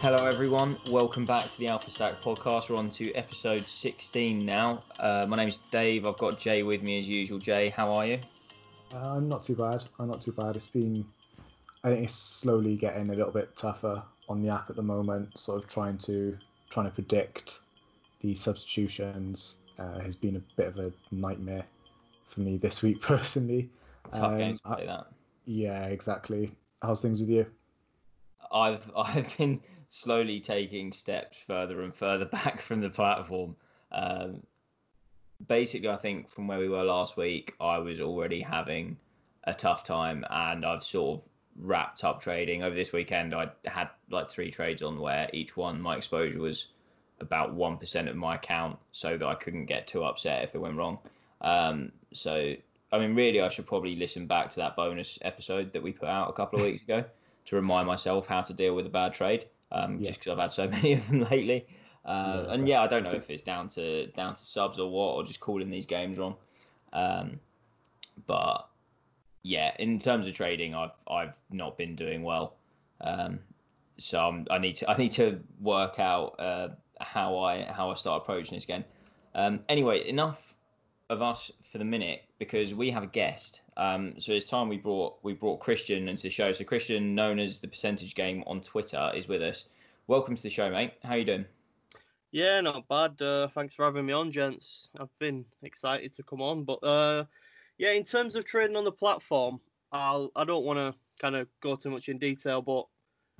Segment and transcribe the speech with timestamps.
[0.00, 0.76] Hello, everyone.
[0.90, 2.70] Welcome back to the Alpha Stack podcast.
[2.70, 4.82] We're on to episode 16 now.
[5.00, 6.06] Uh, my name's Dave.
[6.06, 7.38] I've got Jay with me as usual.
[7.38, 8.18] Jay, how are you?
[8.94, 9.84] Uh, I'm not too bad.
[9.98, 10.54] I'm not too bad.
[10.56, 11.04] It's been,
[11.84, 15.36] I think it's slowly getting a little bit tougher on the app at the moment.
[15.36, 16.36] Sort of trying to
[16.70, 17.60] trying to predict
[18.20, 21.64] the substitutions uh, has been a bit of a nightmare
[22.26, 23.68] for me this week personally.
[24.12, 25.06] Tough Um, game to I- that.
[25.46, 26.52] yeah, exactly.
[26.82, 27.46] How's things with you?
[28.52, 33.56] I've I've been slowly taking steps further and further back from the platform.
[33.92, 34.42] Um,
[35.46, 38.96] basically, I think from where we were last week, I was already having
[39.44, 43.34] a tough time, and I've sort of wrapped up trading over this weekend.
[43.34, 46.68] I had like three trades on where each one my exposure was
[47.20, 50.58] about one percent of my account, so that I couldn't get too upset if it
[50.58, 50.98] went wrong.
[51.40, 52.54] Um, so
[52.90, 56.08] I mean, really, I should probably listen back to that bonus episode that we put
[56.08, 57.04] out a couple of weeks ago
[57.46, 59.46] to remind myself how to deal with a bad trade.
[59.70, 60.08] Um, Yeah.
[60.08, 61.66] Just because I've had so many of them lately,
[62.04, 64.90] uh, Yeah, and yeah, I don't know if it's down to down to subs or
[64.90, 66.36] what, or just calling these games wrong.
[66.92, 67.40] Um,
[68.26, 68.68] but
[69.42, 72.56] yeah, in terms of trading, I've I've not been doing well.
[73.00, 73.40] Um,
[73.98, 76.68] so I'm, I need to I need to work out uh,
[77.00, 78.84] how I how I start approaching this game.
[79.34, 80.54] Um, anyway, enough
[81.10, 83.62] of us for the minute because we have a guest.
[83.76, 86.52] Um, so it's time we brought we brought Christian into the show.
[86.52, 89.66] So Christian, known as the Percentage Game on Twitter, is with us.
[90.06, 90.94] Welcome to the show, mate.
[91.02, 91.44] How you doing?
[92.30, 93.20] Yeah, not bad.
[93.20, 94.90] Uh, thanks for having me on, gents.
[95.00, 97.24] I've been excited to come on, but uh,
[97.78, 99.60] yeah, in terms of trading on the platform,
[99.92, 102.86] I'll I don't want to kind of go too much in detail, but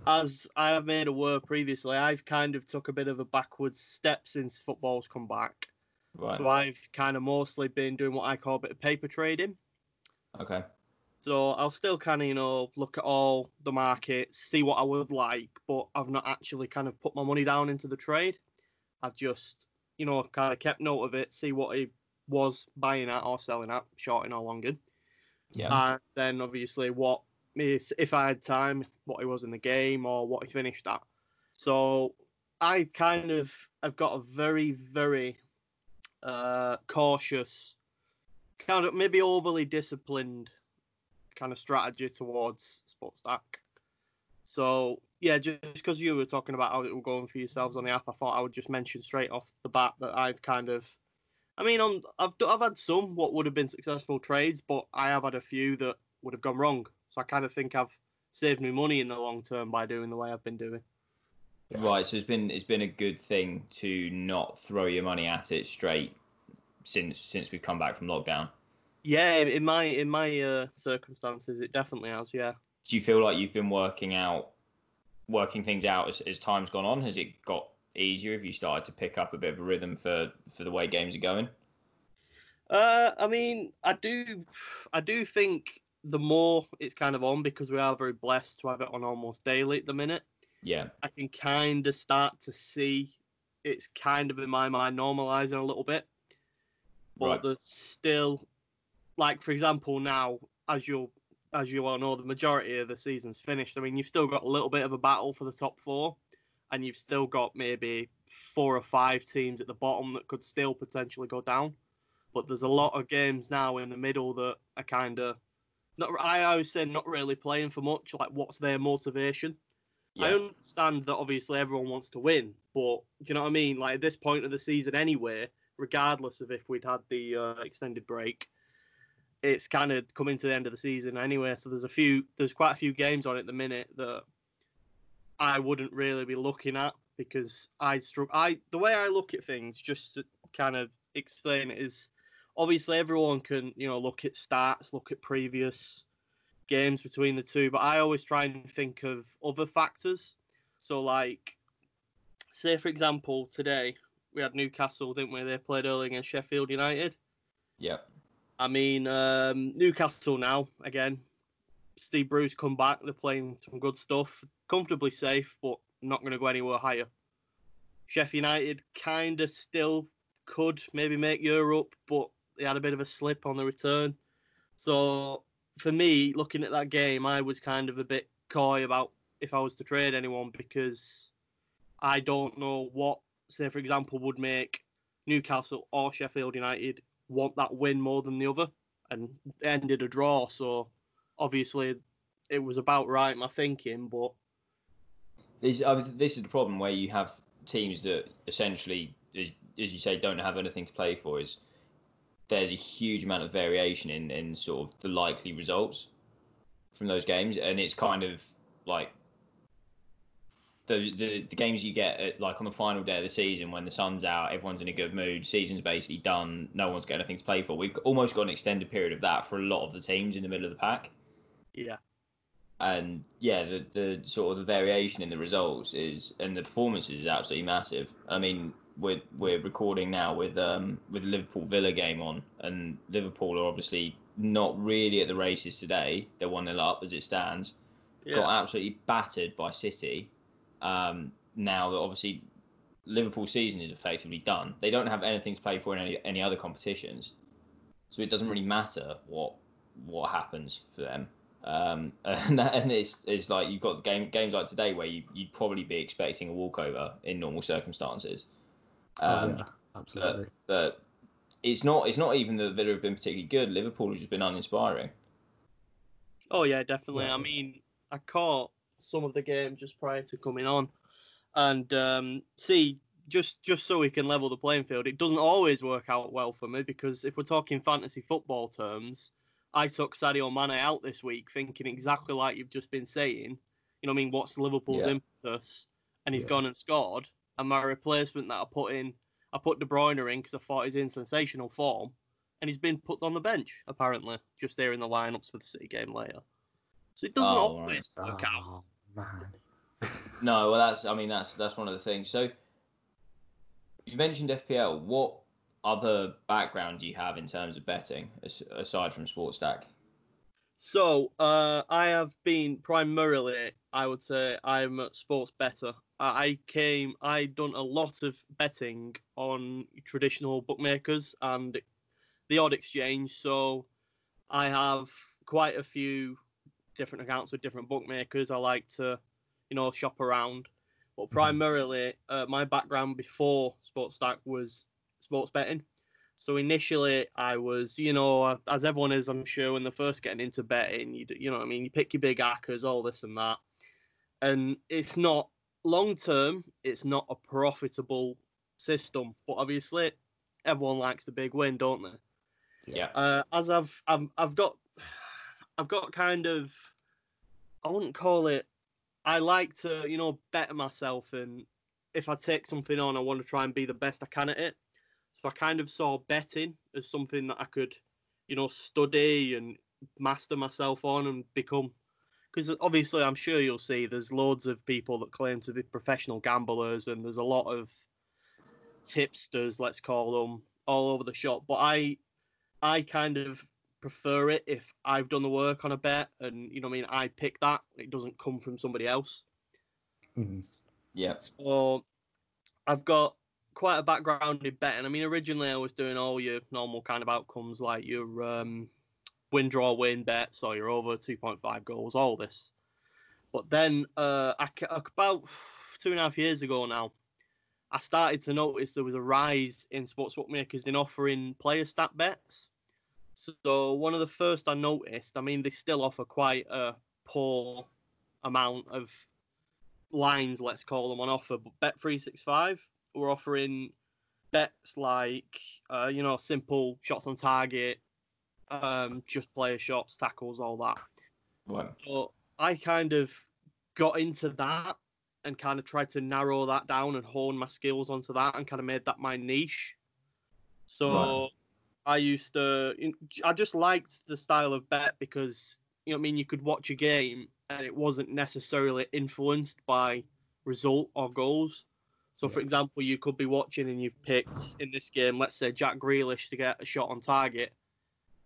[0.06, 3.80] as I have made aware previously, I've kind of took a bit of a backwards
[3.80, 5.68] step since football's come back.
[6.16, 6.36] Right.
[6.36, 9.56] So I've kind of mostly been doing what I call a bit of paper trading.
[10.40, 10.62] Okay.
[11.20, 14.82] So I'll still kind of, you know, look at all the markets, see what I
[14.82, 18.38] would like, but I've not actually kind of put my money down into the trade.
[19.02, 21.88] I've just, you know, kind of kept note of it, see what he
[22.28, 24.78] was buying at or selling at, shorting or longing.
[25.50, 25.92] Yeah.
[25.92, 27.22] And then obviously what,
[27.56, 30.86] is- if I had time, what he was in the game or what he finished
[30.86, 31.02] at.
[31.54, 32.14] So
[32.60, 33.52] I kind of,
[33.82, 35.36] I've got a very, very
[36.22, 37.74] uh, cautious,
[38.58, 40.50] kind of maybe overly disciplined
[41.36, 43.40] kind of strategy towards SportStack.
[44.44, 47.84] So yeah, just because you were talking about how it was going for yourselves on
[47.84, 50.68] the app, I thought I would just mention straight off the bat that I've kind
[50.68, 50.88] of,
[51.56, 54.86] I mean, on I've d- I've had some what would have been successful trades, but
[54.94, 56.86] I have had a few that would have gone wrong.
[57.10, 57.96] So I kind of think I've
[58.32, 60.80] saved me money in the long term by doing the way I've been doing.
[61.76, 62.06] Right.
[62.06, 65.66] So it's been it's been a good thing to not throw your money at it
[65.66, 66.16] straight
[66.84, 68.48] since since we've come back from lockdown.
[69.02, 72.32] Yeah, in my in my uh, circumstances, it definitely has.
[72.32, 72.52] Yeah.
[72.86, 74.50] Do you feel like you've been working out
[75.28, 77.02] working things out as, as time's gone on?
[77.02, 78.32] Has it got easier?
[78.32, 80.86] Have you started to pick up a bit of a rhythm for for the way
[80.86, 81.48] games are going?
[82.70, 84.44] Uh, I mean, I do,
[84.92, 88.68] I do think the more it's kind of on because we are very blessed to
[88.68, 90.22] have it on almost daily at the minute.
[90.62, 90.88] Yeah.
[91.02, 93.10] I can kind of start to see
[93.64, 96.06] it's kind of in my mind normalizing a little bit,
[97.16, 97.42] but Right.
[97.42, 98.46] there's still,
[99.16, 100.38] like for example, now
[100.68, 101.10] as you
[101.54, 103.78] as you all know, the majority of the season's finished.
[103.78, 106.14] I mean, you've still got a little bit of a battle for the top four,
[106.72, 110.74] and you've still got maybe four or five teams at the bottom that could still
[110.74, 111.72] potentially go down.
[112.34, 115.36] But there's a lot of games now in the middle that are kind of
[115.96, 116.10] not.
[116.20, 118.14] I always say not really playing for much.
[118.18, 119.56] Like, what's their motivation?
[120.18, 123.78] I understand that obviously everyone wants to win, but do you know what I mean?
[123.78, 127.62] Like at this point of the season, anyway, regardless of if we'd had the uh,
[127.62, 128.48] extended break,
[129.42, 131.54] it's kind of coming to the end of the season anyway.
[131.56, 134.22] So there's a few, there's quite a few games on at the minute that
[135.38, 138.34] I wouldn't really be looking at because I struggle.
[138.34, 140.24] I the way I look at things, just to
[140.56, 142.08] kind of explain it, is
[142.56, 146.04] obviously everyone can you know look at stats, look at previous
[146.68, 150.36] games between the two, but I always try and think of other factors.
[150.78, 151.56] So, like,
[152.52, 153.96] say for example, today
[154.34, 155.42] we had Newcastle, didn't we?
[155.42, 157.16] They played early against Sheffield United.
[157.78, 157.98] Yeah.
[158.58, 161.18] I mean, um, Newcastle now again
[161.98, 163.00] Steve Bruce come back.
[163.02, 167.06] They're playing some good stuff, comfortably safe, but not going to go anywhere higher.
[168.06, 170.06] Sheffield United kind of still
[170.46, 174.14] could maybe make Europe, but they had a bit of a slip on the return.
[174.76, 175.42] So
[175.78, 179.54] for me, looking at that game, I was kind of a bit coy about if
[179.54, 181.30] I was to trade anyone because
[182.00, 184.80] I don't know what, say for example, would make
[185.26, 188.66] Newcastle or Sheffield United want that win more than the other,
[189.10, 189.28] and
[189.62, 190.46] ended a draw.
[190.48, 190.88] So
[191.38, 191.94] obviously,
[192.50, 194.32] it was about right my thinking, but
[195.60, 197.36] This, I mean, this is the problem where you have
[197.66, 201.40] teams that essentially, as, as you say, don't have anything to play for.
[201.40, 201.58] Is
[202.48, 206.08] there's a huge amount of variation in, in sort of the likely results
[206.94, 208.44] from those games, and it's kind of
[208.86, 209.12] like
[210.86, 213.70] the, the the games you get at, like on the final day of the season
[213.70, 217.16] when the sun's out, everyone's in a good mood, season's basically done, no one's got
[217.16, 217.76] anything to play for.
[217.76, 220.42] We've almost got an extended period of that for a lot of the teams in
[220.42, 221.10] the middle of the pack
[221.78, 221.96] yeah,
[222.80, 227.20] and yeah, the the sort of the variation in the results is and the performances
[227.20, 228.08] is absolutely massive.
[228.28, 232.98] I mean, we're we're recording now with um with the Liverpool Villa game on, and
[233.10, 236.26] Liverpool are obviously not really at the races today.
[236.38, 237.74] They're one 0 up as it stands.
[238.24, 240.28] yeah, Got absolutely battered by City.
[240.82, 242.42] Um, now that obviously
[243.04, 246.42] Liverpool's season is effectively done, they don't have anything to play for in any any
[246.42, 247.34] other competitions,
[248.10, 249.54] so it doesn't really matter what
[250.06, 251.28] what happens for them.
[251.64, 255.52] Um, and, and it's, it's like you've got game, games like today where you, you'd
[255.52, 258.46] probably be expecting a walkover in normal circumstances.
[259.18, 259.64] Um, oh, yeah,
[259.96, 260.46] absolutely.
[260.66, 261.02] But
[261.62, 263.70] it's not it's not even that Villa have been particularly good.
[263.70, 265.10] Liverpool have just been uninspiring.
[266.50, 267.26] Oh yeah, definitely.
[267.26, 267.34] Yeah.
[267.34, 267.80] I mean,
[268.10, 270.88] I caught some of the game just prior to coming on,
[271.54, 272.98] and um, see,
[273.28, 276.52] just just so we can level the playing field, it doesn't always work out well
[276.52, 279.32] for me because if we're talking fantasy football terms,
[279.74, 283.58] I took Sadio Mane out this week, thinking exactly like you've just been saying.
[284.00, 285.18] You know, what I mean, what's Liverpool's Yeah.
[285.42, 285.86] impetus?
[286.24, 286.50] And he's Yeah.
[286.50, 287.28] gone and scored.
[287.58, 289.12] And my replacement that I put in,
[289.52, 292.10] I put De Bruyne in because I thought he's in sensational form,
[292.60, 295.66] and he's been put on the bench apparently, just there in the lineups for the
[295.66, 296.40] City game later.
[297.14, 298.62] So it doesn't Oh, always work out.
[298.64, 298.84] Oh,
[299.16, 299.26] man.
[300.40, 302.30] No, well that's I mean that's that's one of the things.
[302.30, 302.48] So
[304.06, 305.00] you mentioned FPL.
[305.00, 305.34] What
[305.82, 308.30] other background do you have in terms of betting
[308.76, 309.82] aside from SportStack?
[310.76, 315.92] So uh, I have been primarily, I would say, I'm a sports better.
[316.20, 321.80] I came, I done a lot of betting on traditional bookmakers and
[322.48, 323.32] the odd exchange.
[323.34, 323.86] So
[324.50, 325.10] I have
[325.46, 326.36] quite a few
[326.96, 328.50] different accounts with different bookmakers.
[328.50, 329.18] I like to,
[329.70, 330.66] you know, shop around.
[331.16, 334.86] But primarily, uh, my background before SportStack was
[335.20, 335.82] sports betting.
[336.36, 340.38] So initially, I was, you know, as everyone is, I'm sure, when they're first getting
[340.38, 341.82] into betting, you, you know what I mean?
[341.82, 343.56] You pick your big hackers, all this and that.
[344.42, 345.48] And it's not
[345.88, 348.36] long term, it's not a profitable
[348.76, 349.34] system.
[349.46, 350.12] But obviously,
[350.64, 352.94] everyone likes the big win, don't they?
[352.94, 353.08] Yeah.
[353.14, 354.76] Uh, as I've, I've, I've got,
[355.76, 356.72] I've got kind of,
[357.84, 358.66] I wouldn't call it.
[359.24, 361.66] I like to, you know, better myself, and
[362.14, 364.48] if I take something on, I want to try and be the best I can
[364.48, 364.74] at it.
[365.34, 367.94] So I kind of saw betting as something that I could,
[368.48, 369.76] you know, study and
[370.18, 371.90] master myself on and become.
[372.52, 376.40] Because obviously, I'm sure you'll see there's loads of people that claim to be professional
[376.40, 377.92] gamblers, and there's a lot of
[379.04, 381.64] tipsters, let's call them, all over the shop.
[381.68, 382.16] But I,
[382.82, 383.62] I kind of
[384.00, 387.00] prefer it if I've done the work on a bet, and you know, what I
[387.00, 387.80] mean, I pick that.
[387.96, 389.42] It doesn't come from somebody else.
[390.36, 390.64] Mhm.
[391.14, 391.36] Yeah.
[391.38, 392.04] So
[392.86, 393.34] I've got
[393.74, 395.04] quite a background in betting.
[395.04, 398.88] I mean, originally I was doing all your normal kind of outcomes like your um,
[399.52, 402.70] win, draw, win bets, or your over 2.5 goals, all this.
[403.52, 404.68] But then uh, I,
[405.16, 405.44] about
[406.00, 407.12] two and a half years ago now,
[407.90, 412.10] I started to notice there was a rise in sports bookmakers in offering player stat
[412.16, 412.68] bets.
[413.34, 417.86] So one of the first I noticed, I mean, they still offer quite a poor
[418.44, 419.10] amount of
[420.12, 421.56] lines, let's call them, on offer.
[421.56, 422.78] But Bet365
[423.14, 423.90] were offering
[424.50, 428.00] bets like, uh, you know, simple shots on target,
[428.70, 430.98] um, just player shots, tackles, all that.
[431.66, 431.90] Right.
[432.04, 433.32] So I kind of
[433.94, 434.96] got into that
[435.44, 438.66] and kind of tried to narrow that down and hone my skills onto that and
[438.66, 439.94] kind of made that my niche.
[440.86, 441.50] So Right.
[442.06, 442.94] I used to,
[443.44, 446.62] I just liked the style of bet because, you know, what I mean, you could
[446.62, 450.24] watch a game and it wasn't necessarily influenced by
[450.64, 451.84] result or goals.
[452.36, 455.72] So, for example, you could be watching and you've picked in this game, let's say
[455.72, 457.72] Jack Grealish to get a shot on target.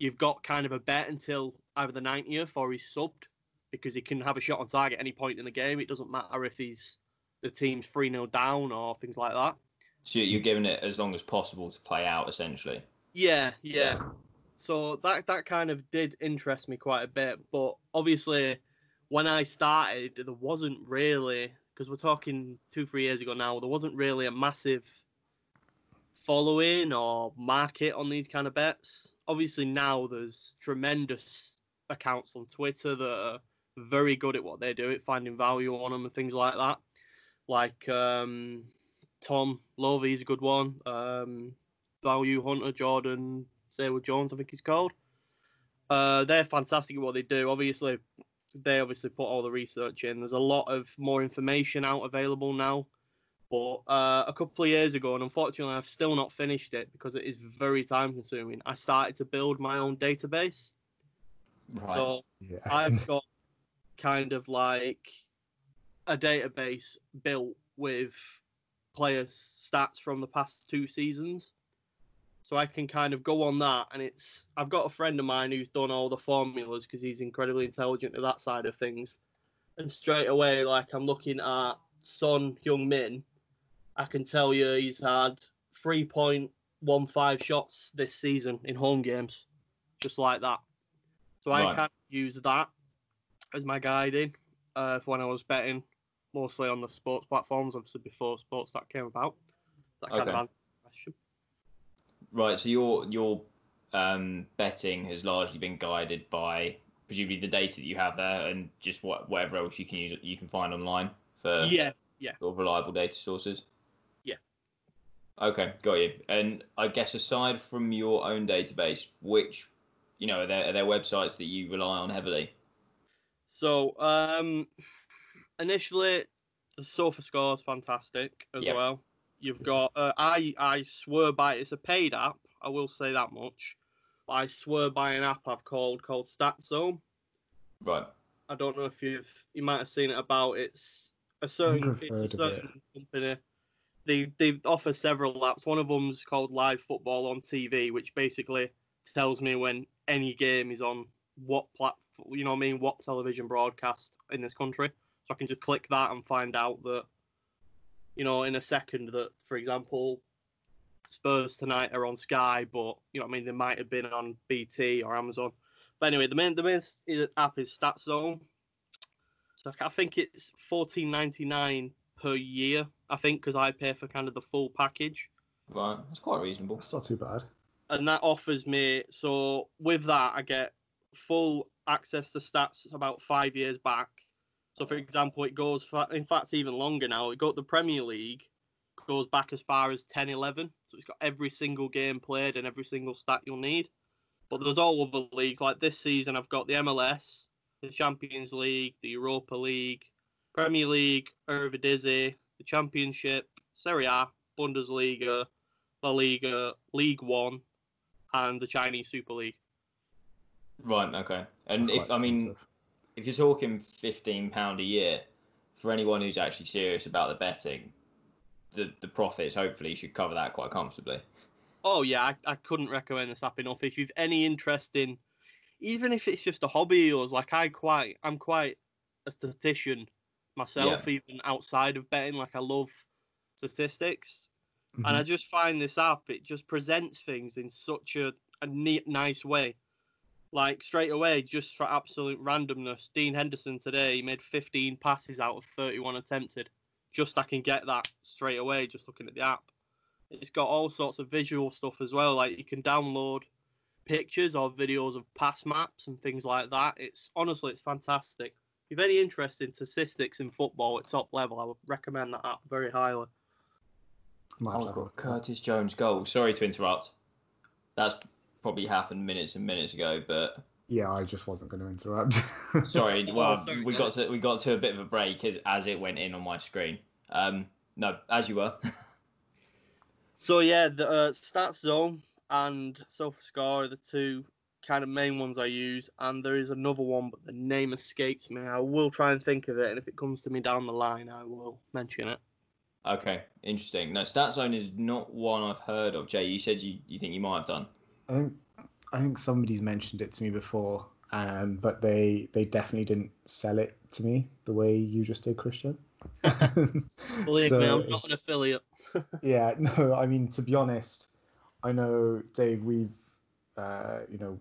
[0.02, 3.24] You've got kind of a bet until either the 90th or he's subbed.
[3.70, 5.78] because he can have a shot on target any point in the game.
[5.78, 6.98] It doesn't matter if he's
[7.42, 9.54] the team's 3 0 down or things like that.
[10.04, 12.82] So you're giving it as long as possible to play out, essentially.
[13.12, 14.00] Yeah, yeah.
[14.56, 18.58] So that that kind of did interest me quite a bit, but obviously
[19.08, 23.60] when I started, there wasn't really because we're talking two three years ago now.
[23.60, 24.84] There wasn't really a massive
[26.12, 29.12] following or market on these kind of bets.
[29.32, 31.56] Obviously now there's tremendous
[31.88, 33.38] accounts on Twitter that are
[33.78, 36.76] very good at what they do, at finding value on them and things like that.
[37.48, 38.64] Like um,
[39.22, 40.74] Tom Lovey's a good one.
[40.84, 41.52] Um,
[42.04, 44.92] Value Hunter Jordan Saywood Jones, I think he's called.
[45.88, 47.48] Uh, they're fantastic at what they do.
[47.48, 47.96] Obviously,
[48.54, 50.18] they obviously put all the research in.
[50.18, 52.86] There's a lot of more information out available now.
[53.52, 57.16] But uh, a couple of years ago, and unfortunately, I've still not finished it because
[57.16, 58.62] it is very time consuming.
[58.64, 60.70] I started to build my own database.
[61.74, 61.94] Right.
[61.94, 62.60] So Yeah.
[62.64, 63.22] I've got
[63.98, 65.06] kind of like
[66.06, 68.14] a database built with
[68.96, 71.52] player stats from the past two seasons.
[72.40, 75.26] So I can kind of go on that, and it's I've got a friend of
[75.26, 79.18] mine who's done all the formulas because he's incredibly intelligent to that side of things.
[79.76, 83.22] And straight away, like I'm looking at Son Heung-min,
[83.96, 85.38] I can tell you he's had
[85.84, 89.46] 3.15 shots this season in home games,
[90.00, 90.60] just like that.
[91.40, 91.76] So I Right.
[91.76, 92.68] kind of use that
[93.54, 94.34] as my guiding
[94.76, 95.82] uh, for when I was betting,
[96.34, 99.34] mostly on the sports platforms, obviously before SportStack came about.
[100.00, 100.30] That kind Okay.
[100.30, 100.48] of
[100.84, 101.14] question.
[102.32, 102.58] Right.
[102.58, 103.42] So your your
[103.92, 108.70] um, betting has largely been guided by presumably the data that you have there, and
[108.80, 111.92] just what whatever else you can use you can find online for Yeah,
[112.40, 113.62] sort of reliable data sources.
[115.42, 115.48] Yeah.
[115.48, 116.12] Okay, got you.
[116.28, 119.68] And I guess aside from your own database, which
[120.18, 122.52] you know are there are there websites that you rely on heavily?
[123.48, 124.66] So um,
[125.58, 126.24] initially,
[126.76, 128.74] the SofaScore is fantastic as Yep.
[128.74, 129.02] well.
[129.40, 132.36] You've got uh, I I swear by it's a paid app.
[132.62, 133.76] I will say that much.
[134.28, 137.00] I swear by an app I've called called StatZone.
[137.84, 138.06] Right.
[138.48, 141.10] I don't know if you've you might have seen it about it's
[141.42, 142.62] a certain it's a of it.
[142.62, 143.36] certain company.
[144.04, 145.66] They they offer several apps.
[145.66, 148.70] One of them's called Live Football on TV, which basically
[149.14, 151.06] tells me when any game is on
[151.44, 151.98] what platform.
[152.30, 152.80] You know what I mean?
[152.80, 154.90] What television broadcast in this country.
[155.24, 157.04] So I can just click that and find out that,
[158.16, 160.20] you know, in a second that, for example,
[161.08, 164.06] Spurs tonight are on Sky, but you know what I mean they might have been
[164.06, 165.52] on BT or Amazon.
[166.00, 166.80] But anyway, the main the main
[167.36, 168.40] app is StatZone.
[169.56, 172.86] So I think it's fourteen ninety nine per year.
[173.10, 175.28] I think because I pay for kind of the full package,
[175.68, 175.96] Right.
[176.08, 176.76] That's quite reasonable.
[176.78, 177.44] It's not too bad.
[177.90, 179.04] and that offers me.
[179.10, 180.72] So with that, I get
[181.14, 184.08] full access to stats about five years back.
[184.74, 187.30] So for example, it goes for, in fact even longer now.
[187.30, 188.42] It got the Premier League
[189.08, 192.66] goes back as far as 10 11 so it's got every single game played and
[192.68, 193.88] every single stat you'll need
[194.48, 197.46] but there's all other leagues like this season i've got the mls
[197.82, 200.04] the champions league the europa league
[200.54, 204.26] premier league eredivisie the championship serie a
[204.58, 205.44] bundesliga
[206.02, 207.60] la liga league one
[208.34, 209.56] and the chinese super league
[210.82, 211.14] Right.
[211.14, 211.44] Okay.
[211.68, 212.54] And That's if quite I mean,
[213.16, 215.20] if you're talking fifteen pound a year,
[215.76, 217.92] for anyone who's actually serious about the betting,
[218.72, 221.20] the the profits hopefully should cover that quite comfortably.
[221.84, 223.82] Oh yeah, I, I couldn't recommend this app enough.
[223.82, 225.18] If you've any interest in,
[225.80, 228.78] even if it's just a hobby of yours, like I quite, I'm quite
[229.26, 230.06] a statistician
[230.56, 232.34] myself, even outside of betting.
[232.34, 232.90] Like I love
[233.54, 234.50] statistics,
[235.04, 235.24] and I Mhm.
[235.24, 236.30] just find this app.
[236.30, 238.32] It just presents things in such a
[238.62, 239.76] a neat, nice way.
[240.52, 245.56] Like straight away, just for absolute randomness, Dean Henderson today he made 15 passes out
[245.56, 246.70] of 31 attempted.
[247.12, 249.64] Just I can get that straight away just looking at the app.
[250.30, 252.34] It's got all sorts of visual stuff as well.
[252.34, 253.44] Like you can download
[254.06, 256.94] pictures or videos of pass maps and things like that.
[256.98, 258.56] It's honestly it's fantastic.
[258.92, 262.42] If you've any interest in statistics in football at top level, I would recommend that
[262.44, 263.24] app very highly.
[264.58, 265.22] Might have to Oh, look at that.
[265.22, 266.26] Curtis Jones goal.
[266.26, 267.12] Sorry to interrupt.
[267.96, 268.16] That's
[268.60, 270.58] probably happened minutes and minutes ago, but
[270.88, 272.34] Yeah, I just wasn't going to interrupt.
[272.86, 273.32] sorry.
[273.32, 275.86] Well, sorry, we got to we got to a bit of a break as as
[275.86, 276.98] it went in on my screen.
[277.30, 278.74] Um, no, as you were.
[280.36, 282.20] So yeah, the uh, Stats Zone
[282.50, 284.44] and SofaScore are the two
[284.86, 288.50] kind of main ones I use, and there is another one, but the name escapes
[288.50, 288.62] me.
[288.62, 290.92] I will try and think of it, and if it comes to me down the
[290.92, 292.38] line, I will mention it.
[293.06, 294.12] okay, interesting.
[294.12, 296.26] No, StatZone is not one I've heard of.
[296.28, 297.86] Jay, you said you, you think you might have done.
[298.28, 298.52] I think
[299.12, 303.78] I think somebody's mentioned it to me before, um, but they they definitely didn't sell
[303.78, 305.96] it to me the way you just did, Christian.
[307.44, 308.82] Believe So me, I'm not an affiliate.
[309.42, 311.28] yeah, no, I mean to be honest,
[311.82, 312.82] I know Dave.
[312.84, 313.10] We've
[313.76, 314.58] uh, you know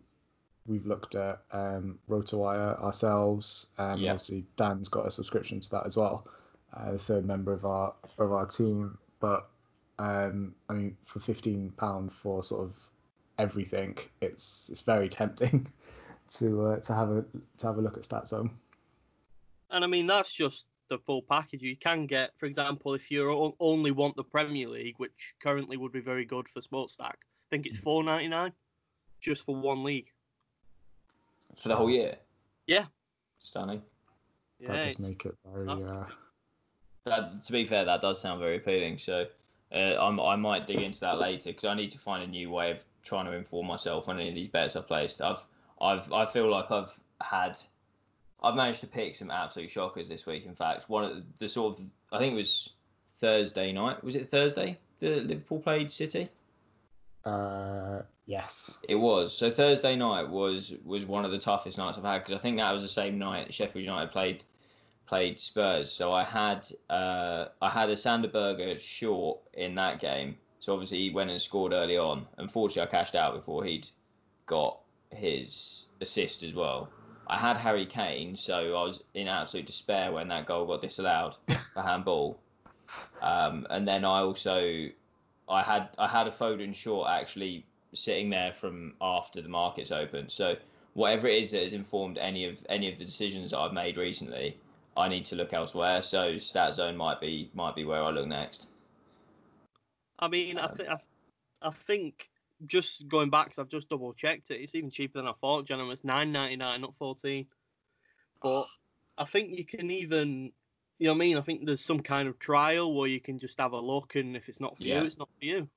[0.66, 3.68] we've looked at um, RotoWire ourselves.
[3.78, 4.12] Um, Yeah.
[4.12, 6.28] Obviously, Dan's got a subscription to that as well.
[6.74, 9.50] Uh, the third member of our of our team, but
[10.00, 12.76] um, I mean for fifteen pound for sort of
[13.38, 15.68] everything, it's it's very tempting
[16.30, 17.26] to uh, to have a
[17.58, 18.52] to have a look at StatZone.
[19.70, 21.62] And I mean, that's just the full package.
[21.62, 25.94] You can get, for example, if you only want the Premier League, which currently would
[25.94, 28.54] be very good for SportStack, I think it's four ninety nine,
[29.20, 30.12] just for one league.
[31.58, 32.16] For the whole year.
[32.68, 32.86] Yeah.
[33.40, 33.82] Stunning.
[34.60, 35.68] Yeah, that does make it very.
[35.68, 36.06] Uh,
[37.04, 39.00] That, to be fair, that does sound very appealing.
[39.00, 39.26] So
[39.74, 42.52] uh, I'm, I might dig into that later because I need to find a new
[42.52, 45.20] way of trying to inform myself on any of these bets I've placed.
[45.20, 45.44] I've,
[45.82, 47.58] I've, I feel like I've had,
[48.44, 50.46] I've managed to pick some absolute shockers this week.
[50.46, 52.74] In fact, one of the, the sort of, I think it was
[53.18, 54.04] Thursday night.
[54.04, 54.78] Was it Thursday?
[55.00, 56.30] The Liverpool played City.
[57.26, 58.80] Uh, yes.
[58.88, 59.36] It was.
[59.36, 62.58] So Thursday night was was one of the toughest nights I've had because I think
[62.58, 64.44] that was the same night Sheffield United played
[65.06, 65.92] played Spurs.
[65.92, 70.38] So I had uh, I had a Sander Berge short in that game.
[70.60, 72.28] So obviously he went and scored early on.
[72.38, 73.88] Unfortunately, I cashed out before he'd
[74.46, 74.80] got
[75.12, 76.90] his assist as well.
[77.28, 81.36] I had Harry Kane, so I was in absolute despair when that goal got disallowed
[81.74, 82.40] for handball.
[83.22, 84.90] Um, and then I also
[85.52, 90.30] I had I had a Foden short actually sitting there from after the markets open.
[90.30, 90.56] So
[90.94, 93.98] whatever it is that has informed any of any of the decisions that I've made
[93.98, 94.58] recently,
[94.96, 96.02] I need to look elsewhere.
[96.02, 98.70] So Stat Zone might be might be where I look next.
[100.20, 100.98] I mean, I Um, think I,
[101.62, 102.30] I think
[102.68, 104.62] just going back, 'cause I've just double checked it.
[104.62, 105.66] It's even cheaper than I thought.
[105.66, 107.48] Gentlemen, it's nine ninety nine, not fourteen.
[108.42, 108.68] But
[109.18, 110.54] I think you can even,
[111.02, 111.38] you know what I mean.
[111.38, 114.38] I think there's some kind of trial where you can just have a look, and
[114.38, 114.90] if it's not for Yeah.
[114.90, 115.70] you, it's not for you.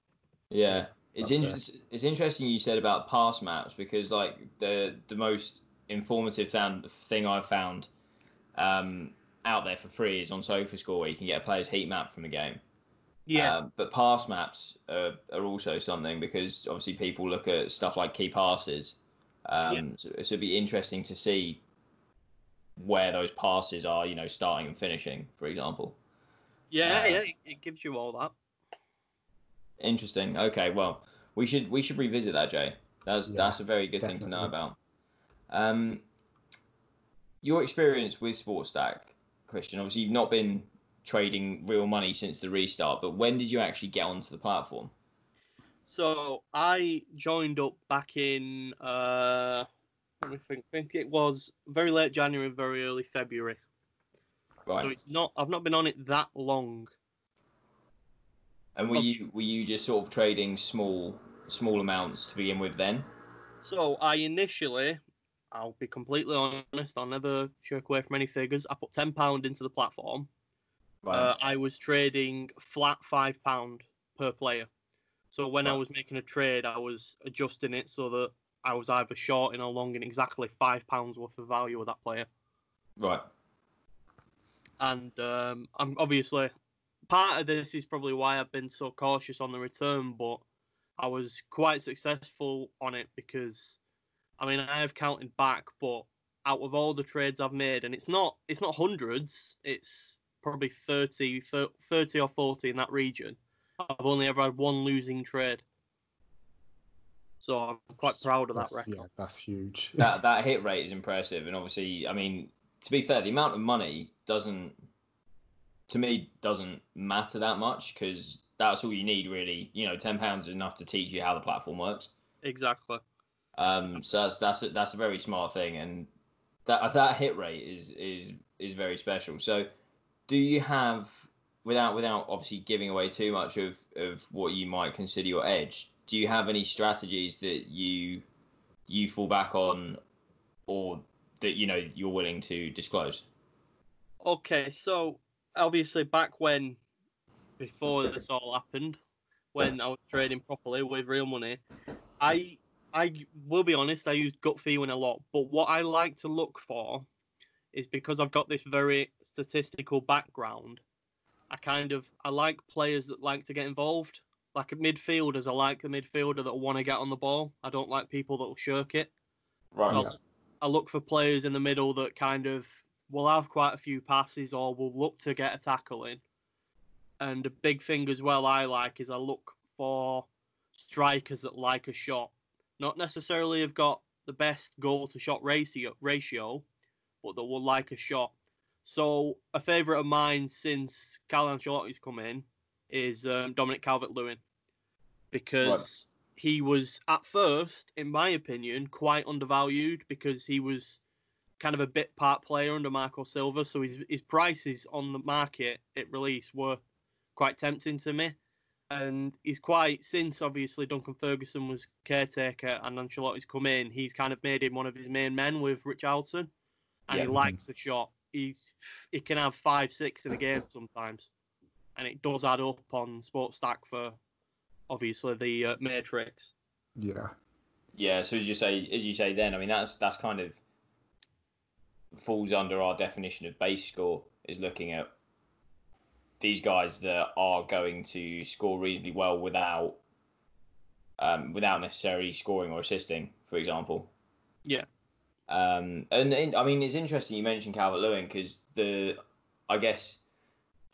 [0.51, 5.01] Yeah, it's That's in, it's, it's interesting you said about pass maps because like the
[5.09, 7.89] the most informative found thing I've found
[8.57, 9.15] um,
[9.47, 12.13] out there for free is on SofaScore where you can get a player's heat map
[12.13, 12.61] from the game.
[13.27, 17.97] Yeah, Um, but pass maps are, are also something because obviously people look at stuff
[17.97, 18.97] like key passes.
[19.47, 19.97] Um, Yeah.
[19.99, 21.64] so, so it'd be interesting to see
[22.77, 25.97] where those passes are, you know, starting and finishing, for example.
[26.71, 27.17] yeah, uh, yeah.
[27.19, 28.33] It, it gives you all that.
[29.81, 30.37] Interesting.
[30.37, 31.03] Okay, well,
[31.35, 32.75] we should we should revisit that, Jay.
[33.05, 34.77] That's Yeah, that's a very good thing to know about.
[35.51, 36.01] Um,
[37.43, 39.01] your experience with SportStack,
[39.47, 39.79] Christian.
[39.79, 40.63] Obviously, you've not been
[41.05, 44.91] trading real money since the restart, but when did you actually get onto the platform?
[45.85, 49.65] So I joined up back in uh
[50.23, 53.57] let me think, think it was very late January, very early February.
[54.67, 54.83] Right.
[54.83, 56.89] So it's not I've not been on it that long.
[58.77, 61.15] And were you were you just sort of trading small
[61.47, 63.05] small amounts to begin with then?
[63.61, 64.99] So I initially
[65.53, 68.67] I'll be completely honest, I'll never shirk away from any figures.
[68.71, 70.29] I put ten pound into the platform.
[71.03, 71.17] Right.
[71.17, 73.83] Uh, I was trading flat five pound
[74.19, 74.67] per player.
[75.31, 78.31] So when I was making a trade, I was adjusting it so that
[78.65, 82.03] I was either short or long in exactly five pounds worth of value of that
[82.03, 82.27] player.
[82.99, 83.21] right.
[84.81, 86.51] and um, I'm obviously
[87.09, 90.39] part of this is probably why I've been so cautious on the return, but
[90.99, 93.79] I was quite successful on it because,
[94.39, 96.03] I mean, I have counted back, but
[96.47, 100.69] out of all the trades I've made, and it's not it's not hundreds, it's probably
[100.69, 103.37] 30, 30 or 40 in that region.
[103.79, 105.63] I've only ever had one losing trade.
[107.45, 109.03] So I'm quite proud of that That's- record.
[109.03, 109.91] Yeah, that's huge.
[109.97, 112.49] That that hit rate is impressive, and obviously, I mean,
[112.81, 114.73] to be fair, the amount of money doesn't,
[115.89, 119.69] to me, doesn't matter that much because that's all you need, really.
[119.75, 122.09] You know, ten pounds is enough to teach you how the platform works.
[122.45, 122.99] Exactly.
[123.59, 126.07] Um, so that's that's a, that's a very smart thing, and
[126.65, 129.39] that that hit rate is is is very special.
[129.39, 129.67] So,
[130.29, 131.11] do you have
[131.65, 135.91] without without obviously giving away too much of of what you might consider your edge?
[136.07, 138.23] Do you have any strategies that you
[138.87, 139.97] you fall back on,
[140.67, 141.01] or
[141.41, 143.25] that you know you're willing to disclose?
[144.25, 145.19] Okay, so
[145.57, 146.77] obviously back when,
[147.59, 148.97] before this all happened,
[149.53, 151.59] when I was trading properly with real money,
[152.21, 152.59] I
[152.93, 155.21] I will be honest, I used gut feeling a lot.
[155.33, 157.05] But what I like to look for
[157.73, 160.81] is because I've got this very statistical background.
[161.51, 164.21] I kind of I like players that like to get involved.
[164.55, 167.53] Like midfielders, I like the midfielder that want to get on the ball.
[167.65, 169.11] I don't like people that will shirk it.
[169.73, 169.95] Right.
[169.95, 170.17] I'll,
[170.63, 172.69] I look for players in the middle that kind of
[173.11, 176.19] will have quite a few passes or will look to get a tackle in.
[177.21, 180.25] And a big thing as well I like is I look for
[180.73, 182.31] strikers that like a shot.
[182.81, 186.63] Not necessarily have got the best goal to shot ratio ratio,
[187.23, 188.33] but that will like a shot.
[188.83, 192.43] So a favourite of mine since Carlo Ancelotti's come in
[192.95, 194.39] is um, Dominic Calvert-Lewin
[195.33, 201.01] because he was at first, in my opinion, quite undervalued because he was
[201.59, 203.65] kind of a bit part player under Marco Silva.
[203.65, 206.79] So his his prices on the market at release were
[207.35, 208.33] quite tempting to me.
[208.91, 214.33] And he's quite since obviously Duncan Ferguson was caretaker and Ancelotti's come in, he's kind
[214.33, 216.49] of made him one of his main men with Richarlison.
[217.09, 217.23] And Yeah.
[217.23, 218.11] he likes the shot.
[218.33, 218.75] He's
[219.11, 221.31] he can have five, six in a game sometimes.
[221.97, 224.13] And it does add up on SportStack for
[224.91, 226.53] obviously the uh, Matrix.
[226.97, 227.29] Yeah.
[227.97, 230.53] Yeah, so as you say, as you say, then I mean that's that's kind of
[232.17, 235.11] falls under our definition of base score is looking at
[236.41, 239.95] these guys that are going to score reasonably well without
[241.21, 244.11] um, without necessarily scoring or assisting, for example.
[244.65, 244.85] Yeah.
[245.49, 249.17] Um, and, and, I mean, it's interesting you mentioned Calvert Lewin because the,
[249.69, 250.19] I guess,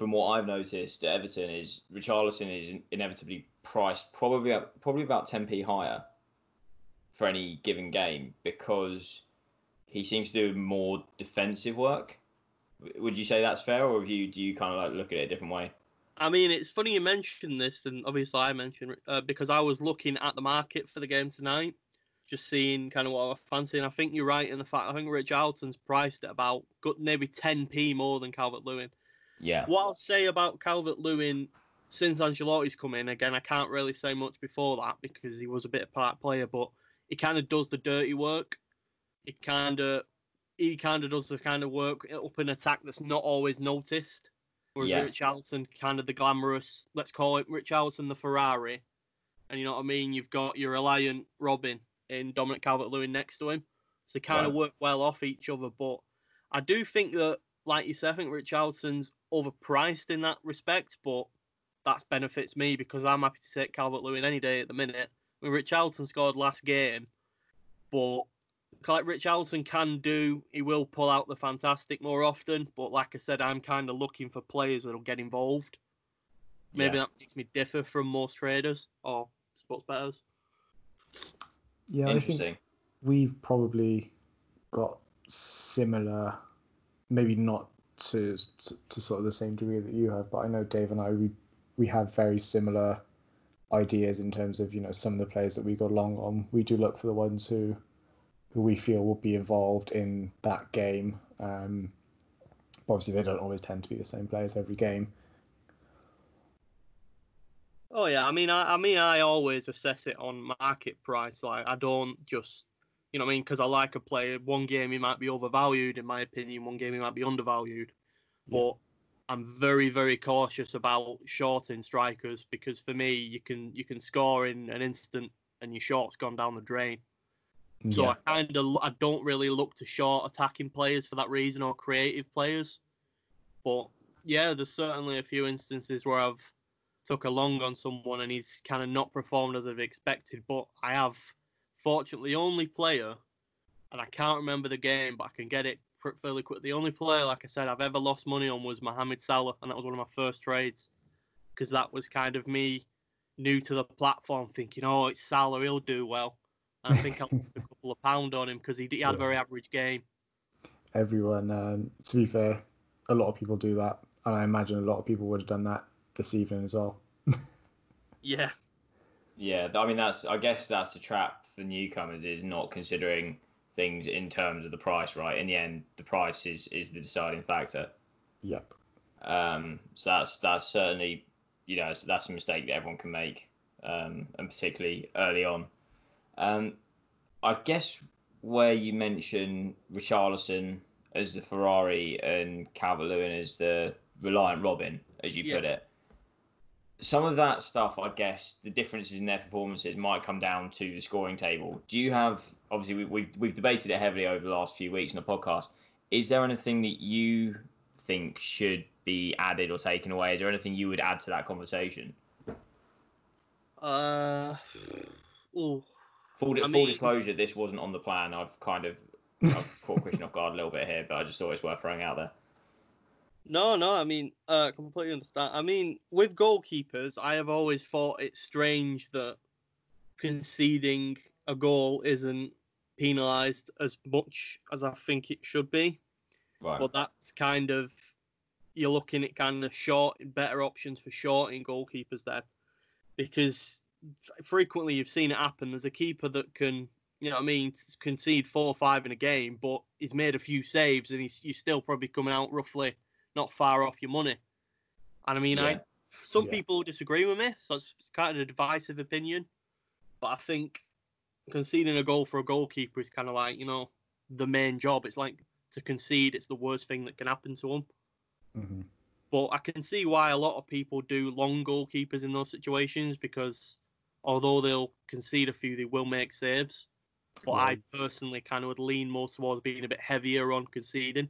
[0.00, 5.46] from what I've noticed at Everton is Richarlison is inevitably priced probably probably about ten
[5.46, 6.02] p higher
[7.12, 9.24] for any given game because
[9.84, 12.18] he seems to do more defensive work.
[12.96, 15.24] Would you say that's fair, or you do you kind of like look at it
[15.24, 15.70] a different way?
[16.16, 19.82] I mean, it's funny you mentioned this, and obviously I mentioned uh, because I was
[19.82, 21.74] looking at the market for the game tonight,
[22.26, 23.84] just seeing kind of what I was fancying.
[23.84, 26.64] I think you're right in the fact I think Richarlison's priced at about
[26.98, 28.88] maybe 10p more than Calvert Lewin.
[29.40, 31.48] Yeah, What I'll say about Calvert Lewin
[31.88, 35.64] since Ancelotti's come in, again, I can't really say much before that because he was
[35.64, 36.70] a bit of a part player, but
[37.08, 38.58] he kind of does the dirty work.
[39.24, 40.04] He kind of
[40.56, 44.30] he kind of does the kind of work up an attack that's not always noticed.
[44.74, 45.06] Whereas Yeah.
[45.06, 48.82] Richarlison, kind of the glamorous, let's call it Richarlison the Ferrari.
[49.48, 50.12] And you know what I mean?
[50.12, 53.64] You've got your reliant Robin in Dominic Calvert Lewin next to him.
[54.06, 55.70] So they kind of work well off each other.
[55.70, 55.96] But
[56.52, 61.24] I do think that, like you said, I think Richarlison's overpriced in that respect, but
[61.84, 65.08] that benefits me because I'm happy to take Calvert Lewin any day at the minute.
[65.42, 67.06] I mean, Richarlison scored last game,
[67.90, 68.22] but
[68.86, 72.68] like Richarlison can do, he will pull out the fantastic more often.
[72.76, 75.78] But like I said, I'm kind of looking for players that'll get involved.
[76.72, 77.02] Maybe Yeah.
[77.02, 80.20] that makes me differ from most traders or sports bettors.
[81.88, 82.56] Yeah, I think interesting.
[83.02, 84.12] we've probably
[84.70, 86.38] got similar,
[87.08, 87.68] maybe not
[88.00, 90.90] to, to to sort of the same degree that you have, but I know Dave
[90.90, 91.30] and I we
[91.76, 93.00] we have very similar
[93.72, 96.46] ideas in terms of you know some of the players that we got along on.
[96.52, 97.76] We do look for the ones who
[98.52, 101.18] who we feel will be involved in that game.
[101.38, 101.92] Um,
[102.88, 105.12] obviously, they don't always tend to be the same players every game.
[107.92, 111.42] Oh yeah, I mean, I, I mean, I always assess it on market price.
[111.42, 112.66] Like, I don't just,
[113.12, 114.38] you know, what I mean, because I like a player.
[114.44, 116.64] One game he might be overvalued, in my opinion.
[116.64, 117.92] One game he might be undervalued.
[118.48, 118.74] But
[119.28, 124.48] I'm very, very cautious about shorting strikers because for me, you can you can score
[124.48, 125.30] in an instant
[125.62, 126.98] and your short's gone down the drain.
[127.90, 128.14] So Yeah.
[128.26, 131.74] I kind of I don't really look to short attacking players for that reason or
[131.74, 132.80] creative players.
[133.64, 133.88] But
[134.24, 136.52] yeah, there's certainly a few instances where I've
[137.04, 140.42] took a long on someone and he's kind of not performed as I've expected.
[140.48, 141.16] But I have
[141.82, 143.14] fortunately the only player,
[143.92, 145.78] and I can't remember the game, but I can get it
[146.22, 146.62] fairly quick.
[146.62, 149.70] The only player, like I said, I've ever lost money on was Mohamed Salah, and
[149.70, 150.88] that was one of my first trades
[151.54, 152.86] because that was kind of me
[153.38, 156.36] new to the platform, thinking, oh, it's Salah, he'll do well.
[156.84, 159.14] And I think I lost a couple of pound on him because he, he had
[159.14, 160.02] a very average game.
[160.94, 161.50] everyone.
[161.50, 162.62] Um, to be fair,
[163.08, 165.48] a lot of people do that, and I imagine a lot of people would have
[165.48, 166.96] done that this evening as well.
[168.22, 168.50] Yeah,
[169.38, 173.36] Yeah, I mean that's I guess that's the trap for newcomers is not considering
[173.74, 175.38] things in terms of the price, right?
[175.38, 177.88] In the end, the price is is the deciding factor.
[178.42, 178.72] Yep.
[179.22, 181.26] Um, so that's that's certainly
[181.66, 183.48] you know that's, that's a mistake that everyone can make,
[183.84, 185.66] um, and particularly early on.
[186.38, 186.74] Um,
[187.42, 188.00] I guess
[188.40, 190.78] where you mention Richarlison
[191.14, 195.86] as the Ferrari and Calvert Lewin as the reliant Robin, as you put it.
[197.00, 200.90] Some of that stuff, I guess, the differences in their performances might come down to
[200.90, 201.80] the scoring table.
[201.88, 205.12] Do you have obviously we, we've we've debated it heavily over the last few weeks
[205.12, 205.68] in the podcast.
[206.10, 207.56] Is there anything that you
[207.98, 210.34] think should be added or taken away?
[210.34, 212.12] Is there anything you would add to that conversation?
[213.80, 214.54] Uh,
[215.56, 215.82] oh,
[216.38, 218.34] Full, full mean- disclosure, this wasn't on the plan.
[218.34, 219.00] I've kind of
[219.42, 221.80] I've caught Christian off guard a little bit here, but I just thought it's worth
[221.80, 222.30] throwing out there.
[223.46, 225.50] No, no, I mean, uh, completely understand.
[225.54, 229.36] I mean, with goalkeepers, I have always thought it's strange that
[230.18, 231.16] conceding
[231.48, 232.52] a goal isn't
[232.98, 235.98] penalised as much as I think it should be.
[236.60, 236.78] Right.
[236.78, 237.92] But that's kind of
[238.74, 242.42] you're looking at kind of short, better options for shorting goalkeepers there,
[243.16, 243.80] because
[244.44, 245.70] frequently you've seen it happen.
[245.70, 246.88] There's a keeper that can,
[247.20, 250.34] you know, what I mean, concede four or five in a game, but he's made
[250.34, 252.94] a few saves, and he's you're still probably coming out roughly
[253.36, 254.36] not far off your money.
[255.26, 255.66] And I mean, Yeah.
[255.66, 256.50] I some Yeah.
[256.52, 259.48] people disagree with me, so it's it's kind of a divisive opinion.
[260.20, 260.84] But I think
[261.50, 263.92] conceding a goal for a goalkeeper is kind of like you know
[264.30, 265.06] the main job.
[265.06, 267.86] It's like to concede; it's the worst thing that can happen to them.
[268.54, 268.82] hmm
[269.30, 273.16] But I can see why a lot of people do long goalkeepers in those situations
[273.16, 273.78] because
[274.24, 276.88] although they'll concede a few, they will make saves.
[277.44, 281.28] But I personally kind of would lean more towards being a bit heavier on conceding.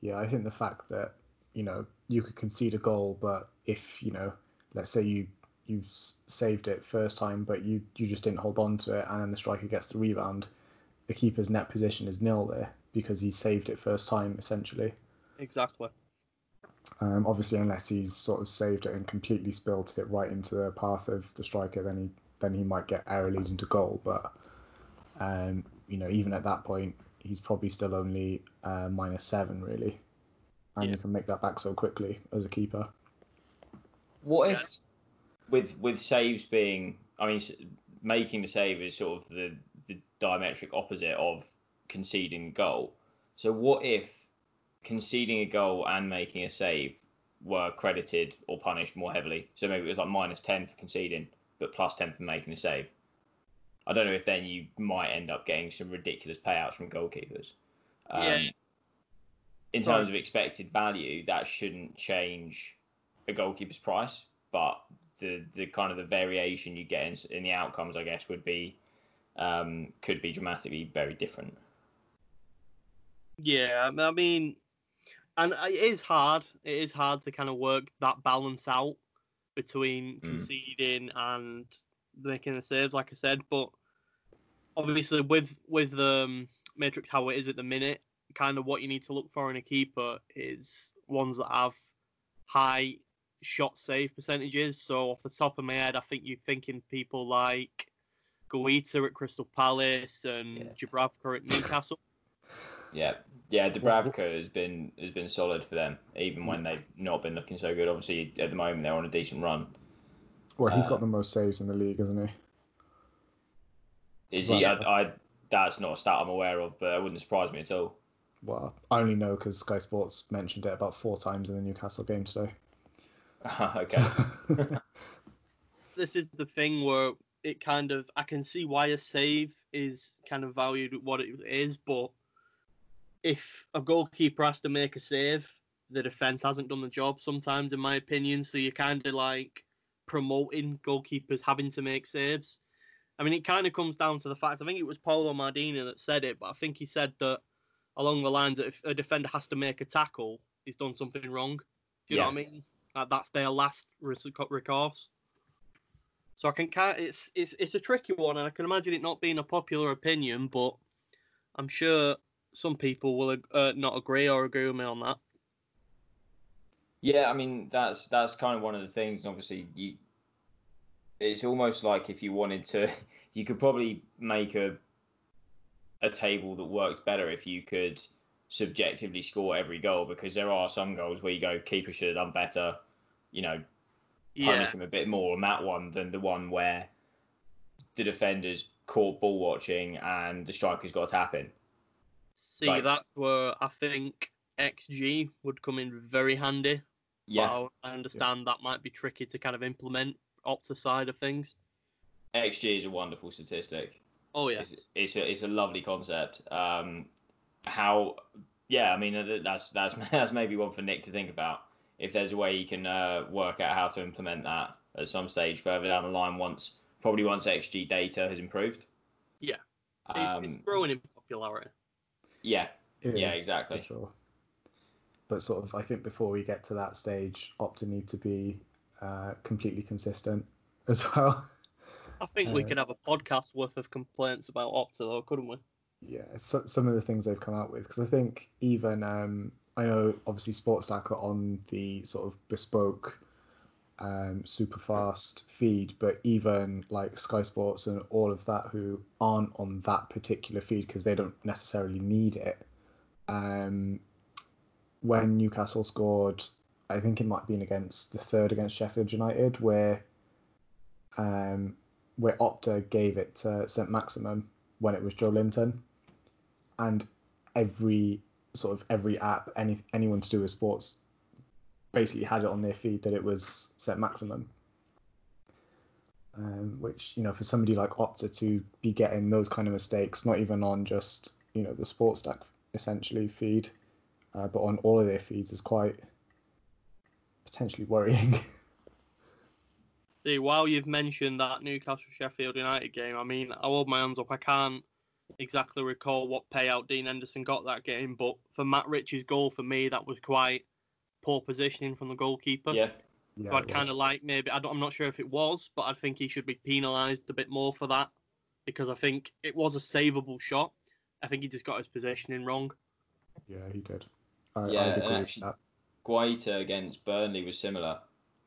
[0.00, 1.12] Yeah, I think the fact that
[1.54, 4.32] you know you could concede a goal, but if you know,
[4.74, 5.26] let's say you
[5.66, 9.22] you saved it first time, but you you just didn't hold on to it, and
[9.22, 10.48] then the striker gets the rebound,
[11.06, 14.92] the keeper's net position is nil there because he saved it first time essentially.
[15.38, 15.88] Exactly.
[17.00, 20.70] Um, obviously, unless he's sort of saved it and completely spilled it right into the
[20.72, 22.10] path of the striker, then he
[22.40, 24.00] then he might get error leading to goal.
[24.04, 24.32] But
[25.18, 29.98] um, you know, even at that point, he's probably still only uh, minus seven really,
[30.76, 30.92] and Yeah.
[30.92, 32.86] you can make that back so quickly as a keeper.
[34.22, 34.80] What if, Yes.
[35.50, 37.40] with with saves being, I mean,
[38.02, 39.56] making the save is sort of the
[39.88, 41.44] the diametric opposite of
[41.88, 42.94] conceding goal.
[43.36, 44.28] So what if
[44.84, 47.00] conceding a goal and making a save
[47.42, 49.50] were credited or punished more heavily?
[49.56, 51.26] So maybe it was like minus ten for conceding,
[51.58, 52.86] but plus ten for making a save.
[53.86, 57.52] I don't know if then you might end up getting some ridiculous payouts from goalkeepers.
[58.10, 58.50] Um, Yeah.
[59.72, 59.98] In Sorry.
[59.98, 62.76] terms of expected value, that shouldn't change
[63.26, 64.80] a goalkeeper's price, but
[65.18, 68.44] the the kind of the variation you get in, in the outcomes, I guess, would
[68.44, 68.76] be
[69.36, 71.56] um, could be dramatically very different.
[73.42, 74.54] Yeah, I mean,
[75.36, 76.44] and it is hard.
[76.62, 78.96] It is hard to kind of work that balance out
[79.56, 80.20] between Mm.
[80.20, 81.66] conceding and
[82.22, 83.40] making the saves, like I said.
[83.50, 83.70] But
[84.76, 88.00] obviously, with with um, Matrix how it is at the minute,
[88.34, 91.74] kind of what you need to look for in a keeper is ones that have
[92.46, 92.96] high
[93.42, 94.80] shot save percentages.
[94.80, 97.88] So off the top of my head, I think you're thinking people like
[98.52, 100.64] Guaita at Crystal Palace and Yeah.
[100.80, 101.98] Dubravka at Newcastle.
[102.92, 103.14] Yeah,
[103.50, 103.68] yeah.
[103.70, 107.74] Dubravka has been has been solid for them, even when they've not been looking so
[107.74, 107.88] good.
[107.88, 109.66] Obviously, at the moment they're on a decent run.
[110.58, 112.34] Well, he's Uh, got the most saves in the league, isn't he?
[114.38, 114.58] Is Right.
[114.58, 114.64] he?
[114.64, 115.12] I, I
[115.50, 117.96] that's not a stat I'm aware of, but it wouldn't surprise me at all.
[118.42, 122.04] Well, I only know because Sky Sports mentioned it about four times in the Newcastle
[122.04, 122.50] game today.
[123.76, 124.04] okay.
[125.96, 127.12] this is the thing where
[127.42, 131.20] it kind of I can see why a save is kind of valued at what
[131.20, 132.10] it is, but
[133.22, 135.50] if a goalkeeper has to make a save,
[135.90, 138.44] the defense hasn't done the job sometimes, in my opinion.
[138.44, 139.63] So you're kind of like
[140.06, 142.58] promoting goalkeepers having to make saves.
[143.18, 144.60] I mean, it kind of comes down to the fact.
[144.60, 147.40] I think it was Paolo Maldini that said it, but I think he said that
[147.96, 151.30] along the lines that if a defender has to make a tackle, he's done something
[151.30, 151.56] wrong.
[151.56, 152.64] Do you know what I mean?
[152.94, 155.08] Like that's their last recourse.
[156.36, 159.02] So I can kind it's it's it's a tricky one, and I can imagine it
[159.02, 160.74] not being a popular opinion, but
[161.56, 162.16] I'm sure
[162.52, 165.18] some people will uh, not agree or agree with me on that.
[167.04, 169.24] Yeah, I mean that's that's kind of one of the things.
[169.24, 169.94] and Obviously, you
[171.20, 172.90] it's almost like if you wanted to,
[173.34, 174.74] you could probably make a
[176.00, 178.02] a table that works better if you could
[178.48, 182.16] subjectively score every goal because there are some goals where you go keeper should have
[182.16, 182.74] done better,
[183.32, 183.60] you know,
[184.42, 186.88] punish him a bit more on that one than the one where
[187.96, 191.50] the defenders caught ball watching and the striker's got a tap in.
[192.34, 196.80] See, Like- that's where I think XG would come in very handy.
[197.26, 201.08] Yeah, But I I understand that might be tricky to kind of implement Opta side
[201.08, 201.56] of things.
[202.34, 204.00] XG is a wonderful statistic.
[204.34, 206.42] Oh yeah, It's, it's a it's a lovely concept.
[206.50, 207.06] Um,
[207.64, 208.16] how?
[208.68, 211.60] Yeah, I mean uh, that's that's that's maybe one for Nick to think about.
[211.98, 215.28] If there's a way he can uh, work out how to implement that at some
[215.28, 218.86] stage further down the line, once probably once XG data has improved.
[219.40, 219.56] Yeah.
[220.16, 221.68] it's, Um, it's growing in popularity.
[222.42, 222.68] yeah,
[223.02, 223.78] It Yeah, is, exactly.
[223.78, 224.12] For sure.
[225.28, 228.58] But sort of, I think before we get to that stage, Opta need to be
[229.00, 230.44] uh, completely consistent
[230.88, 231.48] as well.
[232.20, 235.56] I think we can have a podcast worth of complaints about Opta, though, couldn't we?
[236.06, 239.52] yeah, so, some of the things they've come out with because I think even um,
[239.76, 243.18] I know obviously SportStack are on the sort of bespoke,
[243.98, 249.52] um, super fast feed, but even like Sky Sports and all of that who aren't
[249.56, 252.64] on that particular feed because they don't necessarily need it.
[253.28, 254.00] Um,
[255.04, 256.42] when Newcastle scored,
[256.88, 260.02] I think it might have been against the third against Sheffield United, where
[261.18, 261.76] um,
[262.16, 264.44] where Opta gave it to Saint-Maximin
[264.80, 265.74] when it was Joelinton,
[266.78, 267.06] and
[267.54, 268.20] every
[268.54, 270.96] sort of every app, any anyone to do with sports,
[271.92, 274.48] basically had it on their feed that it was Saint-Maximin.
[276.36, 280.24] Um, which you know, for somebody like Opta to be getting those kind of mistakes,
[280.24, 282.40] not even on just you know the SportStack
[282.72, 283.68] essentially feed,
[284.34, 285.96] uh, but on all of their feeds, is quite
[287.44, 288.38] potentially worrying.
[290.24, 294.18] See, while you've mentioned that Newcastle Sheffield United game, I mean, I hold my hands
[294.18, 294.30] up.
[294.30, 294.82] I can't
[295.38, 299.62] exactly recall what payout Dean Henderson got that game, but for Matt Ritchie's goal, for
[299.62, 300.64] me, that was quite
[301.22, 302.72] poor positioning from the goalkeeper.
[302.72, 302.88] Yeah,
[303.36, 305.70] yeah, so I'd kind of like maybe I don't, I'm not sure if it was,
[305.76, 308.08] but I think he should be penalised a bit more for that
[308.64, 310.72] because I think it was a savable shot.
[311.22, 312.70] I think he just got his positioning wrong.
[313.48, 314.06] Yeah, he did.
[314.56, 315.56] I, Yeah, I'd and agree with that.
[316.06, 317.98] Guaita against Burnley was similar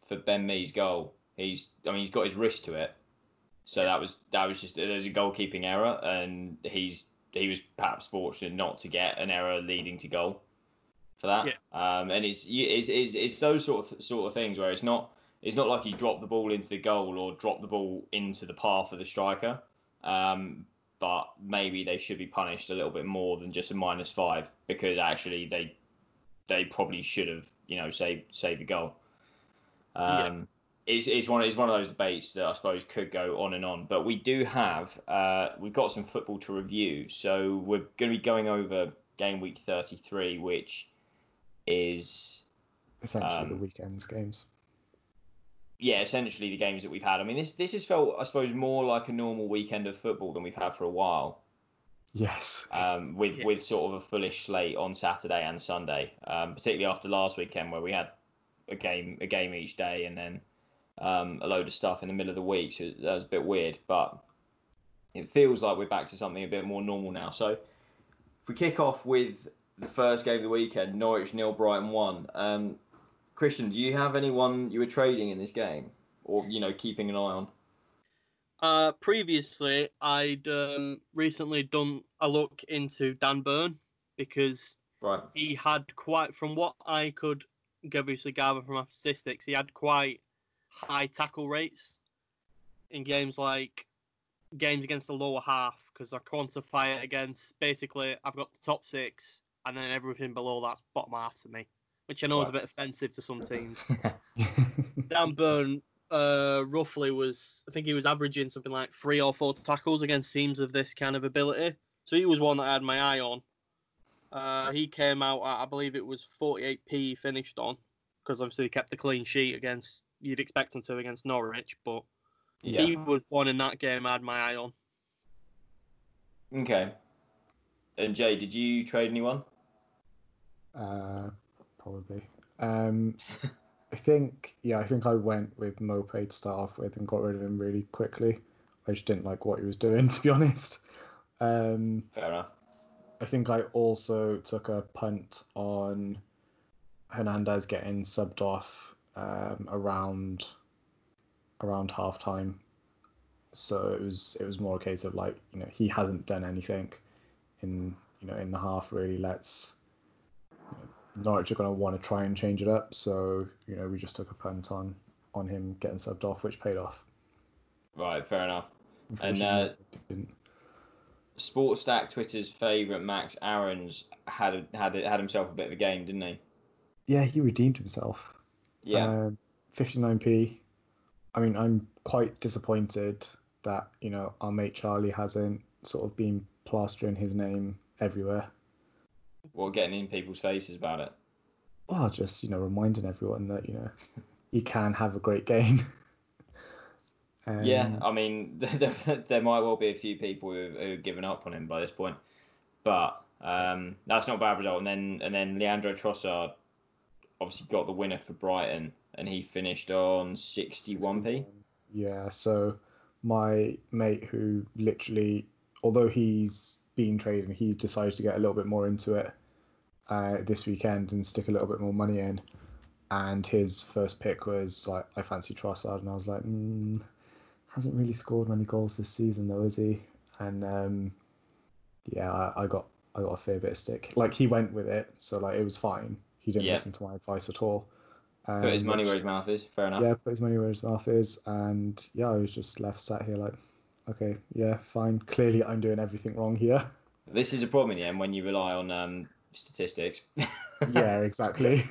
[0.02, 1.14] for Ben Mee's goal.
[1.38, 2.92] He's, I mean, he's got his wrist to it,
[3.66, 8.08] so that was that was just there's a goalkeeping error, and he's he was perhaps
[8.08, 10.42] fortunate not to get an error leading to goal
[11.20, 11.46] for that.
[11.48, 12.00] Yeah.
[12.00, 14.84] Um, and it's you- it's, it's it's those sort of sort of things where it's
[14.84, 18.08] not it's not like he dropped the ball into the goal or dropped the ball
[18.12, 19.60] into the path of the striker.
[20.04, 20.66] Um,
[21.00, 24.50] but maybe they should be punished a little bit more than just a minus five
[24.66, 25.77] because actually they
[26.48, 28.96] they probably should have you know saved saved the goal.
[29.96, 30.48] Um,
[30.86, 33.66] it's, it's one it's one of those debates that I suppose could go on and
[33.66, 33.86] on.
[33.86, 38.18] But we do have uh, we've got some football to review, so we're going to
[38.18, 40.90] be going over game week thirty three, which
[41.66, 42.44] is
[43.04, 44.46] Essentially, the um, weekends games.
[45.80, 47.20] yeah, essentially the games that we've had.
[47.20, 50.34] I mean, this this has felt, I suppose, more like a normal weekend of football
[50.34, 51.42] than we've had for a while.
[52.18, 52.68] Yes.
[52.72, 53.46] Um, with Yeah.
[53.46, 57.72] with sort of a fullish slate on Saturday and Sunday, um, particularly after last weekend
[57.72, 58.12] where we had
[58.70, 60.42] a game a game each day and then
[60.98, 62.74] um, a load of stuff in the middle of the week.
[62.74, 64.18] So that was a bit weird, but
[65.14, 67.30] it feels like we're back to something a bit more normal now.
[67.30, 67.60] So if
[68.48, 72.26] we kick off with the first game of the weekend, Norwich nil, Brighton one.
[72.34, 72.80] Um,
[73.36, 75.92] Christian, do you have anyone you were trading in this game,
[76.24, 77.48] or you know keeping an eye on?
[78.60, 83.78] Uh, previously, I'd um, recently done a look into Dan Burn
[84.18, 85.22] because Right.
[85.34, 87.44] he had quite, from what I could
[87.96, 90.22] obviously gather from our statistics, he had quite
[90.70, 91.94] high tackle rates
[92.90, 93.86] in games like
[94.58, 98.86] games against the lower half because I quantify it against basically I've got the top
[98.86, 101.68] six and then everything below that's bottom half to me,
[102.06, 103.84] which I know is a bit offensive to some teams.
[105.10, 109.54] Dan Burn uh, roughly was, I think he was averaging something like three or four
[109.54, 111.76] tackles against teams of this kind of ability.
[112.08, 113.42] So he was one that I had my eye on.
[114.32, 117.76] Uh, he came out at, I believe it was 48p he finished on,
[118.24, 122.04] because obviously he kept the clean sheet against, you'd expect him to against Norwich, but
[122.62, 122.82] yeah.
[122.82, 124.72] he was one in that game I had my eye on.
[126.56, 126.94] Okay.
[127.98, 129.44] And Jay, did you trade anyone?
[130.74, 131.32] Uh,
[131.78, 132.22] probably.
[132.60, 133.16] Um,
[133.92, 137.22] I think, yeah, I think I went with Maupay to start off with and got
[137.22, 138.40] rid of him really quickly.
[138.88, 140.80] I just didn't like what he was doing, to be honest.
[141.40, 142.48] Um, Fair enough.
[143.22, 146.18] I think I also took a punt on
[147.10, 150.48] Hernandez getting subbed off um, around
[151.62, 152.60] around half time.
[153.54, 156.44] So it was it was more a case of like you know he hasn't done
[156.44, 156.92] anything
[157.62, 159.18] in you know in the half really.
[159.18, 159.74] Let's
[160.62, 160.68] you
[161.24, 162.94] know, Norwich are going to want to try and change it up.
[162.94, 164.94] So you know we just took a punt on
[165.34, 167.04] on him getting subbed off, which paid off.
[167.96, 168.66] Right, fair enough.
[169.22, 169.38] And,
[170.08, 170.30] didn't.
[171.38, 176.06] SportStack Twitter's favourite Max Aarons had a, had had himself a bit of a game,
[176.06, 176.40] didn't he?
[177.08, 178.34] yeah, he redeemed himself.
[178.84, 179.08] Yeah.
[179.08, 179.38] Um,
[179.76, 180.58] 59p.
[181.34, 183.26] I mean, I'm quite disappointed
[183.64, 188.48] that, you know, our mate Charlie hasn't sort of been plastering his name everywhere.
[189.54, 191.12] Well, getting in people's faces about it.
[191.90, 193.90] Well, just, you know, reminding everyone that, you know,
[194.52, 195.86] you can have a great game.
[197.48, 198.94] um, yeah, I mean, there,
[199.28, 201.82] there might well be a few people who, who have given up on him by
[201.82, 202.16] this point,
[202.84, 204.80] but um, that's not a bad result.
[204.80, 206.52] And then and then Leandro Trossard
[207.40, 211.46] obviously got the winner for Brighton, and he finished on 61p.
[211.94, 212.78] Yeah, so
[213.24, 215.48] my mate who literally
[215.84, 219.32] although he's been trading, he decided to get a little bit more into it
[220.10, 222.42] uh, this weekend and stick a little bit more money in.
[223.10, 227.00] And his first pick was like, I fancy Trossard, and I was like, mm,
[227.78, 230.02] hasn't really scored many goals this season though, is he?
[230.40, 231.12] And um,
[232.10, 234.14] yeah, I, I got I got a fair bit of stick.
[234.16, 236.18] Like he went with it, so like it was fine.
[236.40, 236.74] He didn't Yeah.
[236.74, 237.88] listen to my advice at all.
[238.48, 239.62] Um, Put his money which- where his mouth is.
[239.64, 240.02] Fair enough.
[240.02, 243.22] yeah, put his money where his mouth is, and yeah, I was just left sat
[243.24, 243.54] here like,
[244.10, 245.20] okay, yeah, fine.
[245.20, 246.84] Clearly, I'm doing everything wrong here.
[247.32, 250.22] This is a problem in the end when you rely on um, statistics.
[250.94, 251.84] yeah, exactly.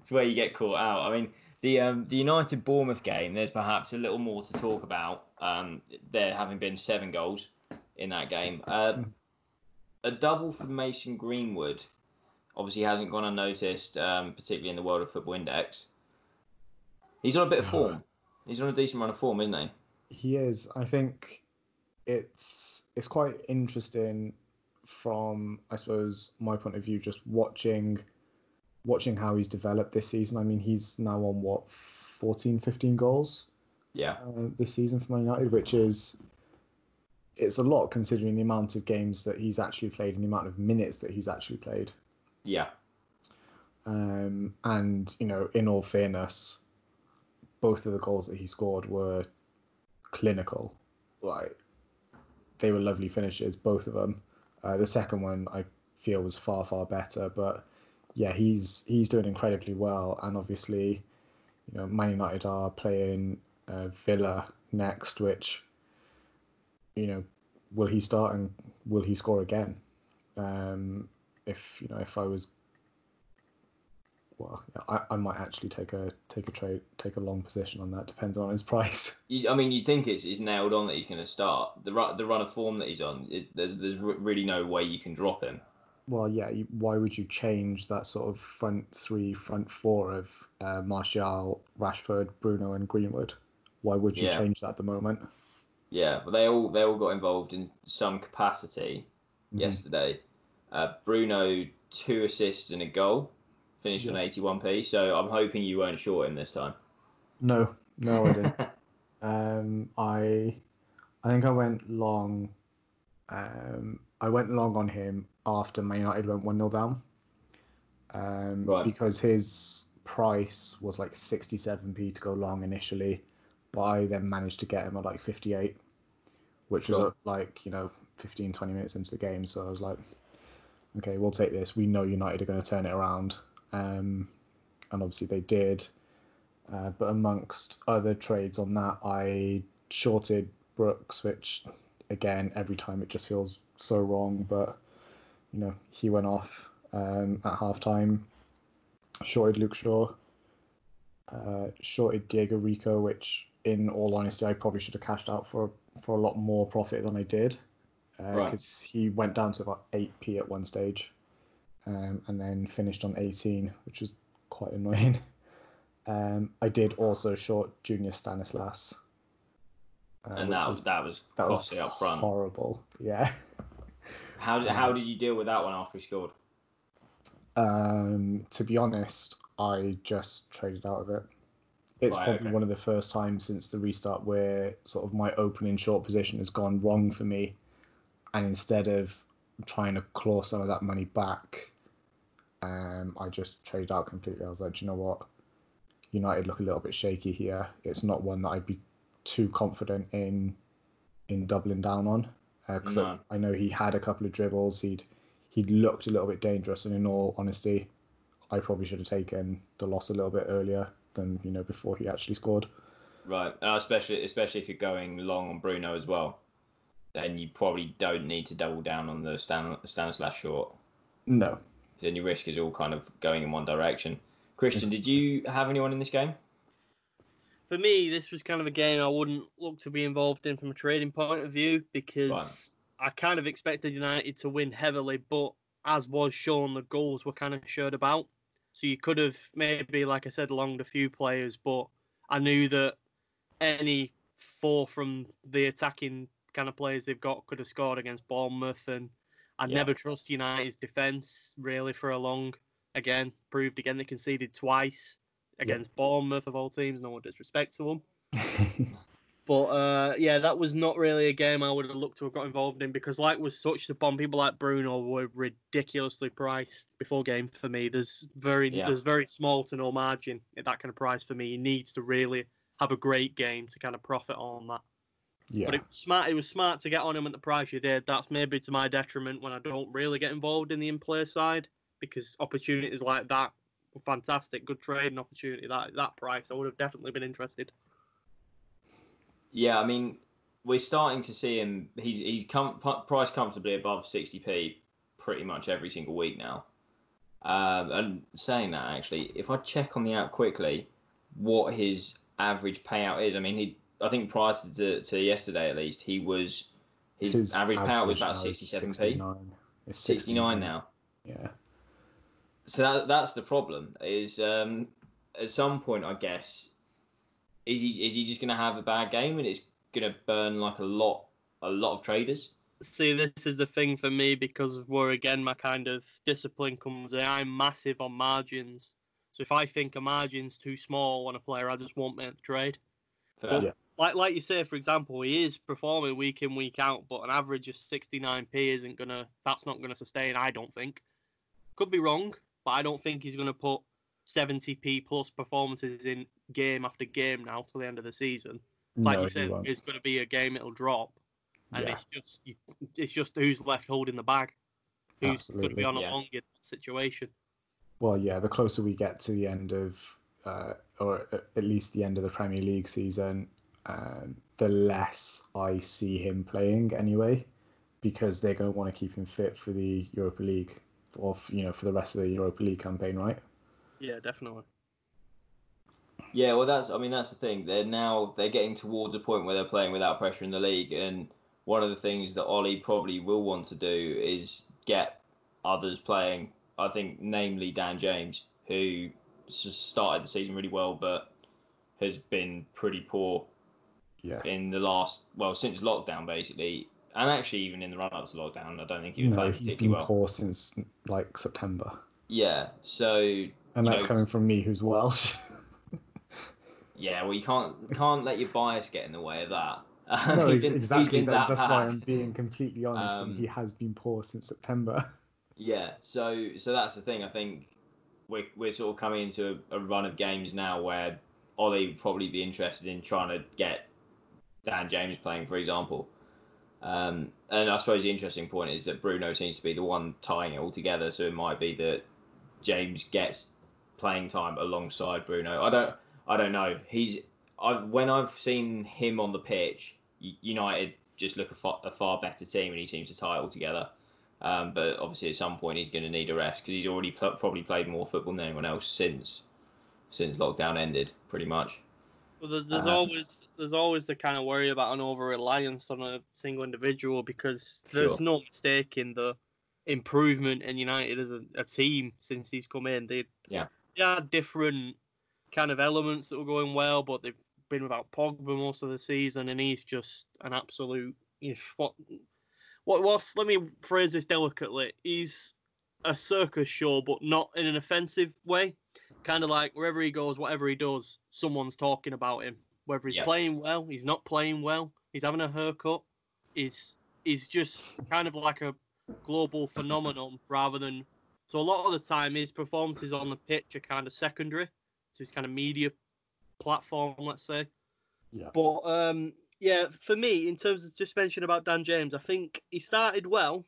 [0.00, 1.02] it's where you get caught out.
[1.02, 1.30] I mean,
[1.64, 3.32] the um, the United Bournemouth game.
[3.32, 5.24] There's perhaps a little more to talk about.
[5.40, 5.80] Um,
[6.12, 7.48] there having been seven goals
[7.96, 8.62] in that game.
[8.66, 8.98] Uh,
[10.04, 11.82] a double from Mason Greenwood
[12.54, 15.86] obviously hasn't gone unnoticed, um, particularly in the World of Football Index.
[17.22, 18.04] He's on a bit of form.
[18.46, 19.70] He's on a decent run of form, isn't he?
[20.10, 20.68] He is.
[20.76, 21.44] I think
[22.06, 24.34] it's it's quite interesting
[24.84, 28.00] from I suppose my point of view, just watching
[28.84, 30.38] watching how he's developed this season.
[30.38, 33.50] I mean, he's now on what 14, 15 goals.
[33.92, 34.16] Yeah.
[34.26, 36.16] uh, this season for Man United, which is
[37.36, 40.46] it's a lot considering the amount of games that he's actually played and the amount
[40.46, 41.92] of minutes that he's actually played.
[42.44, 42.66] Yeah.
[43.86, 46.58] Um, and you know, in all fairness,
[47.60, 49.24] both of the goals that he scored were
[50.02, 50.74] clinical.
[51.22, 51.56] Like
[52.58, 54.20] they were lovely finishes, both of them.
[54.62, 55.64] Uh, the second one I
[55.98, 57.66] feel was far far better, but
[58.14, 61.02] yeah, he's he's doing incredibly well, and obviously,
[61.72, 63.38] you know, Man United are playing
[63.68, 65.62] uh, Villa next, which
[66.94, 67.24] you know,
[67.74, 68.50] will he start and
[68.86, 69.76] will he score again?
[70.36, 71.08] Um,
[71.46, 72.48] if you know, if I was
[74.38, 77.90] well, I, I might actually take a take a trade take a long position on
[77.92, 78.06] that.
[78.06, 79.24] Depends on his price.
[79.28, 81.72] You, I mean, you'd think it's, it's nailed on that he's going to start.
[81.84, 84.82] The run, the run of form that he's on, it, there's there's really no way
[84.82, 85.60] you can drop him.
[86.06, 86.50] Well, yeah.
[86.78, 92.28] Why would you change that sort of front three, front four of uh, Martial, Rashford,
[92.40, 93.32] Bruno, and Greenwood?
[93.82, 94.38] Why would you Yeah.
[94.38, 95.20] change that at the moment?
[95.90, 99.06] Yeah, but they all they all got involved in some capacity
[99.54, 99.60] Mhm.
[99.60, 100.20] yesterday.
[100.72, 103.30] Uh, Bruno two assists and a goal,
[103.82, 104.82] finished on 81p.
[104.82, 106.74] So I'm hoping you won't short him this time.
[107.40, 108.56] No, no, I didn't.
[109.22, 110.56] um, I,
[111.22, 112.48] I think I went long.
[113.28, 117.02] Um, I went long on him after Man United went one 0 down.
[118.12, 118.84] Um, Right.
[118.84, 123.22] because his price was like sixty seven p to go long initially,
[123.72, 125.76] but I then managed to get him at like fifty eight,
[126.68, 127.08] which was Sure.
[127.08, 129.44] uh, like you know 15, 20 minutes into the game.
[129.46, 129.98] So I was like,
[130.98, 131.74] okay, we'll take this.
[131.74, 133.36] We know United are going to turn it around,
[133.72, 134.28] um,
[134.92, 135.86] and obviously they did.
[136.72, 141.64] Uh, but amongst other trades on that, I shorted Brooks, which
[142.10, 144.46] again, every time it just feels so wrong.
[144.48, 144.78] But
[145.54, 148.26] you know, he went off um, at half time.
[149.22, 150.12] Shorted Luke Shaw.
[151.32, 155.70] Uh, shorted Diego Rico, which, in all honesty, I probably should have cashed out for
[156.02, 157.56] for a lot more profit than I did,
[158.18, 158.44] Right.
[158.46, 161.12] because he went down to about eight p at one stage,
[161.86, 164.16] um, and then finished on eighteen, which was
[164.50, 165.18] quite annoying.
[166.06, 168.92] Um, I did also short Junior Stanislas.
[170.30, 172.20] uh, and that was that was that was up front.
[172.20, 172.82] horrible.
[173.00, 173.32] Yeah.
[174.38, 176.30] How did, how did you deal with that one after he scored?
[177.56, 181.22] Um, to be honest, I just traded out of it.
[182.00, 182.52] It's Right, probably okay.
[182.52, 186.38] one of the first times since the restart where sort of my opening short position
[186.38, 187.54] has gone wrong for me,
[188.34, 189.16] and instead of
[189.64, 191.70] trying to claw some of that money back,
[192.62, 194.44] um, I just traded out completely.
[194.44, 195.22] I was like, "Do you know what?
[196.10, 197.66] United look a little bit shaky here.
[197.84, 198.80] It's not one that I'd be
[199.22, 200.56] too confident in
[201.28, 202.28] in doubling down on
[202.66, 203.18] because No.
[203.30, 204.80] I, I know he had a couple of dribbles.
[204.80, 205.04] He'd
[205.48, 207.86] he looked a little bit dangerous, and in all honesty,
[208.50, 211.96] I probably should have taken the loss a little bit earlier than you know before
[211.96, 212.66] he actually scored.
[213.24, 216.40] Right, uh, especially especially if you're going long on Bruno as well,
[217.12, 220.74] then you probably don't need to double down on the Stan, Stanislas short.
[221.26, 221.58] No,
[222.00, 224.20] Then your risk is all kind of going in one direction.
[224.56, 226.34] Christian, did you have anyone in this game?
[227.68, 230.56] For me, this was kind of a game I wouldn't look to be involved in
[230.56, 235.16] from a trading point of view because I kind of expected United to win heavily,
[235.16, 235.54] but
[235.84, 238.28] as was shown, the goals were kind of showed about.
[238.72, 241.88] So you could have maybe, like I said, longed a few players, but
[242.28, 242.96] I knew that
[243.60, 248.88] any four from the attacking kind of players they've got could have scored against Bournemouth,
[248.88, 249.10] and
[249.58, 249.74] I Yeah.
[249.74, 252.54] never trust United's defence really for a long.
[252.94, 255.18] Again, proved again they conceded twice
[255.58, 257.00] against Bournemouth of all teams.
[257.00, 258.02] No disrespect to them.
[259.46, 262.32] But uh, yeah, that was not really a game I would have looked to have
[262.32, 267.22] got involved in because, like was touched upon, people like Bruno were ridiculously priced before
[267.22, 267.90] game for me.
[267.90, 268.86] There's very Yeah.
[268.86, 271.48] there's very small to no margin at that kind of price for me.
[271.50, 272.46] He needs to really
[272.80, 274.80] have a great game to kind of profit on that.
[275.50, 276.30] Yeah, But it was smart.
[276.30, 278.06] It was smart to get on him at the price you did.
[278.06, 281.68] That's maybe to my detriment when I don't really get involved in the in-play side
[282.00, 283.52] because opportunities like that
[284.00, 285.66] fantastic, good trading opportunity.
[285.66, 287.72] That that price, I would have definitely been interested.
[289.52, 290.16] Yeah, I mean,
[290.64, 291.88] we're starting to see him.
[291.96, 294.76] He's he's com- pu- priced comfortably above 60p
[295.18, 296.64] pretty much every single week now.
[297.42, 300.88] Um, and saying that, actually, if I check on the app quickly,
[301.36, 305.76] what his average payout is, I mean, he I think prior to, to yesterday at
[305.76, 306.68] least, he was
[307.20, 309.46] his, average payout was about now 67p,
[309.86, 310.84] It's 69 now.
[311.24, 311.48] Yeah,
[312.66, 313.94] So that that's the problem.
[314.00, 314.88] Is um,
[315.40, 316.70] at some point, I guess,
[317.66, 319.62] is he is he just going to have a bad game and it's
[319.92, 321.26] going to burn like a lot
[321.62, 322.52] a lot of traders?
[322.82, 326.76] See, this is the thing for me because of where again my kind of discipline
[326.76, 327.20] comes in.
[327.24, 328.94] I'm massive on margins.
[329.32, 332.30] So if I think a margin's too small on a player, I just won't make
[332.30, 332.78] the trade.
[333.40, 333.62] Fair.
[333.62, 333.70] Yeah.
[333.98, 337.30] Like like you say, for example, he is performing week in, week out, but an
[337.30, 341.02] average of 69p isn't gonna that's not gonna sustain, I don't think.
[341.76, 342.34] Could be wrong,
[342.64, 343.80] but I don't think he's gonna put
[344.26, 348.60] 70p plus performances in game after game now till the end of the season.
[348.96, 351.10] Like no, you said, it's gonna be a game it'll drop
[351.74, 351.92] and Yeah.
[351.92, 352.40] it's just
[352.96, 354.52] it's just who's left holding the bag,
[355.20, 356.12] who's going to be on a yeah.
[356.12, 357.28] longer situation.
[358.00, 362.04] Well, yeah, the closer we get to the end of, uh, or at least the
[362.04, 363.48] end of the Premier League season,
[363.86, 367.46] um, the less I see him playing anyway,
[368.00, 370.80] because they're going to want to keep him fit for the Europa League,
[371.16, 373.38] or you know, for the rest of the Europa League campaign, right?
[373.98, 374.62] Yeah, definitely.
[376.32, 377.64] Yeah, well, that's I mean that's the thing.
[377.64, 380.92] They're now they're getting towards a point where they're playing without pressure in the league,
[380.92, 381.28] and
[381.64, 385.20] one of the things that Ollie probably will want to do is get
[385.64, 386.52] others playing.
[386.76, 389.10] I think, namely Dan James, who
[389.48, 391.30] started the season really well, but
[392.00, 393.44] has been pretty poor
[394.22, 394.42] Yeah.
[394.44, 398.36] in the last well since lockdown basically, and actually even in the run up to
[398.36, 400.04] lockdown, I don't think he was No, playing he's been well.
[400.06, 401.90] poor since like September,
[402.28, 403.20] Yeah, so
[403.74, 405.34] and that's know- coming from me, who's Welsh.
[406.96, 409.80] yeah, well you can't can't let your bias get in the way of that.
[410.36, 411.20] no, He's been- exactly.
[411.20, 411.84] been That, that that's why.
[411.86, 415.04] I'm being completely honest, and he Um, has been poor since September.
[415.56, 417.22] Yeah, so so that's the thing.
[417.24, 417.66] I think
[418.28, 421.18] we're we're sort of coming into a, a run of games now where
[421.58, 423.88] Ollie would probably be interested in trying to get
[424.64, 426.08] Dan James playing, for example.
[426.84, 430.14] Um, and I suppose the interesting point is that Bruno seems to be the one
[430.20, 431.10] tying it all together.
[431.10, 432.02] So it might be that
[432.62, 433.48] James gets
[433.96, 435.62] playing time alongside Bruno.
[435.62, 435.94] I don't
[436.28, 436.78] I don't know.
[436.86, 437.20] He's
[437.58, 442.20] I when I've seen him on the pitch, United just look a far, a far
[442.20, 443.88] better team, and he seems to tie it all together.
[444.42, 447.12] Um, but obviously, at some point, he's going to need a rest because he's already
[447.12, 449.42] pl- probably played more football than anyone else since
[450.10, 451.80] since lockdown ended, pretty much.
[452.44, 456.02] Well, there's Uh, always there's always the kind of worry about an over reliance on
[456.02, 458.20] a single individual because there's Sure.
[458.20, 459.34] no mistake in the
[459.86, 463.06] improvement in United as a, a team since he's come in.
[463.06, 463.68] They Yeah.
[463.96, 464.98] they had different
[465.52, 467.34] kind of elements that were going well, but they've
[467.70, 471.16] been without Pogba most of the season, and he's just an absolute.
[471.40, 471.94] You know, what
[472.84, 473.34] what was?
[473.36, 474.92] Let me phrase this delicately.
[475.02, 475.54] He's
[476.04, 478.76] a circus show, but not in an offensive way.
[479.22, 482.56] Kind of like wherever he goes, whatever he does, someone's talking about him.
[482.86, 483.24] Whether he's Yeah.
[483.24, 486.02] playing well, he's not playing well, he's having a haircut.
[486.54, 488.74] He's he's just kind of like a
[489.22, 491.06] global phenomenon rather than.
[491.46, 494.66] So a lot of the time, his performances on the pitch are kind of secondary
[494.66, 495.90] to his kind of media
[496.58, 497.66] platform, let's say.
[498.32, 498.50] Yeah.
[498.52, 502.62] But um, yeah, for me, in terms of just mentioning about Dan James, I think
[502.70, 503.64] he started well,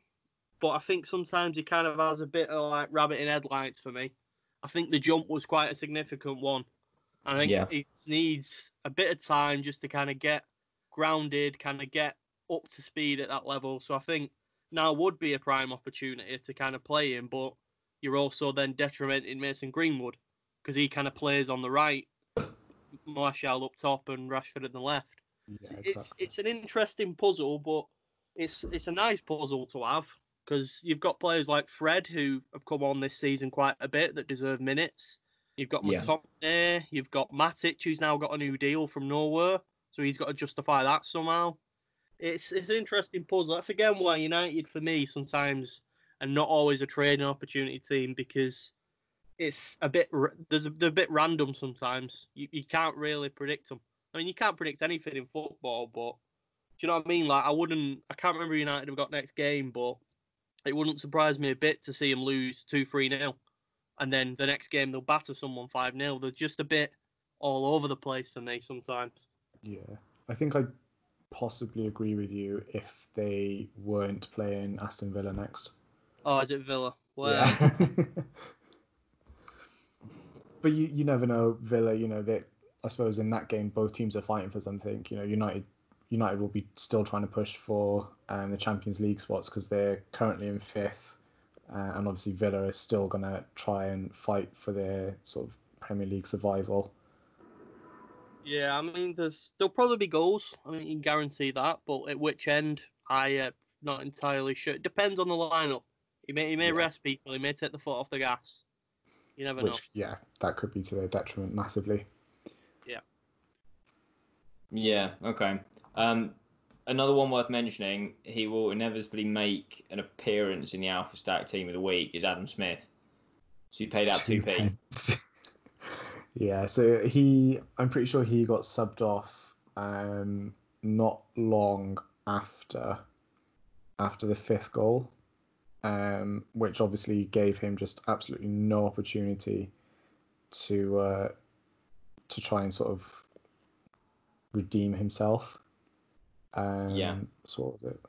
[0.59, 3.79] but I think sometimes he kind of has a bit of like rabbit in headlights
[3.79, 4.15] for me.
[4.63, 6.65] I think the jump was quite a significant one.
[7.25, 7.67] I think Yeah.
[7.69, 10.45] he needs a bit of time just to kind of get
[10.91, 12.17] grounded, kind of get
[12.49, 13.79] up to speed at that level.
[13.79, 14.31] So I think
[14.71, 17.53] now would be a prime opportunity to kind of play him, but
[18.01, 20.17] you're also then detrimenting Mason Greenwood
[20.63, 22.07] because he kind of plays on the right,
[23.05, 25.21] Martial up top, and Rashford at the left.
[25.47, 27.85] Yeah, It's it's an interesting puzzle, but
[28.35, 30.13] it's it's a nice puzzle to have
[30.47, 34.15] because you've got players like Fred who have come on this season quite a bit
[34.15, 35.19] that deserve minutes.
[35.57, 35.99] You've got Yeah.
[35.99, 39.59] McTominay, you've got Matic who's now got a new deal from nowhere,
[39.91, 41.57] so he's got to justify that somehow.
[42.19, 43.55] It's it's an interesting puzzle.
[43.55, 45.81] That's again why United for me sometimes
[46.21, 48.73] are not always a trading opportunity team because
[49.37, 50.09] it's a bit
[50.49, 52.27] there's a, they're a bit random sometimes.
[52.33, 53.79] You you can't really predict them.
[54.13, 56.15] I mean, you can't predict anything in football, but
[56.79, 57.27] do you know what I mean?
[57.27, 57.99] Like, I wouldn't.
[58.09, 59.97] I can't remember United have got next game, but
[60.67, 63.35] it wouldn't surprise me a bit to see them lose two, three nil,
[63.99, 66.91] and then the next game they'll batter someone five 0 They're just a bit
[67.39, 69.25] all over the place for me sometimes.
[69.63, 69.79] Yeah,
[70.29, 70.67] I think I'd
[71.29, 75.71] possibly agree with you if they weren't playing Aston Villa next.
[76.25, 76.93] Oh, is it Villa?
[77.15, 77.69] Well, Yeah.
[80.61, 81.57] but you, you never know.
[81.61, 82.43] Villa, you know, that
[82.83, 85.05] I suppose in that game, both teams are fighting for something.
[85.09, 85.63] You know, United
[86.09, 90.03] United will be still trying to push for um, the Champions League spots because they're
[90.11, 91.17] currently in fifth.
[91.73, 95.53] Uh, and obviously, Villa is still going to try and fight for their sort of
[95.81, 96.91] Premier League survival.
[98.45, 98.77] yeah.
[98.77, 100.55] I mean, there's there'll probably be goals.
[100.65, 103.51] I mean, you can guarantee that, but at which end, I uh,
[103.83, 104.75] not entirely sure.
[104.75, 105.83] It depends on the lineup.
[106.25, 106.71] He may he may Yeah.
[106.71, 107.33] rest people.
[107.33, 108.63] He may take the foot off the gas.
[109.35, 109.73] You never know.
[109.93, 112.05] Yeah, that could be to their detriment massively.
[114.71, 115.11] Yeah.
[115.23, 115.59] Okay.
[115.95, 116.31] Um,
[116.87, 118.13] another one worth mentioning.
[118.23, 122.11] He will inevitably make an appearance in the Alpha Stack team of the week.
[122.13, 122.87] Is Adam Smith.
[123.71, 124.71] So you paid out two p.
[126.33, 130.53] yeah, so he, I'm pretty sure he got subbed off um,
[130.83, 132.97] not long after
[133.99, 135.09] after the fifth goal,
[135.83, 139.71] um, which obviously gave him just absolutely no opportunity
[140.51, 141.27] to uh,
[142.29, 143.23] to try and sort of
[144.53, 145.59] redeem himself.
[146.53, 147.15] Um, Yeah.
[147.45, 147.99] So what was it?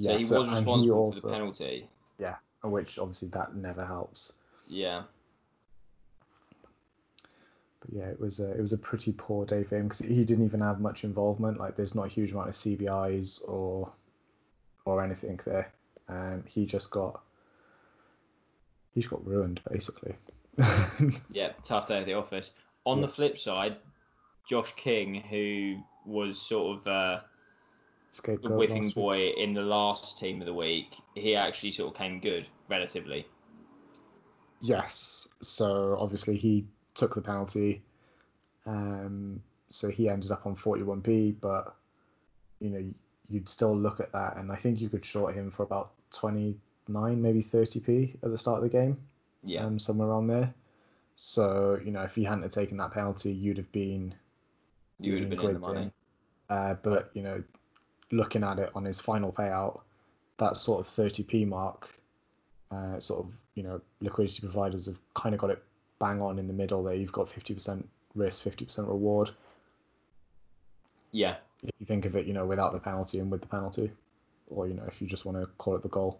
[0.00, 1.88] So he was and responsible for the penalty.
[2.18, 4.32] Yeah, which obviously that never helps.
[4.66, 5.02] Yeah.
[7.80, 10.24] But yeah, it was a, it was a pretty poor day for him because he
[10.24, 11.58] didn't even have much involvement.
[11.58, 13.92] Like, there's not a huge amount of CBIs or
[14.84, 15.72] or anything there.
[16.08, 17.20] Um, he just got
[18.94, 20.14] he just got ruined basically.
[21.30, 21.52] Yeah.
[21.64, 22.52] Tough day at the office.
[22.84, 23.76] On the flip side,
[24.48, 27.20] Josh King, who was sort of uh,
[28.22, 28.94] the whipping week.
[28.94, 33.26] boy in the last team of the week, he actually sort of came good relatively.
[34.60, 35.28] Yes.
[35.40, 37.82] So obviously he took the penalty.
[38.66, 41.74] Um, so he ended up on 41p, but
[42.60, 42.84] you know
[43.28, 47.22] you'd still look at that, and I think you could short him for about 29,
[47.22, 48.98] maybe 30p at the start of the game.
[49.44, 49.64] Yeah.
[49.64, 50.54] um, somewhere around there.
[51.16, 54.14] So you know, if he hadn't taken that penalty, you'd have been
[55.02, 55.90] you would have been in the money.
[56.48, 57.42] Uh, but you know,
[58.10, 59.80] looking at it on his final payout,
[60.38, 61.88] that sort of thirty p mark,
[62.70, 65.62] uh, sort of you know, liquidity providers have kind of got it
[65.98, 66.94] bang on in the middle there.
[66.94, 69.30] You've got fifty percent risk, fifty percent reward.
[71.12, 71.36] Yeah.
[71.62, 73.92] If you think of it, you know, without the penalty and with the penalty,
[74.48, 76.18] or you know, if you just want to call it the goal.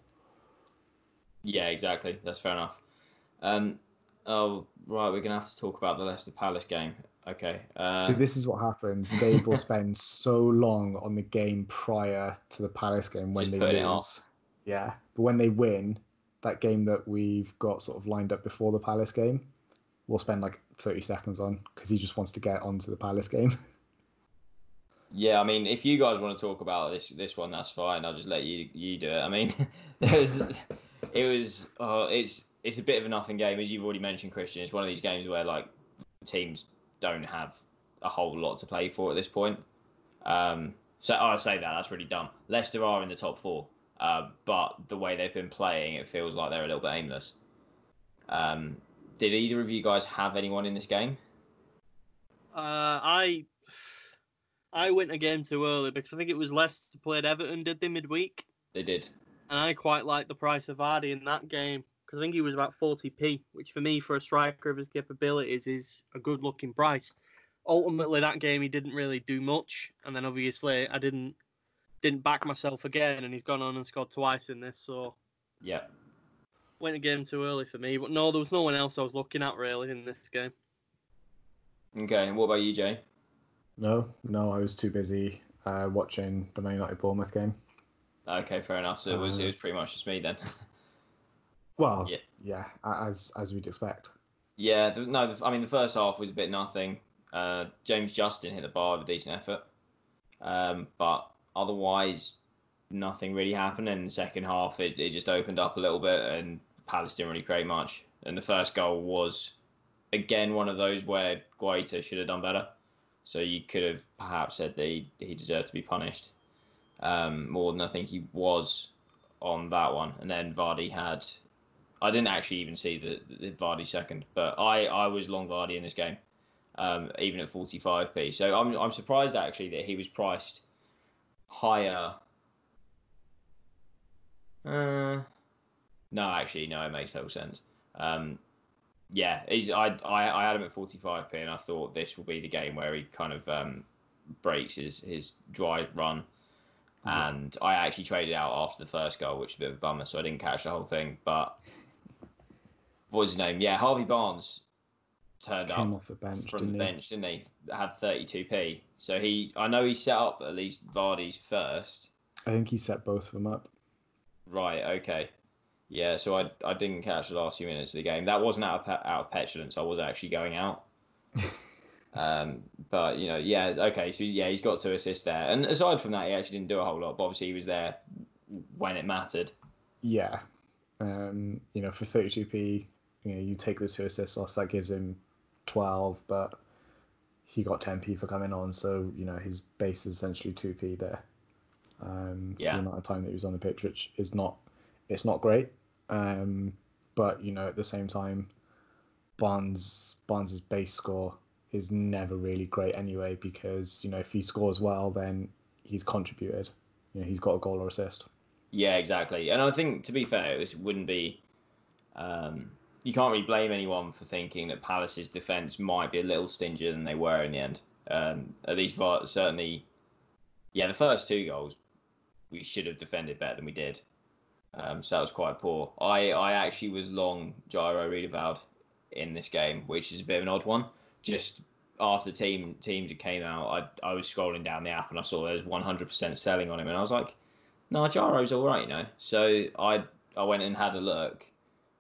[1.43, 2.19] Yeah, exactly.
[2.23, 2.83] That's fair enough.
[3.43, 3.79] Um,
[4.27, 5.11] oh, right.
[5.11, 6.95] We're gonna have to talk about the Leicester Palace game.
[7.27, 7.61] Okay.
[7.77, 9.11] Uh, So this is what happens.
[9.21, 13.59] Dave will spend so long on the game prior to the Palace game when Just
[13.59, 14.23] they lose.
[14.65, 15.99] Yeah, but when they win,
[16.43, 19.41] that game that we've got sort of lined up before the Palace game,
[20.09, 23.29] we'll spend like thirty seconds on because he just wants to get onto the Palace
[23.29, 23.57] game.
[25.13, 28.05] yeah, I mean, if you guys want to talk about this this one, that's fine.
[28.05, 29.21] I'll just let you you do it.
[29.21, 29.55] I mean,
[30.01, 30.43] there was
[31.13, 34.33] it was uh, it's it's a bit of a nothing game as you've already mentioned,
[34.33, 34.63] Christian.
[34.63, 35.69] It's one of these games where like
[36.25, 36.67] teams
[37.03, 37.59] don't have
[38.01, 39.59] a whole lot to play for at this point.
[40.25, 42.29] Um, so I say that that's really dumb.
[42.49, 43.67] Leicester are in the top four,
[44.01, 47.35] uh, but the way they've been playing, it feels like they're a little bit aimless.
[48.29, 48.77] Um,
[49.19, 51.19] did either of you guys have anyone in this game?
[52.55, 53.47] Uh, I
[54.73, 57.81] I went a game too early because I think it was Leicester played Everton, did
[57.81, 58.47] they midweek?
[58.75, 59.09] They did.
[59.51, 62.43] And I quite liked the price of Vardy in that game because I think he
[62.43, 66.43] was about 40p, which for me, for a striker of his capabilities, is a good
[66.43, 67.15] looking price.
[67.67, 71.35] Ultimately, that game he didn't really do much, and then obviously I didn't
[72.03, 75.15] didn't back myself again, and he's gone on and scored twice in this, so
[75.63, 75.83] Yeah.
[76.81, 77.97] went a game too early for me.
[77.97, 80.53] But no, there was no one else I was looking at really in this game.
[81.97, 82.27] Okay.
[82.29, 83.01] And what about you, Jay?
[83.79, 87.55] no, no, I was too busy uh, watching the Man United Bournemouth game.
[88.29, 89.01] Okay, fair enough.
[89.01, 90.37] So it was it Uh, was pretty much just me then.
[91.79, 92.19] Well, Yeah.
[92.43, 94.11] yeah, as as we'd expect.
[94.57, 97.01] yeah, the, no, the, I mean the first half was a bit nothing.
[97.33, 99.63] Uh, James Justin hit the bar with a decent effort,
[100.43, 102.35] um, but otherwise
[102.91, 103.89] nothing really happened.
[103.89, 107.15] And in the second half, it, it just opened up a little bit, and Palace
[107.15, 108.05] didn't really create much.
[108.25, 109.53] And the first goal was
[110.13, 112.69] again one of those where Guaita should have done better.
[113.25, 116.31] So you could have perhaps said that he, he deserved to be punished
[117.01, 118.91] um, more than I think he was
[119.41, 120.13] on that one.
[120.21, 121.25] And then Vardy had
[122.03, 125.77] I didn't actually even see the, the Vardy second, but I, I was long Vardy
[125.77, 126.19] in this game.
[126.79, 128.35] um, even at 45p.
[128.35, 130.63] So I'm I'm surprised actually that he was priced
[131.49, 132.15] higher.
[134.65, 135.21] Uh,
[136.13, 137.63] no, actually, no, it makes total sense.
[137.97, 138.39] Um,
[139.11, 142.41] yeah, he's, I, I I had him at 45p, and I thought this will be
[142.41, 143.85] the game where he kind of um,
[144.43, 146.25] breaks his his dry run.
[147.05, 149.81] And I actually traded out after the first goal, which is a bit of a
[149.81, 151.19] bummer, so I didn't catch the whole thing.
[151.25, 151.59] But
[153.13, 153.61] what was his name?
[153.61, 154.63] Yeah, Harvey Barnes
[155.45, 156.91] turned Came up off the bench, from didn't the he?
[156.93, 157.45] bench, didn't he?
[157.71, 158.81] Had 32p.
[158.97, 162.09] So he, I know he set up at least Vardy's first.
[162.47, 163.69] I think he set both of them up.
[164.47, 164.83] Right.
[165.01, 165.29] Okay.
[165.91, 166.17] Yeah.
[166.17, 168.25] So I, I didn't catch the last few minutes of the game.
[168.25, 169.77] That wasn't out of pe- out of petulance.
[169.77, 170.85] I was actually going out.
[172.15, 172.63] um.
[172.91, 173.75] But you know, yeah.
[173.77, 174.11] Okay.
[174.11, 175.51] So yeah, he's got two assists there.
[175.51, 177.19] And aside from that, he actually didn't do a whole lot.
[177.19, 177.97] But obviously, he was there
[178.79, 179.53] when it mattered.
[180.01, 180.39] Yeah.
[181.01, 182.87] Um, you know, for 32p,
[183.25, 185.17] you know, you take the two assists off, that gives him
[185.67, 186.59] 12, but
[187.47, 191.23] he got 10p for coming on, so, you know, his base is essentially 2p there.
[192.01, 192.75] Um, for Yeah.
[192.75, 194.57] the amount of time that he was on the pitch, which is not,
[195.09, 195.69] it's not great.
[196.09, 196.73] Um,
[197.15, 198.49] but, you know, at the same time,
[199.37, 201.35] Barnes, Barnes's base score
[201.73, 205.49] is never really great anyway, because, you know, if he scores well, then
[205.85, 206.69] he's contributed.
[207.15, 208.27] You know, he's got a goal or assist.
[208.71, 209.51] Yeah, exactly.
[209.51, 211.41] And I think, to be fair, this wouldn't be.
[212.17, 212.71] Um,
[213.03, 216.93] you can't really blame anyone for thinking that Palace's defence might be a little stingier
[216.93, 217.81] than they were in the end.
[218.11, 219.85] Um, at least, for, certainly,
[220.73, 221.77] yeah, the first two goals
[222.51, 224.01] we should have defended better than we did.
[224.75, 225.93] Um, so that was quite poor.
[226.01, 228.61] I, I actually was long Jairo Riedewald
[229.13, 230.87] in this game, which is a bit of an odd one.
[231.23, 231.63] Just
[232.01, 235.45] after team teams came out, I, I was scrolling down the app and I saw
[235.45, 237.35] there was 100% selling on him, and I was like,
[237.91, 239.05] no, Jairo's all right, you know.
[239.19, 240.05] So I
[240.37, 241.47] I went and had a look.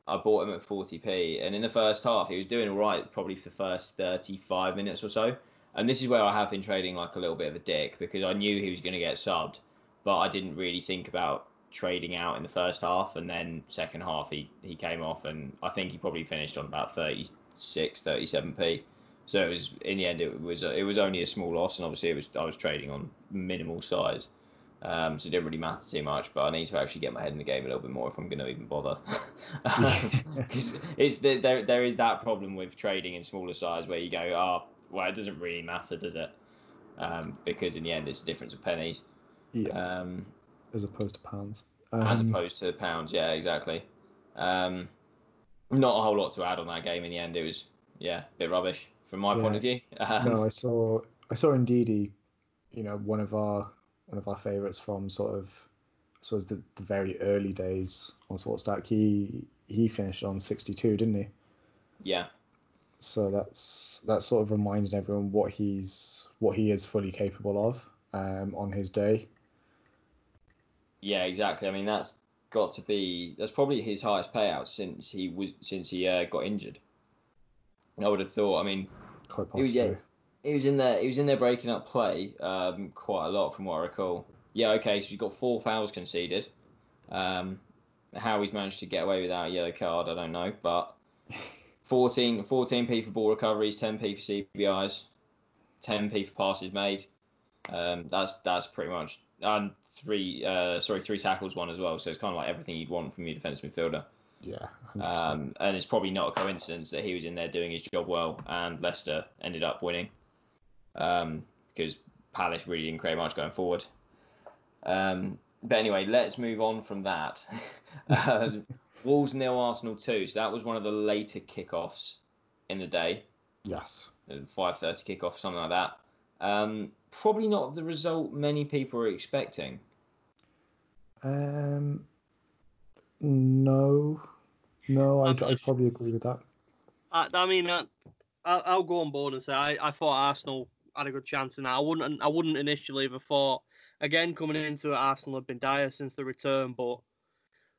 [0.09, 3.11] I bought him at 40p, and in the first half, he was doing all right,
[3.13, 5.37] probably for the first 35 minutes or so.
[5.75, 7.99] And this is where I have been trading like a little bit of a dick
[7.99, 9.61] because I knew he was going to get subbed,
[10.05, 13.17] but I didn't really think about trading out in the first half.
[13.17, 16.67] And then second half, he he came off, and I think he probably finished on
[16.67, 18.83] about 36, 37p.
[19.27, 21.87] So it was in the end, it was it was only a small loss, and
[21.87, 24.29] obviously it was I was trading on minimal size.
[24.85, 27.23] Um, so it didn't really matter too much, but I need to actually get my
[27.23, 28.99] head in the game a little bit more if I'm going to even bother.
[30.37, 34.11] Because it's the, there there is that problem with trading in smaller size where you
[34.11, 36.31] go, oh, well, it doesn't really matter, does it?
[36.99, 39.03] Um, because in the end, it's a difference of pennies,
[39.53, 40.27] Yeah, um,
[40.75, 41.65] as opposed to pounds.
[41.93, 43.13] as Um, opposed to pounds.
[43.13, 43.85] Yeah, exactly.
[44.37, 44.89] Um,
[45.71, 47.37] not a whole lot to add on that game in the end.
[47.37, 47.69] It was
[47.99, 49.81] yeah, a bit rubbish from my point of view.
[50.01, 52.11] Um, no, I saw I saw Ndidi,
[52.73, 53.71] you know, one of our
[54.13, 55.69] one of our favourites from sort of
[56.17, 58.87] I suppose the, the very early days on SportStack.
[58.87, 61.29] He he finished on sixty two, didn't he?
[62.05, 62.27] yeah,
[62.99, 67.89] So that's that's sort of reminding everyone what he's what he is fully capable of
[68.13, 69.29] um, on his day.
[71.01, 71.67] Yeah, exactly.
[71.67, 72.15] I mean, that's
[72.51, 76.45] got to be that's probably his highest payout since he was since he uh, got
[76.45, 76.79] injured.
[78.03, 78.61] I would have thought.
[78.61, 78.89] I mean,
[79.29, 79.95] Quite He was- yeah.
[80.43, 81.01] He was in there.
[81.01, 84.27] He was in there breaking up play um, quite a lot, from what I recall.
[84.55, 85.01] Yeah, okay.
[85.01, 86.49] So he's got four fouls conceded.
[87.11, 87.61] Um,
[88.17, 90.53] how he's managed to get away without a yellow card, I don't know.
[90.63, 90.95] But
[91.83, 95.05] 14 14p for ball recoveries, 10p for CBIs,
[95.85, 97.07] 10p for passes made.
[97.69, 101.99] Um, that's that's pretty much and three uh, sorry three tackles one as well.
[101.99, 104.05] So it's kind of like everything you'd want from your defensive midfielder.
[104.41, 104.67] Yeah,
[105.01, 108.09] Um, and it's probably not a coincidence that he was in there doing his job
[108.09, 110.09] well, and Leicester ended up winning
[110.97, 111.43] um,
[111.75, 111.99] because
[112.33, 113.85] Palace really didn't create much going forward.
[114.85, 117.47] Um, but anyway, let's move on from that.
[118.27, 118.67] um,
[119.05, 120.27] Wolves nil Arsenal two.
[120.27, 122.17] So that was one of the later kickoffs
[122.69, 123.25] in the day,
[123.65, 124.11] yes.
[124.47, 125.99] five thirty kickoff, something like that.
[126.41, 129.79] Um, probably not the result many people were expecting.
[131.23, 132.05] Um,
[133.21, 134.21] no,
[134.89, 136.41] no, I'd, I'm- probably agree with that.
[137.13, 137.83] I, I mean, I,
[138.45, 140.67] I'll, I'll go on board and say I, I thought Arsenal
[140.97, 141.71] had a good chance in that.
[141.71, 143.63] I wouldn't I wouldn't initially have thought
[144.01, 146.99] again coming into it Arsenal have been dire since the return, but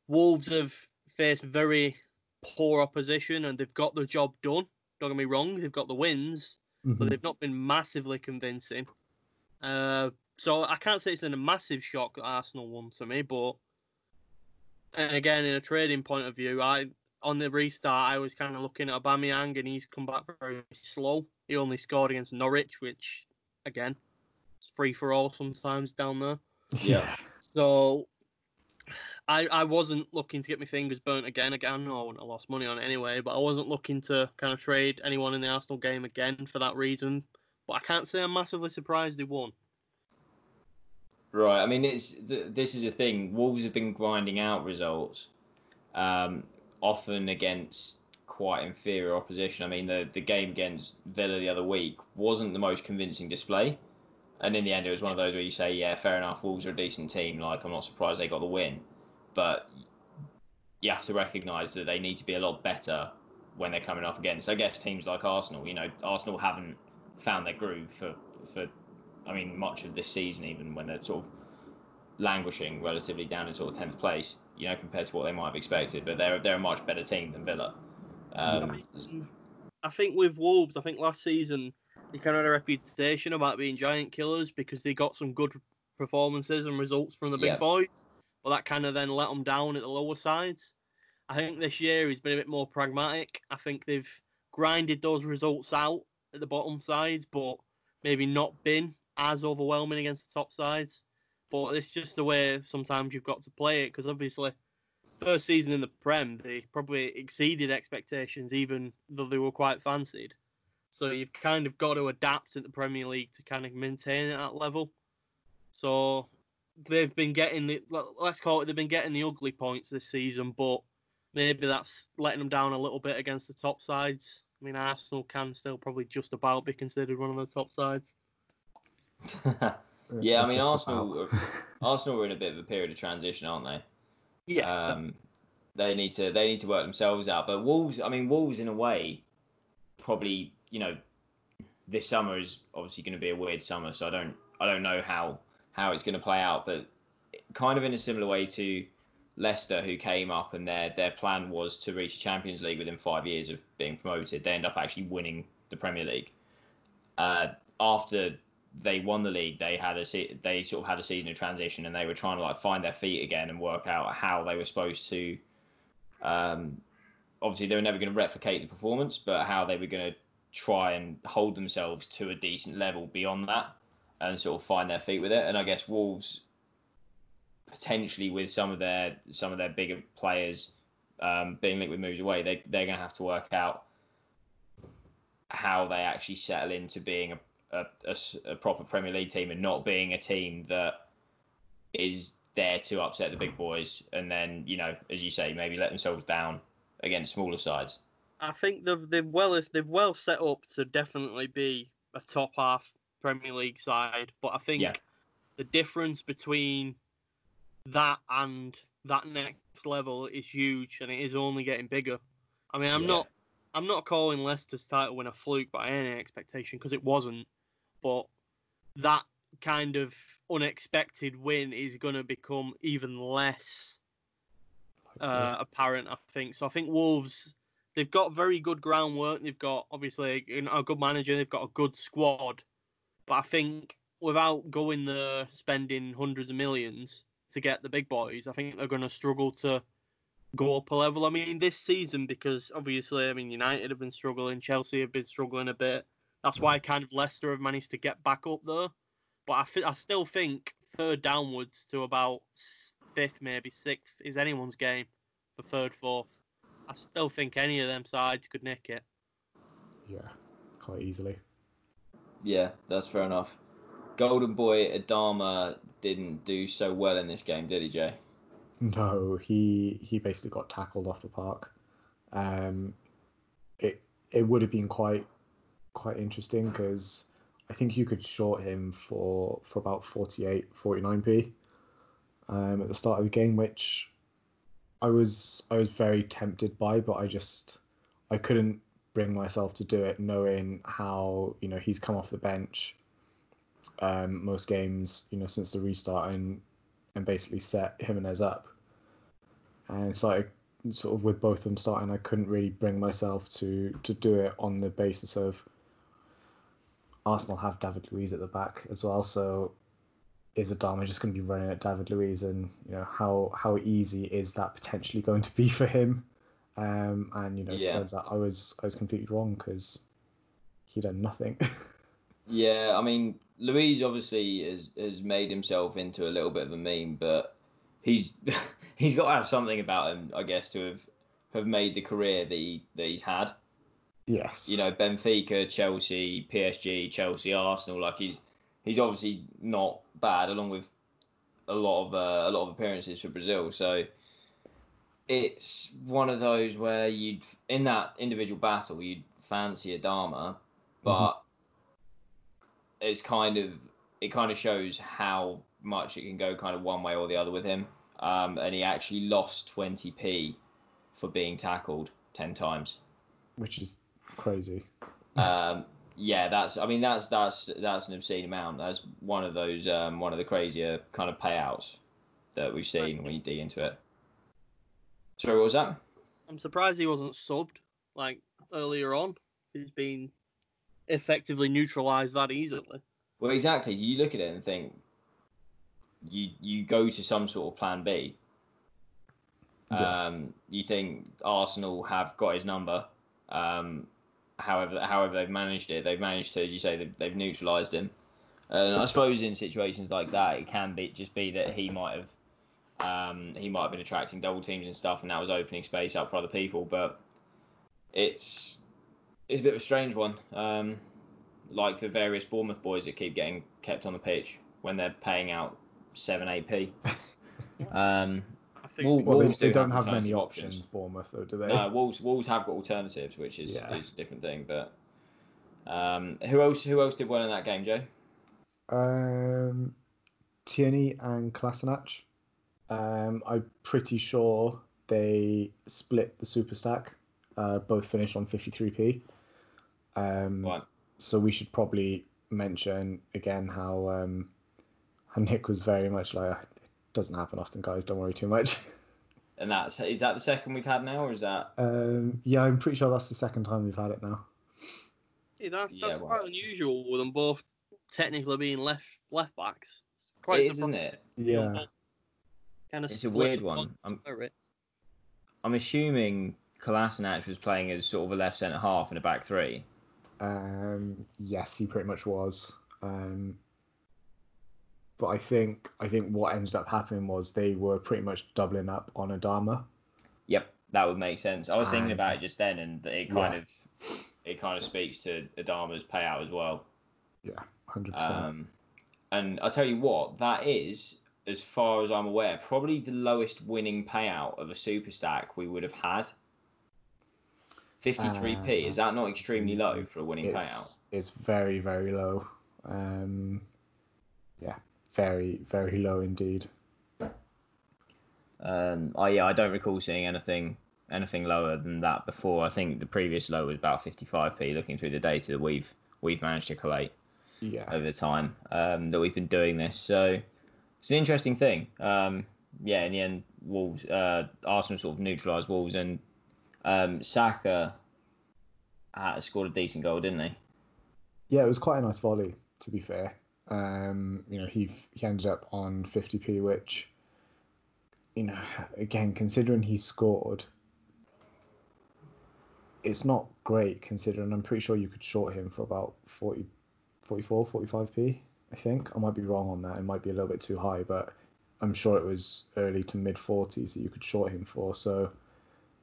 [0.07, 0.73] Wolves have
[1.07, 1.95] faced very
[2.43, 4.65] poor opposition and they've got the job done.
[4.99, 7.09] Don't get me wrong, they've got the wins, but Mhm.
[7.09, 8.85] they've not been massively convincing.
[9.61, 13.21] Uh, so I can't say it's in a massive shock that Arsenal won to me,
[13.21, 13.53] but
[14.95, 16.85] and again, in a trading point of view, I
[17.23, 20.63] on the restart I was kind of looking at Aubameyang and he's come back very
[20.71, 21.25] slow.
[21.47, 23.25] He only scored against Norwich, which
[23.65, 23.95] again,
[24.59, 26.39] it's free for all sometimes down there.
[26.81, 27.15] Yeah.
[27.39, 28.07] So
[29.27, 31.53] I, I wasn't looking to get my fingers burnt again.
[31.53, 34.01] Again, I know I wouldn't have lost money on it anyway, but I wasn't looking
[34.01, 37.23] to kind of trade anyone in the Arsenal game again for that reason.
[37.67, 39.51] But I can't say I'm massively surprised they won.
[41.31, 41.61] Right.
[41.61, 43.33] I mean, it's th- this is a thing.
[43.33, 45.27] Wolves have been grinding out results,
[45.95, 46.43] um,
[46.83, 49.65] often against quite inferior opposition.
[49.65, 53.79] I mean, the the game against Villa the other week wasn't the most convincing display,
[54.41, 56.43] and in the end, it was one of those where you say, "Yeah, fair enough.
[56.43, 57.39] Wolves are a decent team.
[57.39, 58.79] Like, I'm not surprised they got the win."
[59.33, 59.69] but
[60.81, 63.09] you have to recognise that they need to be a lot better
[63.57, 65.65] when they're coming up against, I guess, teams like Arsenal.
[65.67, 66.75] You know, Arsenal haven't
[67.19, 68.13] found their groove for,
[68.53, 68.67] for
[69.25, 71.31] I mean, much of this season, even when they're sort of
[72.17, 75.47] languishing relatively down in sort of 10th place, you know, compared to what they might
[75.47, 76.05] have expected.
[76.05, 77.75] But they're, they're a much better team than Villa.
[78.35, 78.77] Um,
[79.83, 81.73] I think with Wolves, I think last season
[82.11, 85.53] they kind of had a reputation about being giant killers because they got some good
[85.97, 87.87] performances and results from the big boys
[88.43, 90.73] but that kind of then let them down at the lower sides.
[91.29, 93.41] I think this year he's been a bit more pragmatic.
[93.49, 94.09] I think they've
[94.51, 96.01] grinded those results out
[96.33, 97.55] at the bottom sides, but
[98.03, 101.03] maybe not been as overwhelming against the top sides.
[101.53, 104.53] But it's just the way sometimes you've got to play it because obviously,
[105.19, 110.33] first season in the Prem, they probably exceeded expectations, even though they were quite fancied.
[110.89, 114.31] So you've kind of got to adapt at the Premier League to kind of maintain
[114.31, 114.89] at that level.
[115.73, 116.27] So
[116.89, 117.83] they've been getting the
[118.19, 120.81] let's call it they've been getting the ugly points this season, but
[121.35, 124.41] maybe that's letting them down a little bit against the top sides.
[124.59, 128.15] I mean, Arsenal can still probably just about be considered one of the top sides.
[130.21, 131.29] yeah, I mean, Arsenal
[131.81, 133.83] Arsenal are in a bit of a period of transition, aren't they?
[134.47, 134.77] Yes.
[134.77, 135.13] Um,
[135.75, 137.47] they need to they need to work themselves out.
[137.47, 139.23] But Wolves, I mean, Wolves in a way,
[139.97, 140.97] probably you know,
[141.87, 144.83] this summer is obviously going to be a weird summer, so I don't I don't
[144.83, 145.39] know how
[145.71, 146.65] how it's going to play out.
[146.65, 146.85] But
[147.53, 148.85] kind of in a similar way to
[149.37, 153.25] Leicester, who came up and their their plan was to reach Champions League within five
[153.25, 154.43] years of being promoted.
[154.43, 156.31] They end up actually winning the Premier League.
[157.17, 157.47] Uh,
[157.79, 158.35] after
[158.81, 161.35] they won the league, they had a se- they sort of had a season of
[161.37, 164.43] transition, and they were trying to like find their feet again and work out how
[164.43, 165.37] they were supposed to.
[166.21, 166.81] Um,
[167.41, 170.17] obviously, they were never going to replicate the performance, but how they were going to
[170.51, 173.75] try and hold themselves to a decent level beyond that
[174.21, 175.45] and sort of find their feet with it.
[175.45, 176.41] And I guess Wolves
[177.73, 180.71] potentially with some of their some of their bigger players
[181.21, 183.83] um, being linked with moves away, they they're going to have to work out
[185.49, 187.39] how they actually settle into being a,
[187.73, 188.15] a, a,
[188.51, 191.07] a, proper Premier League team and not being a team that
[191.93, 195.75] is there to upset the big boys and then you know as you say maybe
[195.75, 196.59] let themselves down
[197.01, 197.99] against smaller sides.
[198.39, 202.91] I think they've they've well they've well set up to definitely be a top half
[203.21, 204.93] Premier League side, but I think yeah.
[205.57, 206.95] the difference between
[207.87, 212.19] that and that next level is huge, and it is only getting bigger.
[212.73, 213.07] I mean, I'm yeah.
[213.07, 213.27] not,
[213.73, 217.47] I'm not calling Leicester's title win a fluke by any expectation because it wasn't,
[218.03, 218.27] but
[218.97, 219.23] that
[219.61, 220.13] kind of
[220.51, 223.97] unexpected win is going to become even less
[225.19, 226.55] uh, apparent, I think.
[226.55, 227.55] So I think Wolves,
[227.95, 229.41] they've got very good groundwork.
[229.41, 231.35] They've got obviously a good manager.
[231.35, 232.61] They've got a good squad.
[233.25, 238.47] But I think without going there spending hundreds of millions to get the big boys,
[238.47, 239.81] I think they're going to struggle to
[240.55, 241.25] go up a level.
[241.25, 245.23] I mean, this season, because obviously, I mean, United have been struggling, Chelsea have been
[245.23, 246.05] struggling a bit.
[246.43, 248.87] That's why kind of Leicester have managed to get back up there.
[249.45, 252.41] But I, th- I still think third downwards to about
[253.15, 255.05] fifth, maybe sixth, is anyone's game
[255.55, 256.27] for third, fourth.
[256.87, 259.03] I still think any of them sides could nick it.
[260.07, 260.27] Yeah,
[260.79, 261.37] quite easily.
[262.43, 263.57] Yeah, that's fair enough.
[264.17, 268.13] Golden Boy Adama didn't do so well in this game, did he, Jay?
[268.81, 271.73] No, he he basically got tackled off the park.
[272.33, 272.93] Um,
[273.79, 275.25] it it would have been quite
[275.93, 277.25] quite interesting because
[277.69, 281.51] I think you could short him for for about 48, 49p
[282.49, 284.11] um, at the start of the game, which
[285.01, 287.79] I was I was very tempted by, but I just
[288.31, 288.79] I couldn't
[289.13, 292.95] bring myself to do it, knowing how you know he's come off the bench
[293.99, 296.61] um, most games, you know, since the restart, and
[297.15, 298.67] and basically set Jimenez up.
[299.87, 300.43] And so I
[300.91, 304.35] sort of with both of them starting, I couldn't really bring myself to to do
[304.35, 305.63] it on the basis of
[307.25, 309.71] Arsenal have David Luiz at the back as well, so
[310.55, 313.77] is Adama just going to be running at David Luiz, and you know how how
[313.77, 316.23] easy is that potentially going to be for him?
[316.77, 317.91] Um, and you know, yeah.
[317.91, 320.01] turns out I was I was completely wrong because
[320.85, 321.57] he done nothing.
[322.47, 326.77] yeah, I mean, Luiz obviously has has made himself into a little bit of a
[326.77, 327.55] meme, but
[328.01, 328.33] he's
[328.95, 331.01] he's got to have something about him, I guess, to have
[331.53, 333.51] have made the career that he that he's had.
[334.25, 334.69] Yes.
[334.69, 338.01] You know, Benfica, Chelsea, PSG, Chelsea, Arsenal.
[338.01, 338.39] Like he's
[338.83, 340.89] he's obviously not bad, along with
[341.67, 343.71] a lot of uh, a lot of appearances for Brazil.
[343.71, 344.03] So
[345.27, 350.55] it's one of those where you'd in that individual battle you'd fancy Adama,
[351.03, 351.41] but
[353.01, 353.73] it's kind of
[354.21, 357.35] it kind of shows how much it can go kind of one way or the
[357.35, 357.85] other with him.
[358.19, 360.55] Um, and he actually lost 20p
[361.13, 362.99] for being tackled 10 times.
[363.57, 363.97] which is
[364.35, 364.83] crazy.
[365.35, 366.77] Um, yeah, that's.
[366.77, 368.77] I mean, that's that's that's an obscene amount.
[368.77, 371.97] That's one of those um, one of the crazier kind of payouts
[372.55, 373.97] that we've seen when you dig into it.
[375.37, 375.95] Sorry, what was that?
[376.49, 377.77] I'm surprised he wasn't subbed
[378.15, 378.39] like
[378.71, 379.35] earlier on.
[379.73, 380.29] He's been
[381.07, 383.01] effectively neutralised that easily.
[383.39, 383.93] Well, exactly.
[383.93, 384.93] You look at it and think
[386.29, 388.35] you you go to some sort of plan B.
[389.91, 389.97] Yeah.
[389.97, 393.05] Um, you think Arsenal have got his number.
[393.49, 394.07] Um,
[394.59, 398.09] however, however they've managed it, they've managed to, as you say, they've, they've neutralised him.
[398.69, 402.15] And I suppose in situations like that, it can be just be that he might
[402.15, 402.29] have
[402.99, 406.15] um, he might have been attracting double teams and stuff, and that was opening space
[406.15, 406.85] up for other people.
[406.85, 407.19] But
[408.13, 408.77] it's
[409.49, 410.35] it's a bit of a strange one.
[410.53, 410.95] Um,
[411.69, 415.51] like the various Bournemouth boys that keep getting kept on the pitch when they're paying
[415.51, 415.77] out
[416.13, 416.91] seven, eight p.
[417.91, 418.43] Um,
[418.95, 420.85] think Well, Well, they, Wolves they do don't have have many options, options.
[420.87, 421.67] Bournemouth, though, do they?
[421.67, 423.93] no, Wolves Wolves have got alternatives, which is Yeah.
[423.95, 424.65] is a different thing.
[424.67, 424.93] But
[425.87, 428.01] um, who else who else did well in that game, Joe?
[428.89, 429.93] Um,
[430.65, 432.21] Tierney and Kolasinac.
[432.89, 437.13] Um, I'm pretty sure they split the super stack.
[437.57, 439.21] Uh, both finished on 53p.
[440.15, 440.81] Um, Right.
[441.17, 444.49] So we should probably mention again how um,
[445.27, 446.57] how Nick was very much like
[447.13, 448.03] doesn't happen often, guys.
[448.03, 448.77] Don't worry too much.
[449.59, 452.77] And that's is that the second we've had now, or is that Um, yeah, I'm
[452.79, 454.43] pretty sure that's the second time we've had it now.
[455.59, 457.63] yeah, that's, Yeah, that's well- quite unusual with them both
[458.11, 460.01] technically being left left backs.
[460.17, 461.23] It's quite it is, isn't it?
[461.37, 461.85] Yeah,
[462.91, 463.95] Kind of It's a weird one.
[464.03, 464.19] I'm
[465.63, 469.45] I'm assuming Kolasinac was playing as sort of a left centre half in a back
[469.45, 469.83] three.
[470.41, 472.73] Um, yes, he pretty much was.
[473.03, 473.55] Um,
[475.23, 478.89] but I think I think what ended up happening was they were pretty much doubling
[478.89, 479.85] up on Adama.
[480.47, 481.69] Yep, that would make sense.
[481.69, 483.59] I was thinking Um, about it just then, and it kind yeah.
[483.61, 486.83] of it kind of speaks to Adama's payout as well.
[487.41, 487.53] Yeah,
[487.87, 488.35] hundred percent.
[488.37, 488.67] Um,
[489.31, 493.65] and I tell you what, that is, as far as I'm aware, probably the lowest
[493.65, 496.27] winning payout of a super stack we would have had.
[498.03, 500.57] 53p, Uh, is that not extremely low for a winning payout?
[500.81, 502.45] It's it's very very low.
[502.83, 503.61] Um,
[504.61, 504.75] yeah,
[505.13, 506.65] very very low indeed.
[508.59, 510.77] Um, oh yeah, I don't recall seeing anything
[511.11, 512.65] anything lower than that before.
[512.65, 514.73] I think the previous low was about 55p.
[514.73, 517.11] Looking through the data that we've we've managed to collate
[517.59, 520.39] Yeah, over time um, that we've been doing this, so
[520.99, 521.87] it's an interesting thing.
[521.99, 522.45] Um,
[522.83, 526.19] yeah, in the end, Wolves, uh, Arsenal sort of neutralised Wolves, and
[526.85, 527.93] um, Saka
[529.13, 530.55] uh, scored a decent goal, didn't he?
[531.49, 532.55] yeah, it was quite a nice volley.
[532.79, 533.35] To be fair,
[533.69, 537.09] um, you know he he ended up on 50p, which
[538.35, 538.59] you know
[538.97, 540.65] again considering he scored,
[543.03, 546.65] it's not great considering I'm pretty sure you could short him for about 40,
[547.21, 548.39] 44, 45p.
[548.71, 549.97] I think I might be wrong on that.
[549.97, 551.33] It might be a little bit too high, but
[551.81, 554.95] I'm sure it was early to mid 40s that you could short him for.
[554.95, 555.31] So,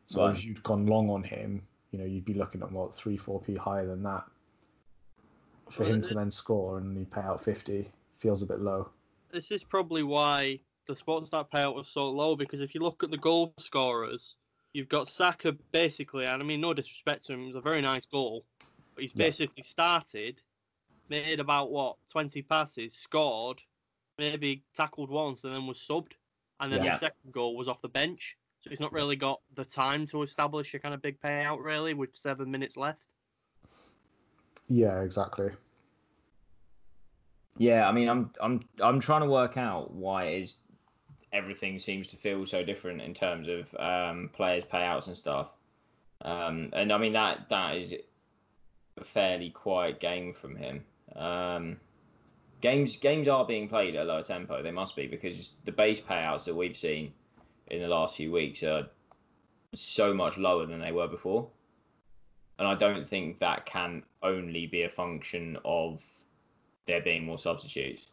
[0.07, 0.37] so Right.
[0.37, 3.41] if you'd gone long on him, you know, you'd be looking at what three, four
[3.41, 4.25] p higher than that.
[5.71, 8.91] For Well, him to then score and he pay out 50 feels a bit low.
[9.31, 13.05] This is probably why the sports stat payout was so low because if you look
[13.05, 14.37] at the goal scorers,
[14.73, 17.81] you've got Saka basically, and I mean no disrespect to him, it was a very
[17.81, 18.45] nice goal,
[18.95, 19.27] but he's Yeah.
[19.27, 20.43] basically started,
[21.09, 23.63] made about what twenty passes, scored,
[24.19, 26.13] maybe tackled once, and then was subbed,
[26.59, 26.93] and then Yeah.
[26.93, 28.37] the second goal was off the bench.
[28.61, 31.95] So he's not really got the time to establish a kind of big payout really
[31.95, 33.10] with seven minutes left.
[34.71, 35.51] Yeah, exactly.
[37.59, 40.57] Yeah, I mean, I'm I'm I'm trying to work out why it is
[41.33, 45.49] everything seems to feel so different in terms of um, players' payouts and stuff.
[46.23, 47.95] Um, and I mean that that is
[48.97, 50.85] a fairly quiet game from him.
[51.17, 51.77] Um,
[52.61, 54.63] games games are being played at a lower tempo.
[54.63, 57.13] They must be because the base payouts that we've seen
[57.67, 58.87] in the last few weeks are
[59.75, 61.49] so much lower than they were before.
[62.61, 66.05] And I don't think that can only be a function of
[66.87, 68.11] there being more substitutes.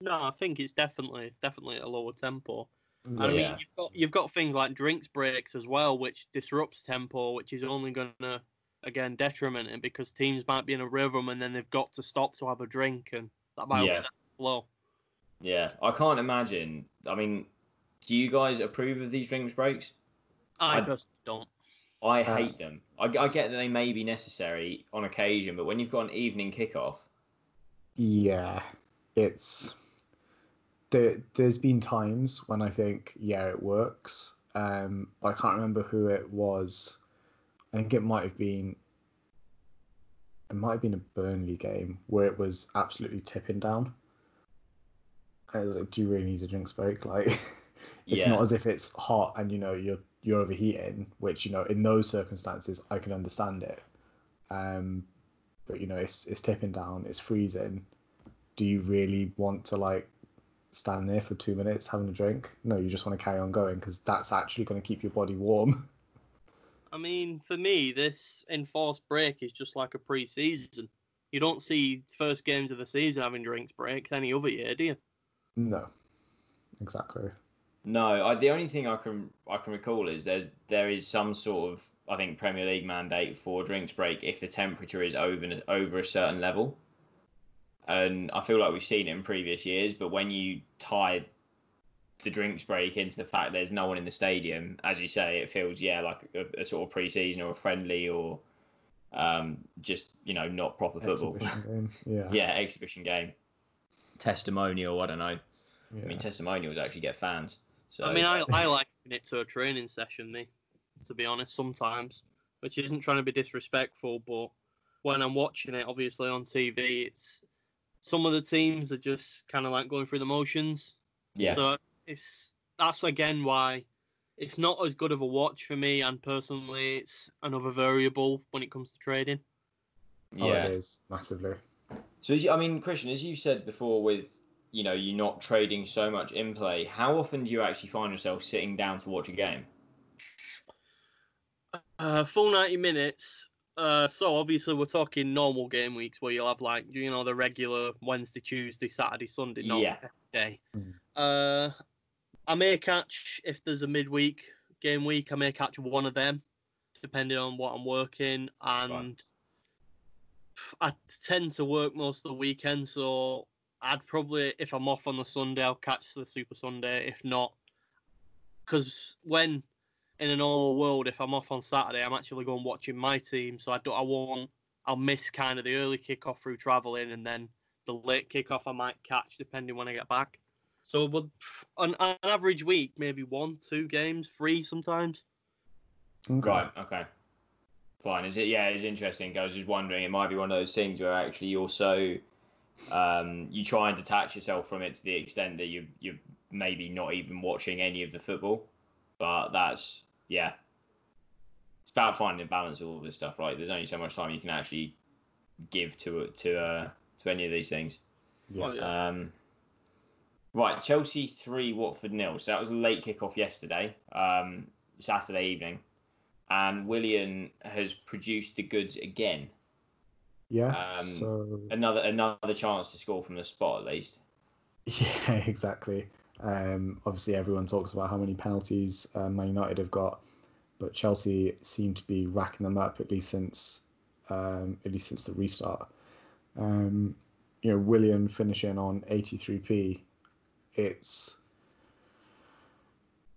[0.00, 2.68] No, I think it's definitely definitely at a lower tempo.
[3.04, 6.84] And I mean, you've got you've got things like drinks breaks as well, which disrupts
[6.84, 8.40] tempo, which is only going to
[8.84, 12.04] again detriment it because teams might be in a rhythm and then they've got to
[12.04, 13.90] stop to have a drink, and that might Yeah.
[13.94, 14.64] upset the flow.
[15.40, 16.84] Yeah, I can't imagine.
[17.04, 17.46] I mean,
[18.06, 19.92] do you guys approve of these drinks breaks?
[20.60, 21.48] I, I- personally don't.
[22.04, 22.80] I Uh, hate them.
[23.02, 26.10] I, I get that they may be necessary on occasion, but when you've got an
[26.12, 26.98] evening kickoff,
[27.96, 28.62] Yeah,
[29.16, 29.74] it's
[30.90, 31.16] there.
[31.34, 34.34] There's been times when I think, yeah, it works.
[34.54, 36.98] Um, but I can't remember who it was.
[37.72, 38.76] I think it might have been.
[40.50, 43.92] It might have been a Burnley game where it was absolutely tipping down.
[45.54, 47.04] I was like, do you really need a drink break?
[47.04, 47.26] Like,
[48.06, 51.52] it's yeah, not as if it's hot and you know you're you're overheating, which you
[51.52, 53.82] know in those circumstances I can understand it.
[54.50, 55.04] Um,
[55.66, 57.84] but you know it's it's tipping down, it's freezing.
[58.56, 60.08] Do you really want to like
[60.72, 62.50] stand there for two minutes having a drink?
[62.64, 65.12] No, you just want to carry on going because that's actually going to keep your
[65.12, 65.88] body warm.
[66.92, 70.90] I mean, for me, this enforced break is just like a pre-season.
[71.30, 74.84] You don't see first games of the season having drinks breaks any other year, do
[74.84, 74.96] you?
[75.56, 75.88] no,
[76.82, 77.30] exactly.
[77.84, 78.26] No.
[78.26, 81.72] I, the only thing I can I can recall is there's there is some sort
[81.72, 85.98] of I think Premier League mandate for drinks break if the temperature is over over
[85.98, 86.76] a certain level,
[87.88, 89.94] and I feel like we've seen it in previous years.
[89.94, 91.24] But when you tie
[92.22, 95.38] the drinks break into the fact there's no one in the stadium, as you say,
[95.38, 98.38] it feels yeah like a, a sort of pre-season or a friendly or
[99.12, 101.36] um, just you know not proper football.
[101.36, 101.90] Exhibition game.
[102.06, 102.28] Yeah.
[102.32, 103.32] yeah, exhibition game,
[104.18, 105.00] testimonial.
[105.00, 105.38] I don't know.
[105.94, 106.02] yeah.
[106.04, 107.58] I mean, testimonials actually get fans.
[107.92, 110.48] So I mean, I, I like it to a training session, me,
[111.04, 112.22] to be honest, sometimes,
[112.60, 114.48] which isn't trying to be disrespectful, but
[115.02, 117.42] when I'm watching it, obviously on TV, it's
[118.00, 120.94] some of the teams are just kind of like going through the motions.
[121.34, 121.76] yeah, So
[122.06, 123.84] it's that's again why
[124.38, 128.62] it's not as good of a watch for me, and personally, it's another variable when
[128.62, 129.38] it comes to trading.
[130.40, 130.64] Oh, yeah.
[130.64, 131.56] it is massively.
[132.22, 134.38] So as you, I mean, Christian, as you said before, with
[134.72, 138.10] you know you're not trading so much in play, how often do you actually find
[138.10, 139.64] yourself sitting down to watch a game?
[141.98, 143.48] Uh, full 90 minutes.
[143.78, 147.34] Uh, so obviously we're talking normal game weeks where you'll have like you know the
[147.34, 149.96] regular Wednesday, Tuesday, Saturday, Sunday, normal Yeah.
[150.32, 150.60] day.
[150.76, 150.94] Mm.
[151.16, 151.70] Uh,
[152.46, 154.42] I may catch if there's a midweek
[154.80, 155.32] game week.
[155.32, 156.42] I may catch one of them,
[157.02, 159.22] depending on what I'm working, and
[160.80, 160.92] I
[161.22, 162.88] tend to work most of the weekend.
[162.88, 163.46] So
[163.82, 167.08] I'd probably, if I'm off on the Sunday, I'll catch the Super Sunday.
[167.08, 167.52] If not,
[168.64, 169.62] because when
[170.20, 173.58] in a normal world, if I'm off on Saturday, I'm actually going watching my team,
[173.58, 174.48] so I don't, I won't,
[174.86, 177.48] I'll miss kind of the early kickoff through traveling, and then
[177.86, 180.38] the late kickoff I might catch depending when I get back.
[180.84, 181.24] So, but
[181.76, 185.24] on an average week, maybe one, two games, three sometimes.
[186.30, 186.48] Okay.
[186.48, 186.70] Right.
[186.78, 187.02] Okay.
[188.02, 188.24] Fine.
[188.24, 188.48] Is it?
[188.48, 188.66] Yeah.
[188.66, 189.36] It's interesting.
[189.38, 190.02] I was just wondering.
[190.02, 192.14] It might be one of those things where actually you're so
[192.90, 196.18] um, you try and detach yourself from it to the extent that you you're
[196.50, 198.66] maybe not even watching any of the football.
[199.18, 200.52] But that's yeah.
[201.82, 203.56] It's about finding a balance with all this stuff, right?
[203.56, 204.94] There's only so much time you can actually
[205.70, 208.00] give to to uh, to any of these things.
[208.50, 208.72] Yeah.
[208.80, 209.08] Oh.
[209.08, 209.32] Um,
[210.54, 212.38] right, Chelsea three, Watford nil.
[212.38, 214.66] So that was a late kickoff yesterday, um,
[214.98, 215.78] Saturday evening,
[216.50, 219.48] and Willian has produced the goods again.
[220.52, 220.76] Yeah.
[220.76, 224.20] Um, so Another another chance to score from the spot at least.
[224.86, 226.08] Yeah, exactly.
[226.40, 230.20] Um, obviously, everyone talks about how many penalties uh, Man United have got,
[230.78, 233.82] but Chelsea seem to be racking them up at least since
[234.28, 235.88] um, at least since the restart.
[236.58, 237.14] Um,
[237.62, 240.00] you know, Willian finishing on 83p.
[240.74, 241.38] It's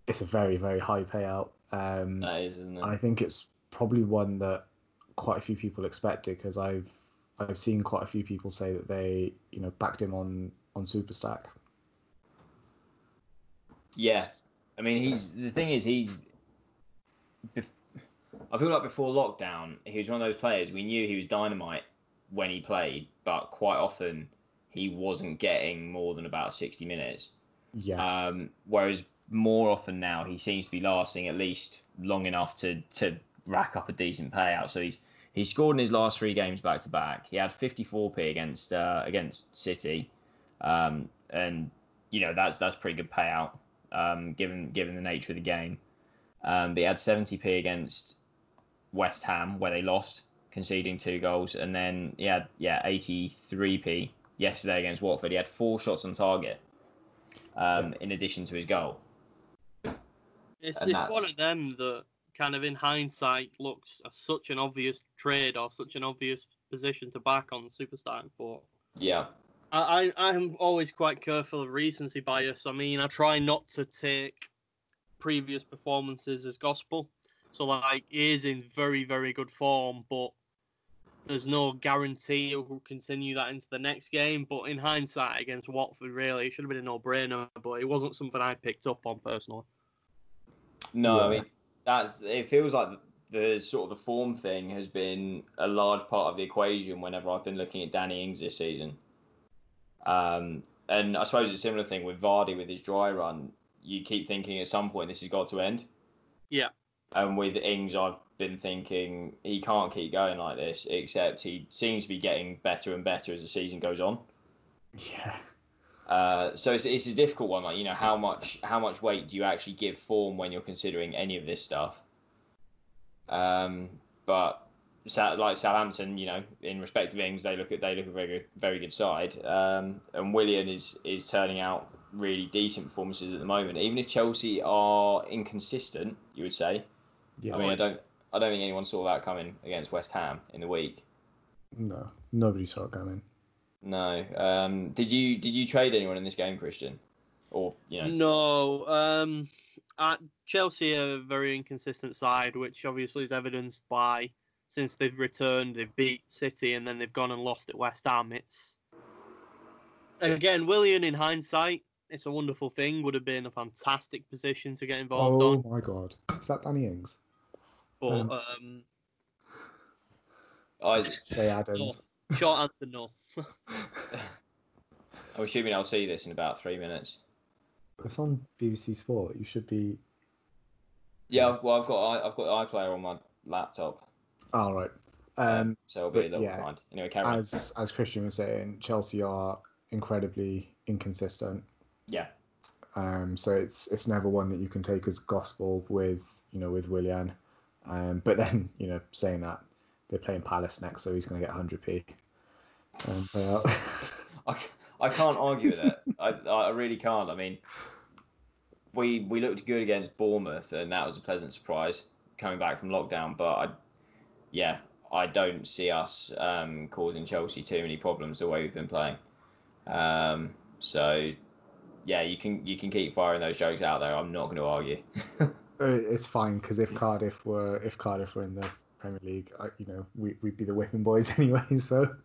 [0.08, 1.50] it's a very very high payout.
[1.72, 2.84] Um, That is, isn't it?
[2.84, 4.66] I think it's probably one that
[5.16, 6.90] quite a few people expected because I've
[7.40, 10.86] I've seen quite a few people say that they you know backed him on on
[10.86, 11.46] Superstack.
[13.96, 14.26] Yeah,
[14.78, 16.16] I mean, he's the thing is he's.
[17.56, 17.70] bef-
[18.52, 21.26] I feel like before lockdown, he was one of those players we knew he was
[21.26, 21.84] dynamite
[22.30, 24.28] when he played, but quite often
[24.70, 27.32] he wasn't getting more than about sixty minutes.
[27.74, 28.12] Yes.
[28.12, 32.82] Um, whereas more often now he seems to be lasting at least long enough to
[32.82, 34.70] to rack up a decent payout.
[34.70, 35.00] So he's
[35.36, 37.28] he's scored in his last three games back to back.
[37.30, 40.10] He had 54p against uh, against City,
[40.62, 41.70] um, and
[42.10, 43.52] you know that's that's pretty good payout
[43.92, 45.78] um, given given the nature of the game.
[46.44, 48.18] Um, but he had 70p against
[48.94, 50.22] West Ham where they lost,
[50.52, 55.32] conceding two goals, and then he had yeah 83p yesterday against Watford.
[55.32, 56.60] He had four shots on target.
[57.56, 59.00] um, in addition to his goal.
[60.62, 62.04] It's, And it's one of them that
[62.38, 67.10] kind of in hindsight looks as such an obvious trade or such an obvious position
[67.12, 68.30] to back on Superstack.
[68.38, 68.62] But
[69.00, 69.26] Yeah,
[69.72, 72.66] I, I I'm always quite careful of recency bias.
[72.66, 74.50] I mean, I try not to take
[75.20, 77.10] previous performances as gospel.
[77.52, 80.32] So like he is in very very good form, but
[81.26, 84.46] there's no guarantee he'll continue that into the next game.
[84.48, 87.50] But in hindsight, against Watford, really, it should have been a no-brainer.
[87.64, 89.64] But it wasn't something I picked up on personally.
[90.94, 91.46] no, I mean
[91.86, 92.50] that's it.
[92.50, 92.90] Feels like
[93.32, 97.30] the sort of the form thing has been a large part of the equation whenever
[97.30, 98.98] I've been looking at Danny Ings this season.
[100.06, 103.52] Um, and I suppose it's a similar thing with Vardy with his dry run.
[103.82, 105.86] You keep thinking at some point this has got to end.
[106.50, 106.70] Yeah.
[107.14, 110.88] And with Ings, I've been thinking he can't keep going like this.
[110.90, 114.20] Except he seems to be getting better and better as the season goes on.
[114.98, 115.36] Yeah.
[116.08, 117.64] Uh, so it's, it's a difficult one.
[117.64, 120.62] Like you know, how much how much weight do you actually give form when you're
[120.62, 122.02] considering any of this stuff?
[123.28, 123.90] Um,
[124.26, 124.68] but
[125.16, 128.28] like Southampton, you know, in respect of Ings, they look at they look a very
[128.28, 129.44] good, very good side.
[129.46, 133.78] Um, and Willian is is turning out really decent performances at the moment.
[133.78, 136.84] Even if Chelsea are inconsistent, you would say.
[137.42, 137.56] Yeah.
[137.56, 138.00] I mean, I don't
[138.34, 141.04] I don't think anyone saw that coming against West Ham in the week.
[141.78, 143.22] no, nobody saw it coming.
[143.86, 144.26] No.
[144.36, 147.00] Um, did you did you trade anyone in this game, Christian?
[147.52, 149.48] Or you know, No, um,
[149.98, 154.32] uh, Chelsea are a very inconsistent side, which obviously is evidenced by
[154.68, 158.34] since they've returned, they've beat City and then they've gone and lost at West Ham.
[158.34, 158.78] It's
[160.20, 163.04] again, Willian in hindsight, it's a wonderful thing.
[163.04, 166.64] Would have been a fantastic position to get involved Oh on, my god, is that
[166.64, 167.20] Danny Ings?
[168.02, 168.84] but um, um,
[170.84, 172.02] I Che Adams.
[172.38, 173.12] short answer no.
[173.38, 173.46] I'm
[175.44, 177.18] assuming I'll see this in about three minutes.
[178.04, 179.36] It's on BBC Sport.
[179.38, 179.98] You should be.
[181.28, 184.04] Yeah, I've, well, I've got I- I've got iPlayer on my laptop,
[184.54, 184.92] All right.
[185.38, 186.80] Um, so I'll be a little yeah, behind.
[186.94, 187.40] Anyway, carry on.
[187.40, 189.58] as as Christian was saying, Chelsea are
[189.92, 191.64] incredibly inconsistent.
[192.08, 192.28] Yeah,
[192.96, 196.22] Um, so it's it's never one that you can take as gospel with
[196.54, 197.34] you know with Willian.
[197.90, 199.60] Um, but then you know saying that
[200.10, 202.04] they're playing Palace next, so he's going to get 100p.
[203.08, 203.66] Um, out.
[204.48, 204.58] I,
[205.02, 206.00] I can't argue with it.
[206.20, 207.30] I I really can't.
[207.30, 207.58] I mean,
[208.94, 212.04] we we looked good against Bournemouth, and that was a pleasant surprise
[212.38, 213.38] coming back from lockdown.
[213.38, 213.70] But I,
[214.52, 214.78] yeah,
[215.12, 219.18] I don't see us um, causing Chelsea too many problems the way we've been playing.
[219.88, 221.32] Um, so
[222.06, 224.16] yeah, you can you can keep firing those jokes out there.
[224.16, 224.98] I'm not going to argue.
[225.78, 228.66] Uh, it's fine because if Cardiff were if Cardiff were in the
[228.98, 231.78] Premier League, you know we we'd be the whipping boys anyway.
[231.78, 232.16] So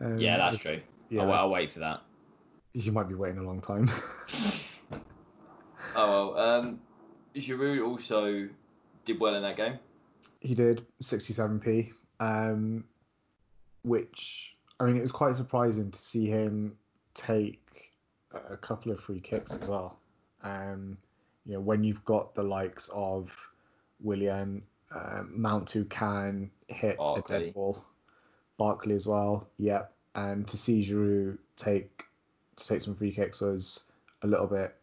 [0.00, 0.80] um, yeah, that's true.
[1.08, 2.00] Yeah, I'll, I'll wait for that.
[2.72, 3.88] you might be waiting a long time.
[5.96, 6.80] Oh well, um,
[7.34, 8.48] Giroud also
[9.04, 9.78] did well in that game.
[10.40, 11.90] He did 67p,
[12.20, 12.84] um,
[13.82, 16.76] which I mean, it was quite surprising to see him
[17.14, 17.92] take
[18.32, 19.98] a- couple of free kicks as well.
[20.42, 20.96] Um,
[21.44, 23.36] you know, when you've got the likes of
[24.00, 24.62] Willian,
[24.94, 27.84] um, Mount who can hit a dead ball,
[28.60, 29.48] Barkley as well.
[29.56, 32.04] Yep, and to see Giroud take
[32.56, 34.76] to take some free kicks was a little bit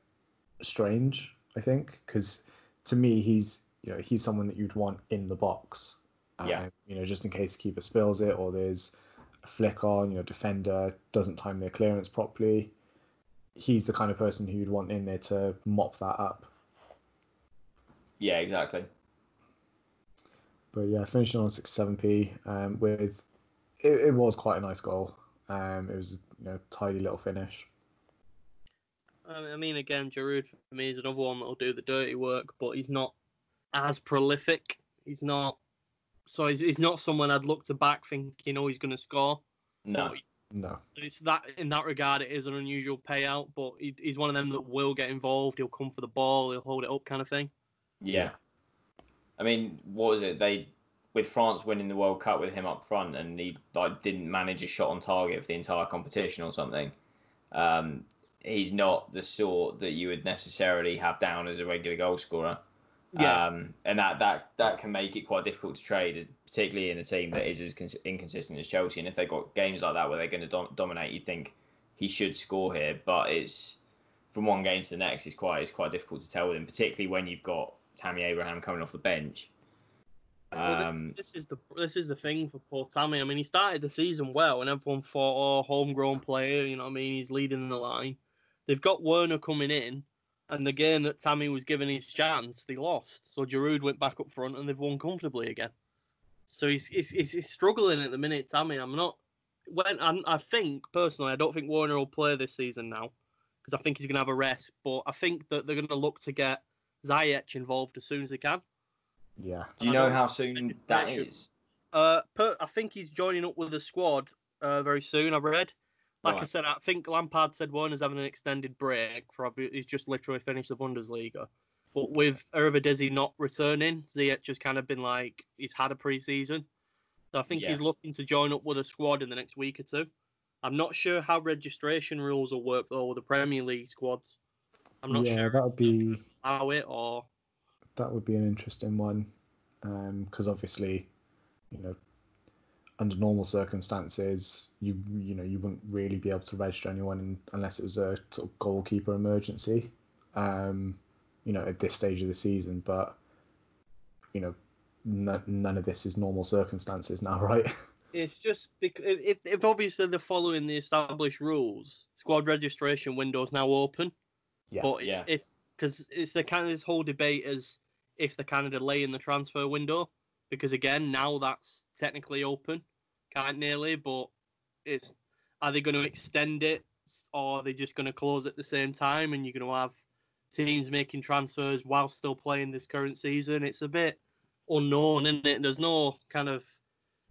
[0.63, 1.35] strange.
[1.55, 2.43] I think because
[2.85, 5.97] to me he's you know he's someone that you'd want in the box.
[6.45, 6.61] Yeah.
[6.61, 8.95] Um, you know, just in case the keeper spills it or there's
[9.43, 12.71] a flick on, you know, defender doesn't time their clearance properly.
[13.55, 16.45] He's the kind of person who you'd want in there to mop that up.
[18.19, 18.85] Yeah, exactly.
[20.73, 23.23] But yeah, finishing on six seven p um, with
[23.79, 25.15] it, it was quite a nice goal.
[25.49, 27.67] Um, it was you know tidy little finish.
[29.29, 32.71] I mean, again, Giroud for me is another one that'll do the dirty work, but
[32.71, 33.13] he's not
[33.73, 34.77] as prolific.
[35.05, 35.57] He's not.
[36.25, 39.39] So he's, he's not someone I'd look to back thinking, oh, he's going to score.
[39.85, 40.17] No, But
[40.51, 44.29] No, it's that in that regard, it is an unusual payout, but he, he's one
[44.29, 45.57] of them that will get involved.
[45.57, 46.51] He'll come for the ball.
[46.51, 47.49] He'll hold it up, kind of thing.
[48.01, 48.31] yeah.
[49.39, 50.39] I mean, what was it?
[50.39, 50.67] They
[51.17, 54.61] with France winning the World Cup with him up front, and he like didn't manage
[54.63, 56.91] a shot on target for the entire competition or something.
[57.51, 58.05] Um,
[58.43, 62.59] he's not the sort that you would necessarily have down as a regular goal scorer.
[63.45, 67.03] Um, and that, that that can make it quite difficult to trade, particularly in a
[67.03, 68.99] team that is as cons- inconsistent as Chelsea.
[68.99, 71.55] And if they've got games like that where they're going to dom- dominate, you think
[71.95, 73.01] he should score here.
[73.05, 73.77] But it's
[74.33, 76.67] from one game to the next, it's quite it's quite difficult to tell with him,
[76.67, 79.49] particularly when you've got Tammy Abraham coming off the bench.
[80.51, 83.19] Well, this- Um, this, is the this is the thing for poor Tammy.
[83.19, 86.83] I mean, he started the season well, and everyone thought, "Oh, homegrown player," you know
[86.83, 87.15] what I mean?
[87.15, 88.17] He's leading the line,
[88.67, 90.03] they've got Werner coming in,
[90.49, 93.33] and the game that Tammy was given his chance, they lost.
[93.33, 95.71] So Giroud went back up front, and they've won comfortably again.
[96.45, 98.77] So he's he's, he's, struggling at the minute, Tammy.
[98.77, 99.17] I'm not.
[99.67, 103.11] When I, I think personally, I don't think Werner will play this season now
[103.61, 104.71] because I think he's going to have a rest.
[104.85, 106.61] But I think that they're going to look to get
[107.05, 108.61] Ziyech involved as soon as they can.
[109.41, 109.63] Yeah.
[109.79, 111.23] Do you know how soon it's that pressure.
[111.23, 111.49] is?
[111.93, 114.29] Uh, per, I think he's joining up with the squad
[114.61, 115.33] uh, very soon.
[115.33, 115.73] I've read.
[116.23, 120.09] Like I said, I think Lampard said Werner's having an extended break for he's just
[120.09, 121.47] literally finished the Bundesliga.
[121.93, 126.65] But with Eredivisie not returning, Ziyech has kind of been like he's had a pre-season.
[127.31, 127.69] So I think Yeah.
[127.69, 130.05] he's looking to join up with a squad in the next week or two.
[130.63, 134.37] I'm not sure how registration rules will work though with the Premier League squads.
[135.03, 137.25] I'm not yeah, sure that would be how it or
[137.97, 139.25] that would be an interesting one,
[139.81, 141.07] because obviously,
[141.71, 141.95] you know,
[142.99, 147.37] under normal circumstances, you you know you wouldn't really be able to register anyone in,
[147.53, 149.91] unless it was a sort of goalkeeper emergency,
[150.35, 150.97] um,
[151.43, 152.81] you know, at this stage of the season.
[152.85, 153.15] But
[154.33, 154.55] you know,
[155.05, 157.67] n- none of this is normal circumstances now, right?
[158.13, 163.51] It's just because if, if obviously they're following the established rules, squad registration window is
[163.51, 164.11] now open.
[164.71, 165.23] Yeah, but it's yeah.
[165.27, 165.43] if
[165.75, 167.77] because it's the kind of this whole debate as
[168.17, 170.09] if they're kind of delaying the transfer window
[170.49, 172.81] because again now that's technically open,
[173.33, 174.27] can't nearly, but
[174.85, 175.13] it's
[175.61, 176.85] are they going to extend it
[177.33, 179.73] or are they just going to close at the same time and you're going to
[179.73, 179.93] have
[180.53, 183.63] teams making transfers while still playing this current season?
[183.63, 184.19] It's a bit
[184.69, 185.61] unknown, isn't it?
[185.61, 186.63] There's no kind of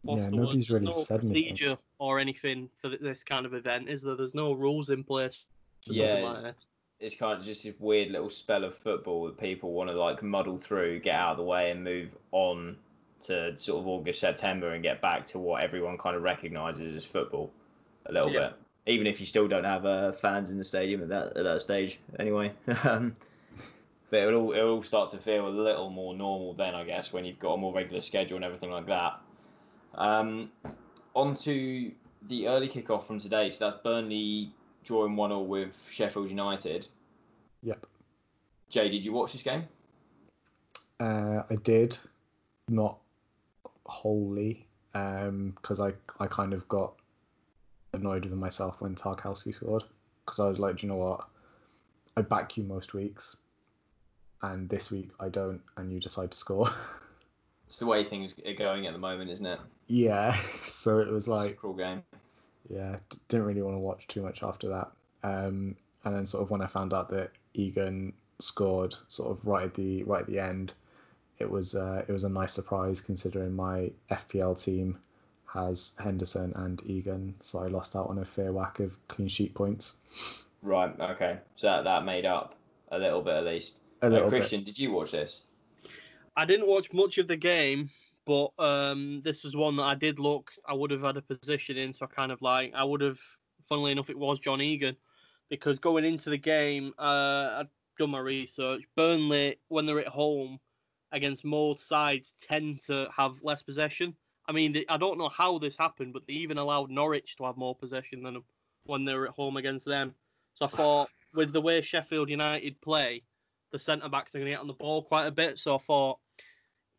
[0.04, 1.44] Yeah, the nobody's really no said anything.
[1.50, 4.16] procedure or anything for this kind of event, is there?
[4.16, 5.44] There's no rules in place.
[5.86, 6.54] Yeah, like
[6.98, 10.22] it's- kind of just this weird little spell of football that people want to like
[10.22, 12.76] muddle through, get out of the way, and move on
[13.22, 17.04] to sort of August, September, and get back to what everyone kind of recognises as
[17.04, 17.50] football
[18.06, 18.48] a little Yeah.
[18.48, 18.54] bit.
[18.88, 21.60] Even if you still don't have uh, fans in the stadium at that at that
[21.60, 22.52] stage, anyway.
[22.84, 23.16] Um,
[24.10, 27.12] but it'll all, it'll all start to feel a little more normal then, I guess,
[27.12, 29.18] when you've got a more regular schedule and everything like that.
[29.96, 30.52] Um,
[31.14, 31.90] on to
[32.28, 33.50] the early kickoff from today.
[33.50, 34.52] So that's Burnley
[34.86, 36.88] drawing 1 0 with Sheffield United.
[37.62, 37.84] Yep.
[38.70, 39.64] Jay, did you watch this game?
[40.98, 41.98] Uh, I did,
[42.68, 42.98] not
[43.84, 46.94] wholly, because I I kind of got
[47.92, 49.84] annoyed with myself when Tarkowski scored
[50.24, 51.28] because I was like, "Do you know what?
[52.16, 53.36] I back you most weeks,
[54.42, 56.66] and this week I don't, and you decide to score.
[57.68, 59.58] It's the way things are going at the moment, isn't it?
[59.88, 60.36] yeah,
[60.66, 62.00] so it was It's a like, cruel game.
[62.68, 64.90] Yeah, d- didn't really want to watch too much after that.
[65.22, 69.64] Um, and then sort of when I found out that Egan scored sort of right
[69.64, 70.74] at the right at the end,
[71.38, 74.98] it was uh, it was a nice surprise considering my FPL team
[75.52, 79.54] has Henderson and Egan, so I lost out on a fair whack of clean sheet
[79.54, 79.94] points.
[80.62, 81.38] Right, okay.
[81.54, 82.56] So that, that made up
[82.90, 83.80] a little bit at least.
[84.02, 84.38] A Uh, little bit.
[84.40, 85.42] Christian, did you watch this?
[86.36, 87.88] I didn't watch much of the game,
[88.26, 90.50] but um, this was one that I did look.
[90.68, 93.18] I would have had a position in, so I kind of like I would have.
[93.68, 94.96] Funnily enough, it was John Egan,
[95.50, 98.84] because going into the game, uh, I'd done my research.
[98.96, 100.60] Burnley, when they're at home
[101.10, 104.14] against most sides, tend to have less possession.
[104.48, 107.44] I mean, they, I don't know how this happened, but they even allowed Norwich to
[107.44, 108.40] have more possession than
[108.84, 110.14] when they were at home against them.
[110.54, 113.24] So I thought, with the way Sheffield United play,
[113.72, 115.58] the centre backs are going to get on the ball quite a bit.
[115.58, 116.18] So I thought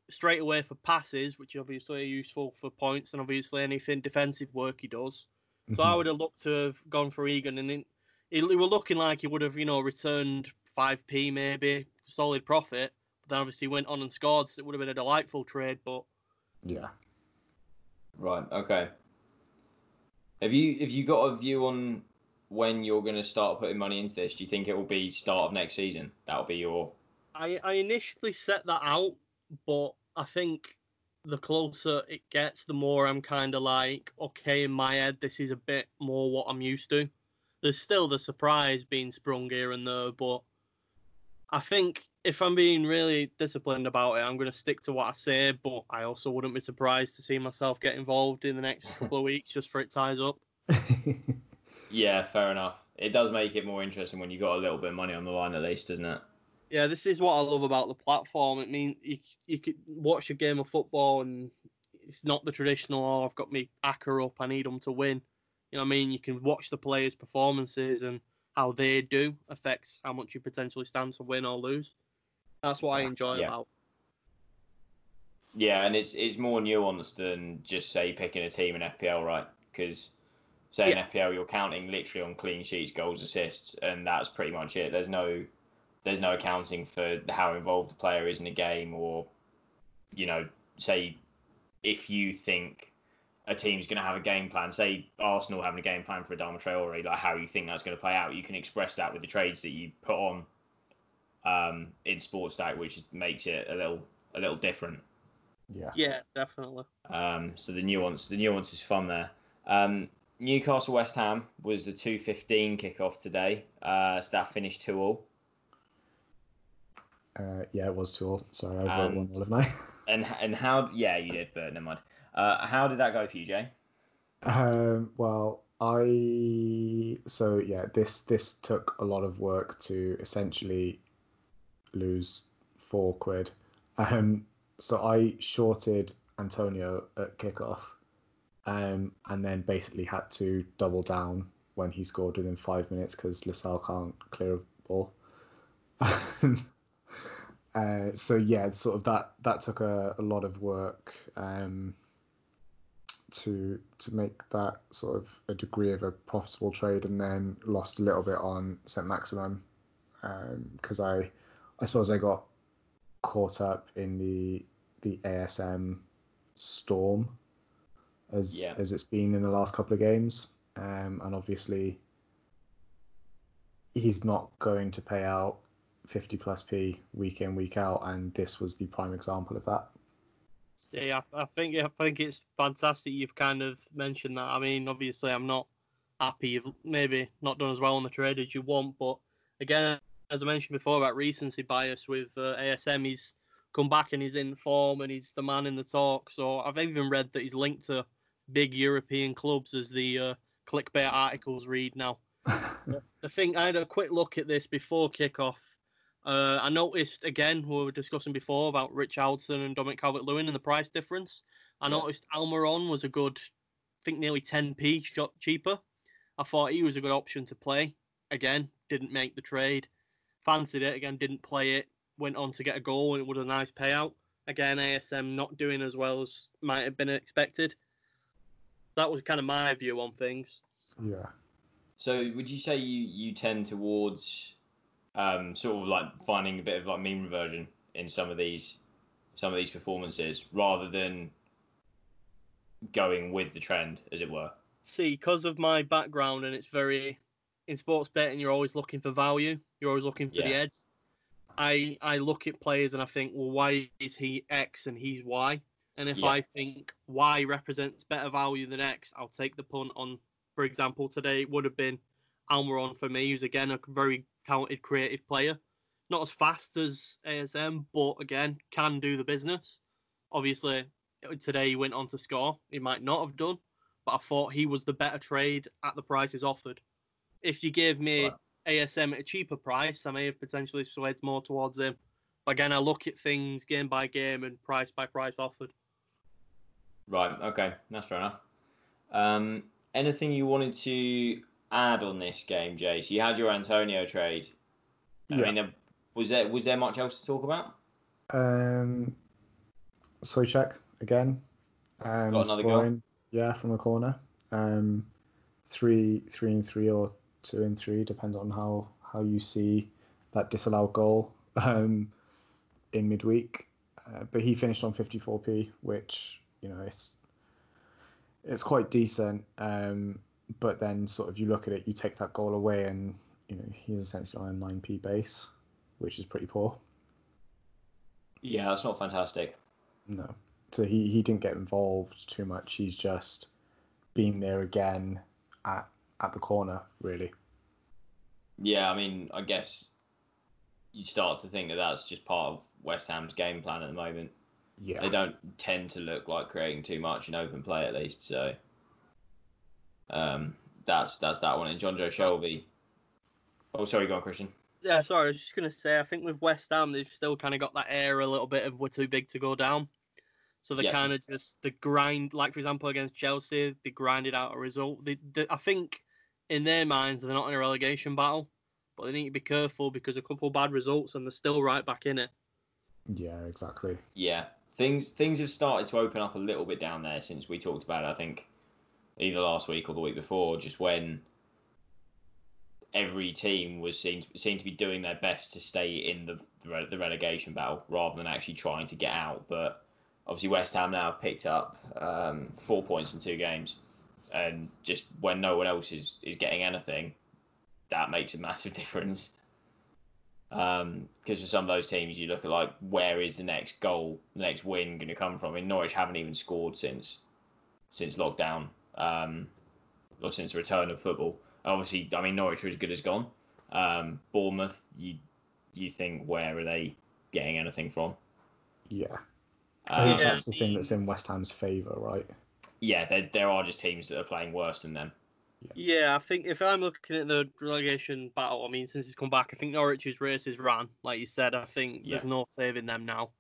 [0.10, 4.82] straight away for passes, which obviously are useful for points, and obviously anything defensive work
[4.82, 5.28] he does.
[5.76, 5.98] So I Mhm.
[5.98, 7.88] would have looked to have gone for Egan, and it,
[8.32, 12.94] it, it were looking like he would have, you know, returned 5p maybe, solid profit.
[13.24, 15.80] But then obviously went on and scored, so it would have been a delightful trade.
[15.84, 16.04] But
[16.64, 16.88] yeah.
[18.18, 18.90] Right, okay.
[20.42, 22.04] Have you have you got a view on
[22.50, 24.36] when you're going to start putting money into this?
[24.36, 26.12] Do you think it will be start of next season?
[26.26, 26.92] That'll be your
[27.36, 29.14] I, I initially set that out,
[29.66, 30.76] but I think
[31.26, 35.40] the closer it gets, the more I'm kind of like, okay, in my head, this
[35.40, 37.08] is a bit more what I'm used to.
[37.62, 40.42] There's still the surprise being sprung here and there, but
[41.50, 45.08] I think if I'm being really disciplined about it, I'm going to stick to what
[45.08, 48.62] I say, but I also wouldn't be surprised to see myself get involved in the
[48.62, 50.38] next couple of weeks just for it ties up.
[51.90, 52.76] Yeah, fair enough.
[52.98, 55.24] It does make it more interesting when you've got a little bit of money on
[55.24, 56.22] the line at least, doesn't it?
[56.70, 58.60] Yeah, this is what I love about the platform.
[58.60, 61.50] It means you you could watch a game of football and
[62.08, 63.04] it's not the traditional.
[63.04, 64.36] Oh, I've got me ACCA up.
[64.40, 65.22] I need them to win.
[65.72, 66.12] You know what I mean?
[66.12, 68.20] You can watch the players' performances and
[68.56, 71.94] how they do affects how much you potentially stand to win or lose.
[72.64, 73.48] That's what I enjoy yeah.
[73.48, 73.68] about.
[75.56, 79.48] Yeah, and it's it's more nuanced than just say picking a team in FPL, right?
[79.72, 80.12] Because
[80.70, 80.92] Say Yeah.
[80.92, 84.92] in FPL, you're counting literally on clean sheets, goals, assists, and that's pretty much it.
[84.92, 85.46] There's no
[86.08, 89.26] there's no accounting for how involved the player is in a game, or
[90.14, 90.48] you know,
[90.78, 91.18] say
[91.84, 92.94] if you think
[93.48, 96.36] a team's going to have a game plan, say Arsenal having a game plan for
[96.36, 99.12] Adama Traore, like how you think that's going to play out, you can express that
[99.12, 100.46] with the trades that you put on
[101.46, 104.00] um, in SportStack, which makes it a little
[104.34, 105.00] a little different.
[105.74, 105.92] Yeah.
[105.96, 106.86] Yeah, definitely.
[107.10, 109.30] Um, so the nuance, the nuance is fun there.
[109.66, 110.08] Um,
[110.40, 113.66] Newcastle West Ham was the two fifteen kickoff today.
[113.82, 115.26] Uh, so that finished two all.
[117.38, 118.46] Uh, yeah, it was two all.
[118.52, 119.68] Sorry, I wrote one all of mine.
[120.08, 120.90] And and how?
[120.94, 122.00] Yeah, you did, but never mind.
[122.34, 123.70] Uh, how did that go for you, Jay?
[124.44, 131.00] Um, well, I so yeah, this this took a lot of work to essentially
[131.94, 132.46] lose
[132.78, 133.52] four quid.
[133.98, 134.46] Um,
[134.80, 137.82] so I shorted Antonio at kickoff,
[138.66, 143.46] um, and then basically had to double down when he scored within five minutes because
[143.46, 145.12] Lascelles can't clear a ball.
[147.78, 151.14] uh, so yeah, sort of that that took a, a lot of work.
[151.36, 151.94] Um,
[153.30, 158.00] to to make that sort of a degree of a profitable trade, and then lost
[158.00, 159.62] a little bit on Saint-Maximin
[160.76, 161.30] because I
[161.80, 162.44] I suppose I got
[163.22, 164.66] caught up in the
[165.02, 166.00] the ASM
[166.56, 167.28] storm
[168.34, 168.76] as Yeah.
[168.78, 170.48] as it's been in the last couple of games,
[170.78, 172.00] um, and obviously
[173.94, 175.58] he's not going to pay out
[176.08, 179.88] 50 plus p week in week out, and this was the prime example of that.
[180.92, 184.50] Yeah, I I think I think it's fantastic you've kind of mentioned that.
[184.50, 185.68] I mean, obviously, I'm not
[186.20, 189.18] happy you've maybe not done as well on the trade as you want, but
[189.62, 190.00] again,
[190.32, 193.34] as I mentioned before about recency bias with uh, ASM, he's
[193.74, 196.30] come back and he's in form and he's the man in the talk.
[196.32, 198.06] So I've even read that he's linked to
[198.52, 200.34] big European clubs as the uh,
[200.70, 202.18] clickbait articles read now.
[203.22, 205.56] The thing I had a quick look at this before kickoff.
[206.28, 210.60] Uh, I noticed again we were discussing before about Richarlison and Dominic Calvert-Lewin and the
[210.60, 211.44] price difference.
[211.80, 211.92] I Yeah.
[211.92, 215.80] noticed Almiron was a good, I think nearly 10p shot cheaper.
[216.38, 217.96] I thought he was a good option to play.
[218.30, 219.88] Again, didn't make the trade.
[220.44, 221.88] Fancied it again, didn't play it.
[222.18, 224.14] Went on to get a goal and it was a nice payout.
[224.48, 227.74] Again, ASM not doing as well as might have been expected.
[228.96, 230.60] That was kind of my view on things.
[231.02, 231.28] yeah.
[231.96, 234.57] So would you say you you tend towards
[235.18, 238.78] um, sort of like finding a bit of like mean reversion in some of these
[239.36, 241.30] some of these performances rather than
[242.94, 244.52] going with the trend, as it were?
[244.84, 247.20] see because of my background and it's very
[247.68, 250.60] in sports betting you're always looking for value you're always looking for the Yeah.
[250.60, 250.76] edge
[251.58, 255.26] i i look at players and i think well why is he x and he's
[255.26, 255.60] y
[255.98, 256.30] and if Yeah.
[256.30, 260.18] i think y represents better value than x i'll take the punt on
[260.56, 262.00] for example today it would have been
[262.50, 265.58] almiron for me who's again a very talented creative player
[266.10, 269.80] not as fast as asm but again can do the business
[270.32, 270.86] obviously
[271.40, 273.58] today he went on to score he might not have done
[274.08, 276.80] but I thought he was the better trade at the prices offered.
[277.44, 278.32] If you gave me.
[278.68, 281.96] ASM at a cheaper price, I may have potentially swayed more towards him.
[282.46, 285.72] But again, I look at things game by game and price by price offered.
[287.08, 287.32] Right.
[287.42, 288.40] Okay, that's fair enough.
[289.14, 289.64] Um,
[289.94, 291.42] anything you wanted to
[291.72, 293.10] add on this game, Jace?
[293.10, 294.48] You had your Antonio trade.
[295.32, 295.52] I Yeah.
[295.52, 295.74] mean,
[296.14, 297.76] was there was there much else to talk about?
[298.32, 299.16] Um,
[300.24, 301.42] Soucek again.
[302.02, 303.02] Um, Got another goal?
[303.32, 304.20] yeah, from a corner.
[304.52, 305.06] Um,
[305.66, 307.12] three, three and three, or
[307.44, 309.90] two and three, depends on how how you see
[310.32, 312.12] that disallowed goal um,
[312.94, 313.68] in midweek.
[314.08, 317.18] Uh, but he finished on 54p, which you know it's
[318.44, 319.44] it's quite decent.
[319.58, 320.20] Um,
[320.60, 323.16] but then sort of you look at it, you take that goal away, and
[323.50, 325.50] you know he's essentially on a 9p base,
[326.00, 326.76] which is pretty poor.
[328.42, 329.58] Yeah, that's not fantastic.
[330.08, 330.34] No.
[330.72, 332.76] So he, he didn't get involved too much.
[332.76, 333.50] He's just
[334.14, 335.20] been there again
[335.66, 335.88] at
[336.22, 337.32] at the corner, really.
[338.60, 339.88] Yeah, I mean, I guess
[340.94, 343.94] you start to think that that's just part of West Ham's game plan at the
[343.94, 344.32] moment.
[344.82, 345.00] Yeah.
[345.00, 348.26] They don't tend to look like creating too much in open play, at least.
[348.28, 348.54] So
[350.10, 350.56] um,
[350.86, 351.68] that's that's that one.
[351.68, 352.64] And Jonjo Shelvey.
[353.74, 354.48] Oh, sorry, go on, Christian.
[354.82, 357.54] Yeah, sorry, I was just gonna say I think with West Ham they've still kind
[357.54, 359.88] of got that air a little bit of we're too big to go down.
[360.62, 360.92] So they Yeah.
[360.92, 365.04] kind of just the grind, like for example against Chelsea, they grinded out a result.
[365.06, 366.02] They, they, I think
[366.50, 368.50] in their minds they're not in a relegation battle,
[368.96, 371.86] but they need to be careful because a couple bad results and they're still right
[371.86, 372.30] back in it.
[373.14, 373.98] Yeah, exactly.
[374.14, 377.58] Yeah, things things have started to open up a little bit down there since we
[377.60, 378.08] talked about it.
[378.08, 378.46] I think
[379.20, 381.22] either last week or the week before, just when
[382.94, 386.40] every team was seemed seemed to be doing their best to stay in the
[386.90, 389.46] the relegation battle rather than actually trying to get out.
[389.48, 389.86] But
[390.26, 393.78] obviously, West Ham now have picked up um, four points in two games,
[394.34, 397.14] and just when no one else is is getting anything,
[397.90, 399.32] that makes a massive difference.
[400.50, 403.82] Because um, for some of those teams, you look at like where is the next
[403.82, 405.56] goal, the next win going to come from?
[405.56, 407.20] And Norwich haven't even scored since
[407.90, 408.68] since lockdown,
[408.98, 409.50] um,
[410.22, 411.40] or since the return of football.
[411.66, 413.28] Obviously, I mean Norwich are as good as gone.
[413.72, 415.18] Um, Bournemouth, you
[415.74, 416.98] you think where are they
[417.32, 418.16] getting anything from?
[418.90, 419.18] Yeah,
[419.96, 422.30] I Um, think that's the thing that's in West Ham's favour, right?
[422.80, 425.12] yeah, there there are just teams that are playing worse than them.
[425.74, 429.30] Yeah, I think if I'm looking at the relegation battle, I mean, since he's come
[429.30, 430.90] back, I think Norwich's race is ran.
[431.04, 432.10] Like you said, I think Yeah.
[432.10, 433.34] there's no saving them now.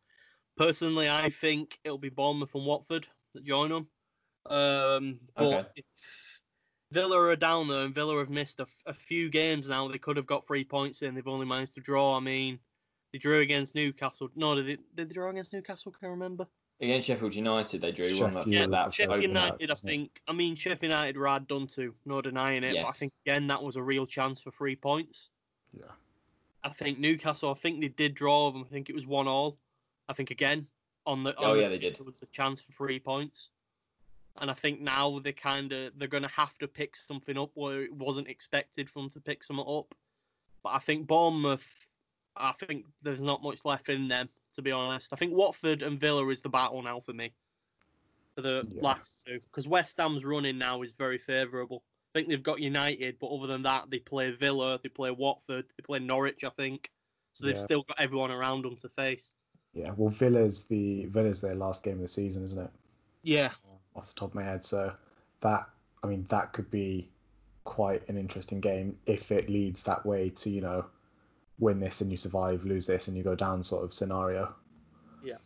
[0.57, 3.89] Personally, I think it'll be Bournemouth and Watford that join them.
[4.49, 5.67] Um, but Okay.
[5.77, 5.85] if
[6.91, 9.97] Villa are down there and Villa have missed a, f- a few games now, they
[9.97, 11.15] could have got three points in.
[11.15, 12.15] They've only managed to draw.
[12.15, 12.59] I mean,
[13.11, 14.29] they drew against Newcastle.
[14.35, 15.91] No, did they, did they draw against Newcastle?
[15.91, 16.47] Can I remember?
[16.79, 19.59] Against Sheffield United, they drew one that, Sheffield Yeah, that Sheffield first opened one up.
[19.59, 19.91] United, I isn't it?
[19.91, 20.21] think.
[20.27, 22.75] I mean, Sheffield United were hard done to, no denying it.
[22.75, 25.29] But I think again that was a real chance for three points.
[25.73, 25.85] Yeah.
[26.63, 27.49] I think Newcastle.
[27.51, 28.63] I think they did draw them.
[28.65, 29.57] I think it was one all.
[30.07, 30.67] I think again
[31.05, 31.35] on the.
[31.37, 31.93] Oh, on the yeah, they did.
[31.93, 33.49] It was a chance for three points,
[34.39, 37.51] and I think now they kind of they're going to have to pick something up
[37.55, 39.93] where it wasn't expected for them to pick something up.
[40.63, 41.67] But I think Bournemouth.
[42.35, 45.13] I think there's not much left in them to be honest.
[45.13, 47.33] I think Watford and Villa is the battle now for me.
[48.35, 48.81] For the Yeah.
[48.83, 51.83] last two, because West Ham's running now is very favourable.
[52.13, 55.65] I think they've got United, but other than that, they play Villa, they play Watford,
[55.75, 56.43] they play Norwich.
[56.43, 56.91] I think
[57.33, 57.45] so.
[57.45, 57.61] They've Yeah.
[57.61, 59.33] still got everyone around them to face.
[59.73, 62.71] Yeah, well, Villa's the Villa's their last game of the season, isn't it?
[63.23, 63.53] Yeah,
[63.97, 64.93] Off the top of my head, so
[65.41, 65.67] that
[66.03, 67.09] I mean that could be
[67.63, 70.85] quite an interesting game if it leads that way to you know
[71.59, 74.53] win this and you survive, lose this and you go down sort of scenario.
[75.23, 75.37] Yeah,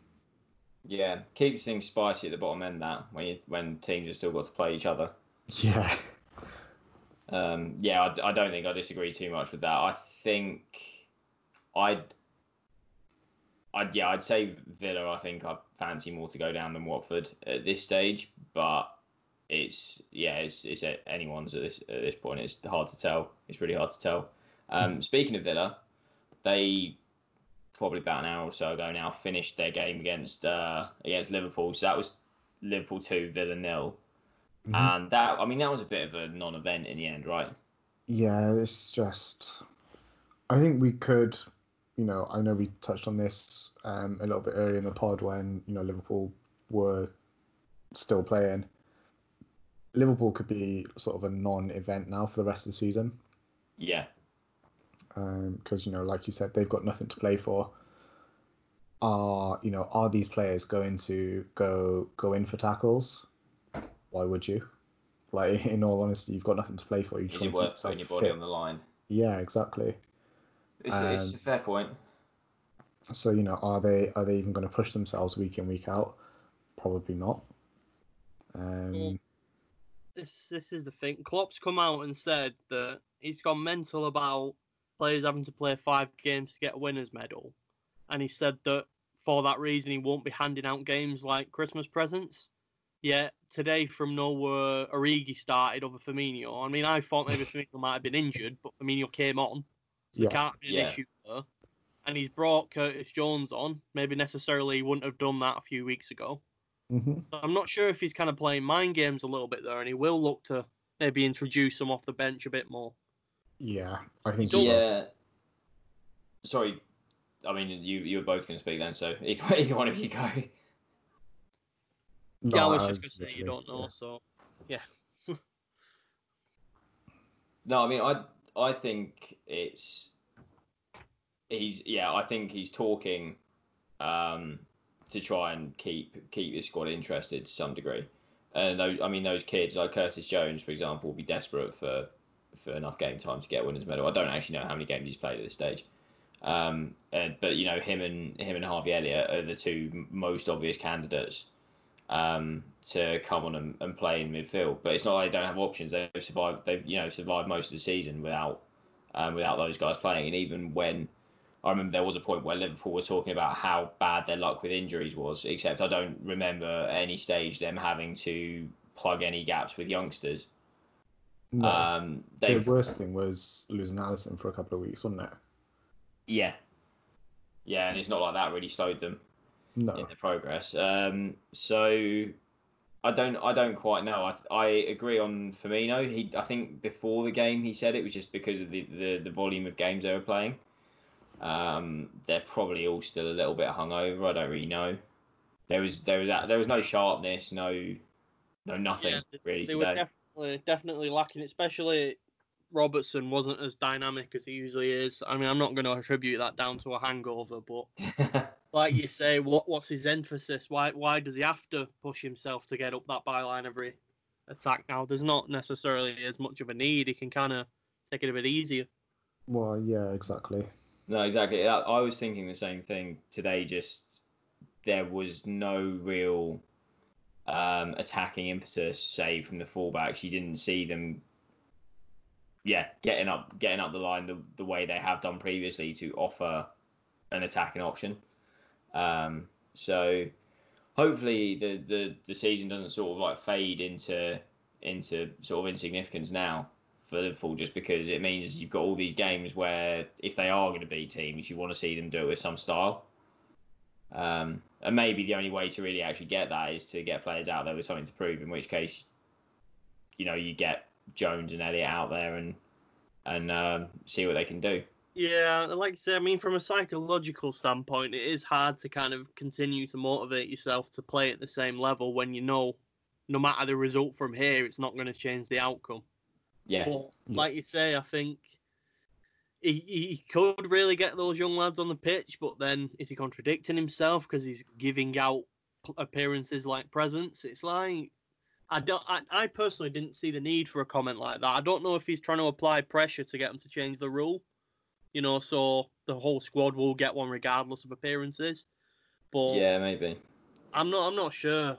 [0.86, 2.82] Yeah, keeps things spicy at the bottom end.
[2.82, 5.10] That when you, when teams have still got to play each other.
[5.48, 5.96] Yeah,
[7.30, 9.72] Um, yeah, I, I don't think I disagree too much with that.
[9.72, 10.62] I think
[11.76, 12.04] I'd,
[13.74, 15.12] I'd yeah, I'd say Villa.
[15.12, 18.90] I think I fancy more to go down than Watford at this stage, but
[19.50, 22.40] it's yeah, it's it's anyone's at this at this point.
[22.40, 23.32] It's hard to tell.
[23.48, 24.30] It's really hard to tell.
[24.70, 25.78] Um, speaking of Villa,
[26.44, 26.96] they
[27.78, 31.74] probably about an hour or so ago now finished their game against uh, against Liverpool.
[31.74, 32.18] So that was
[32.62, 33.96] Liverpool two, Villa nil.
[34.70, 34.76] Mhm.
[34.76, 37.50] And that, I mean, that was a bit of a non-event in the end, right?
[38.06, 38.54] yeah.
[38.54, 39.64] It's just
[40.52, 41.36] I think we could,
[41.98, 44.92] you know, I know we touched on this um, a little bit earlier in the
[44.92, 46.32] pod when you know Liverpool
[46.70, 47.10] were
[47.94, 48.66] still playing.
[49.94, 53.12] Liverpool could be sort of a non-event now for the rest of the season.
[53.78, 54.06] Yeah,
[55.10, 57.70] because you know, like you said, they've got nothing to play for.
[59.02, 63.26] Are you know, are these players going to go go in for tackles?
[64.12, 64.64] Why would you?
[65.32, 67.20] Like, in all honesty, you've got nothing to play for.
[67.20, 68.32] You is just it want to putting your body fit.
[68.32, 68.80] on the line?
[69.10, 69.96] Yeah, exactly.
[70.84, 71.90] It's, it's a Um, fair point.
[73.12, 75.88] So you know, are they are they even going to push themselves week in week
[75.88, 76.16] out?
[76.78, 77.42] Probably not.
[78.56, 79.18] Um, Well,
[80.16, 81.18] this this is the thing.
[81.24, 84.56] Klopp's come out and said that he's gone mental about
[84.98, 87.54] players having to play five games to get a winners medal,
[88.10, 88.86] and he said that
[89.18, 92.50] for that reason he won't be handing out games like Christmas presents.
[93.04, 96.64] Yet today, from nowhere, Origi started over Firmino.
[96.64, 99.64] I mean, I thought maybe Firmino might have been injured, but Firmino came on,
[100.12, 100.30] so Yeah.
[100.30, 100.90] there can't be an Yeah.
[100.90, 101.42] issue there.
[102.06, 103.82] And he's brought Curtis Jones on.
[103.94, 106.42] Maybe necessarily he wouldn't have done that a few weeks ago.
[106.92, 107.24] mhm.
[107.32, 109.88] I'm not sure if he's kind of playing mind games a little bit there, and
[109.88, 110.66] he will look to
[111.00, 112.94] maybe introduce him off the bench a bit more.
[113.60, 115.06] Yeah, I think don't- Yeah.
[116.44, 116.82] Sorry,
[117.48, 119.98] I mean you you were both going to speak then, so either, either one of
[120.00, 120.32] you go.
[122.42, 123.88] No, yeah, I was just gonna say you don't know, yeah.
[123.90, 124.22] so
[124.68, 124.82] yeah.
[127.66, 128.26] No, I mean I
[128.56, 130.12] I think it's
[131.50, 133.36] he's yeah I think he's talking
[134.00, 134.60] um,
[135.12, 138.06] to try and keep keep his squad interested to some degree.
[138.54, 142.08] And those, I mean those kids like Curtis Jones, for example, will be desperate for
[142.58, 144.08] for enough game time to get a winners medal.
[144.08, 145.86] I don't actually know how many games he's played at this stage.
[146.42, 150.78] Um, but you know him and him and Harvey Elliott are the two most obvious
[150.78, 151.46] candidates
[152.12, 154.80] um, to come on and, and play in midfield.
[154.84, 155.92] But it's not like they don't have options.
[155.92, 156.66] They've survived.
[156.66, 158.62] They've you know survived most of the season without
[159.16, 160.28] um, without those guys playing.
[160.28, 161.08] And even when
[161.64, 164.62] I remember there was a point where Liverpool were talking about how bad their luck
[164.62, 165.46] with injuries was.
[165.46, 170.48] Except I don't remember at any stage them having to plug any gaps with youngsters.
[171.54, 172.24] No, Um,
[172.66, 175.30] worst thing was losing Alisson for a couple of weeks, wasn't it?
[176.28, 176.54] yeah,
[177.66, 179.20] yeah, and it's not like that really slowed them
[179.76, 179.94] No.
[179.96, 180.76] in the progress.
[180.76, 182.26] Um, so
[183.04, 184.26] I don't, I don't quite know.
[184.26, 186.10] I, I agree on Firmino.
[186.10, 189.18] He, I think before the game he said it was just because of the, the,
[189.18, 190.56] the volume of games they were playing.
[191.42, 194.30] Um, they're probably all still a little bit hungover.
[194.30, 194.98] I don't really know.
[195.68, 197.96] There was there was that, there was no sharpness, no
[198.66, 202.18] no nothing Yeah, really They were definitely definitely lacking, especially
[202.72, 205.24] Robertson wasn't as dynamic as he usually is.
[205.28, 209.08] I mean, I'm not going to attribute that down to a hangover, but like you
[209.08, 210.70] say, what what's his emphasis?
[210.70, 213.96] Why why does he have to push himself to get up that byline every
[214.48, 215.06] attack now?
[215.06, 217.08] There's not necessarily as much of a need.
[217.08, 217.68] He can kind of
[218.10, 218.86] take it a bit easier.
[219.48, 220.66] Well, yeah, exactly.
[221.08, 221.68] No, exactly.
[221.68, 223.66] I, I was thinking the same thing today.
[223.66, 224.24] Just
[224.86, 226.62] there was no real
[227.48, 230.24] um, attacking impetus, save from the fullbacks.
[230.24, 231.22] You didn't see them,
[232.64, 236.14] yeah, getting up, getting up the line the, the way they have done previously to
[236.14, 236.66] offer
[237.32, 238.16] an attacking option.
[238.94, 240.26] Um, so
[240.94, 244.40] hopefully the, the the season doesn't sort of like fade into
[244.82, 246.68] into sort of insignificance now
[247.08, 250.70] for Liverpool just because it means you've got all these games where if they are
[250.70, 253.06] going to beat teams, you want to see them do it with some style.
[254.14, 257.48] Um, and maybe the only way to really actually get that is to get players
[257.48, 258.42] out there with something to prove.
[258.42, 259.06] In which case,
[260.18, 262.56] you know, you get Jones and Elliott out there and
[263.26, 264.82] and um, see what they can do.
[265.14, 269.14] Yeah, like I say, I mean, from a psychological standpoint, it is hard to kind
[269.14, 272.78] of continue to motivate yourself to play at the same level when you know,
[273.28, 276.02] no matter the result from here, it's not going to change the outcome.
[276.66, 278.38] Yeah, But like you say, I think
[279.62, 283.16] he, he could really get those young lads on the pitch, but then is he
[283.16, 285.44] contradicting himself because he's giving out
[285.98, 287.44] appearances like presents?
[287.44, 288.12] It's like
[288.70, 289.04] I don't.
[289.08, 291.48] I, I personally didn't see the need for a comment like that.
[291.48, 294.10] I don't know if he's trying to apply pressure to get them to change the
[294.10, 294.42] rule,
[295.14, 298.66] you know, so the whole squad will get one regardless of appearances.
[299.32, 300.20] But yeah, maybe.
[300.74, 301.08] I'm not.
[301.08, 301.78] I'm not sure.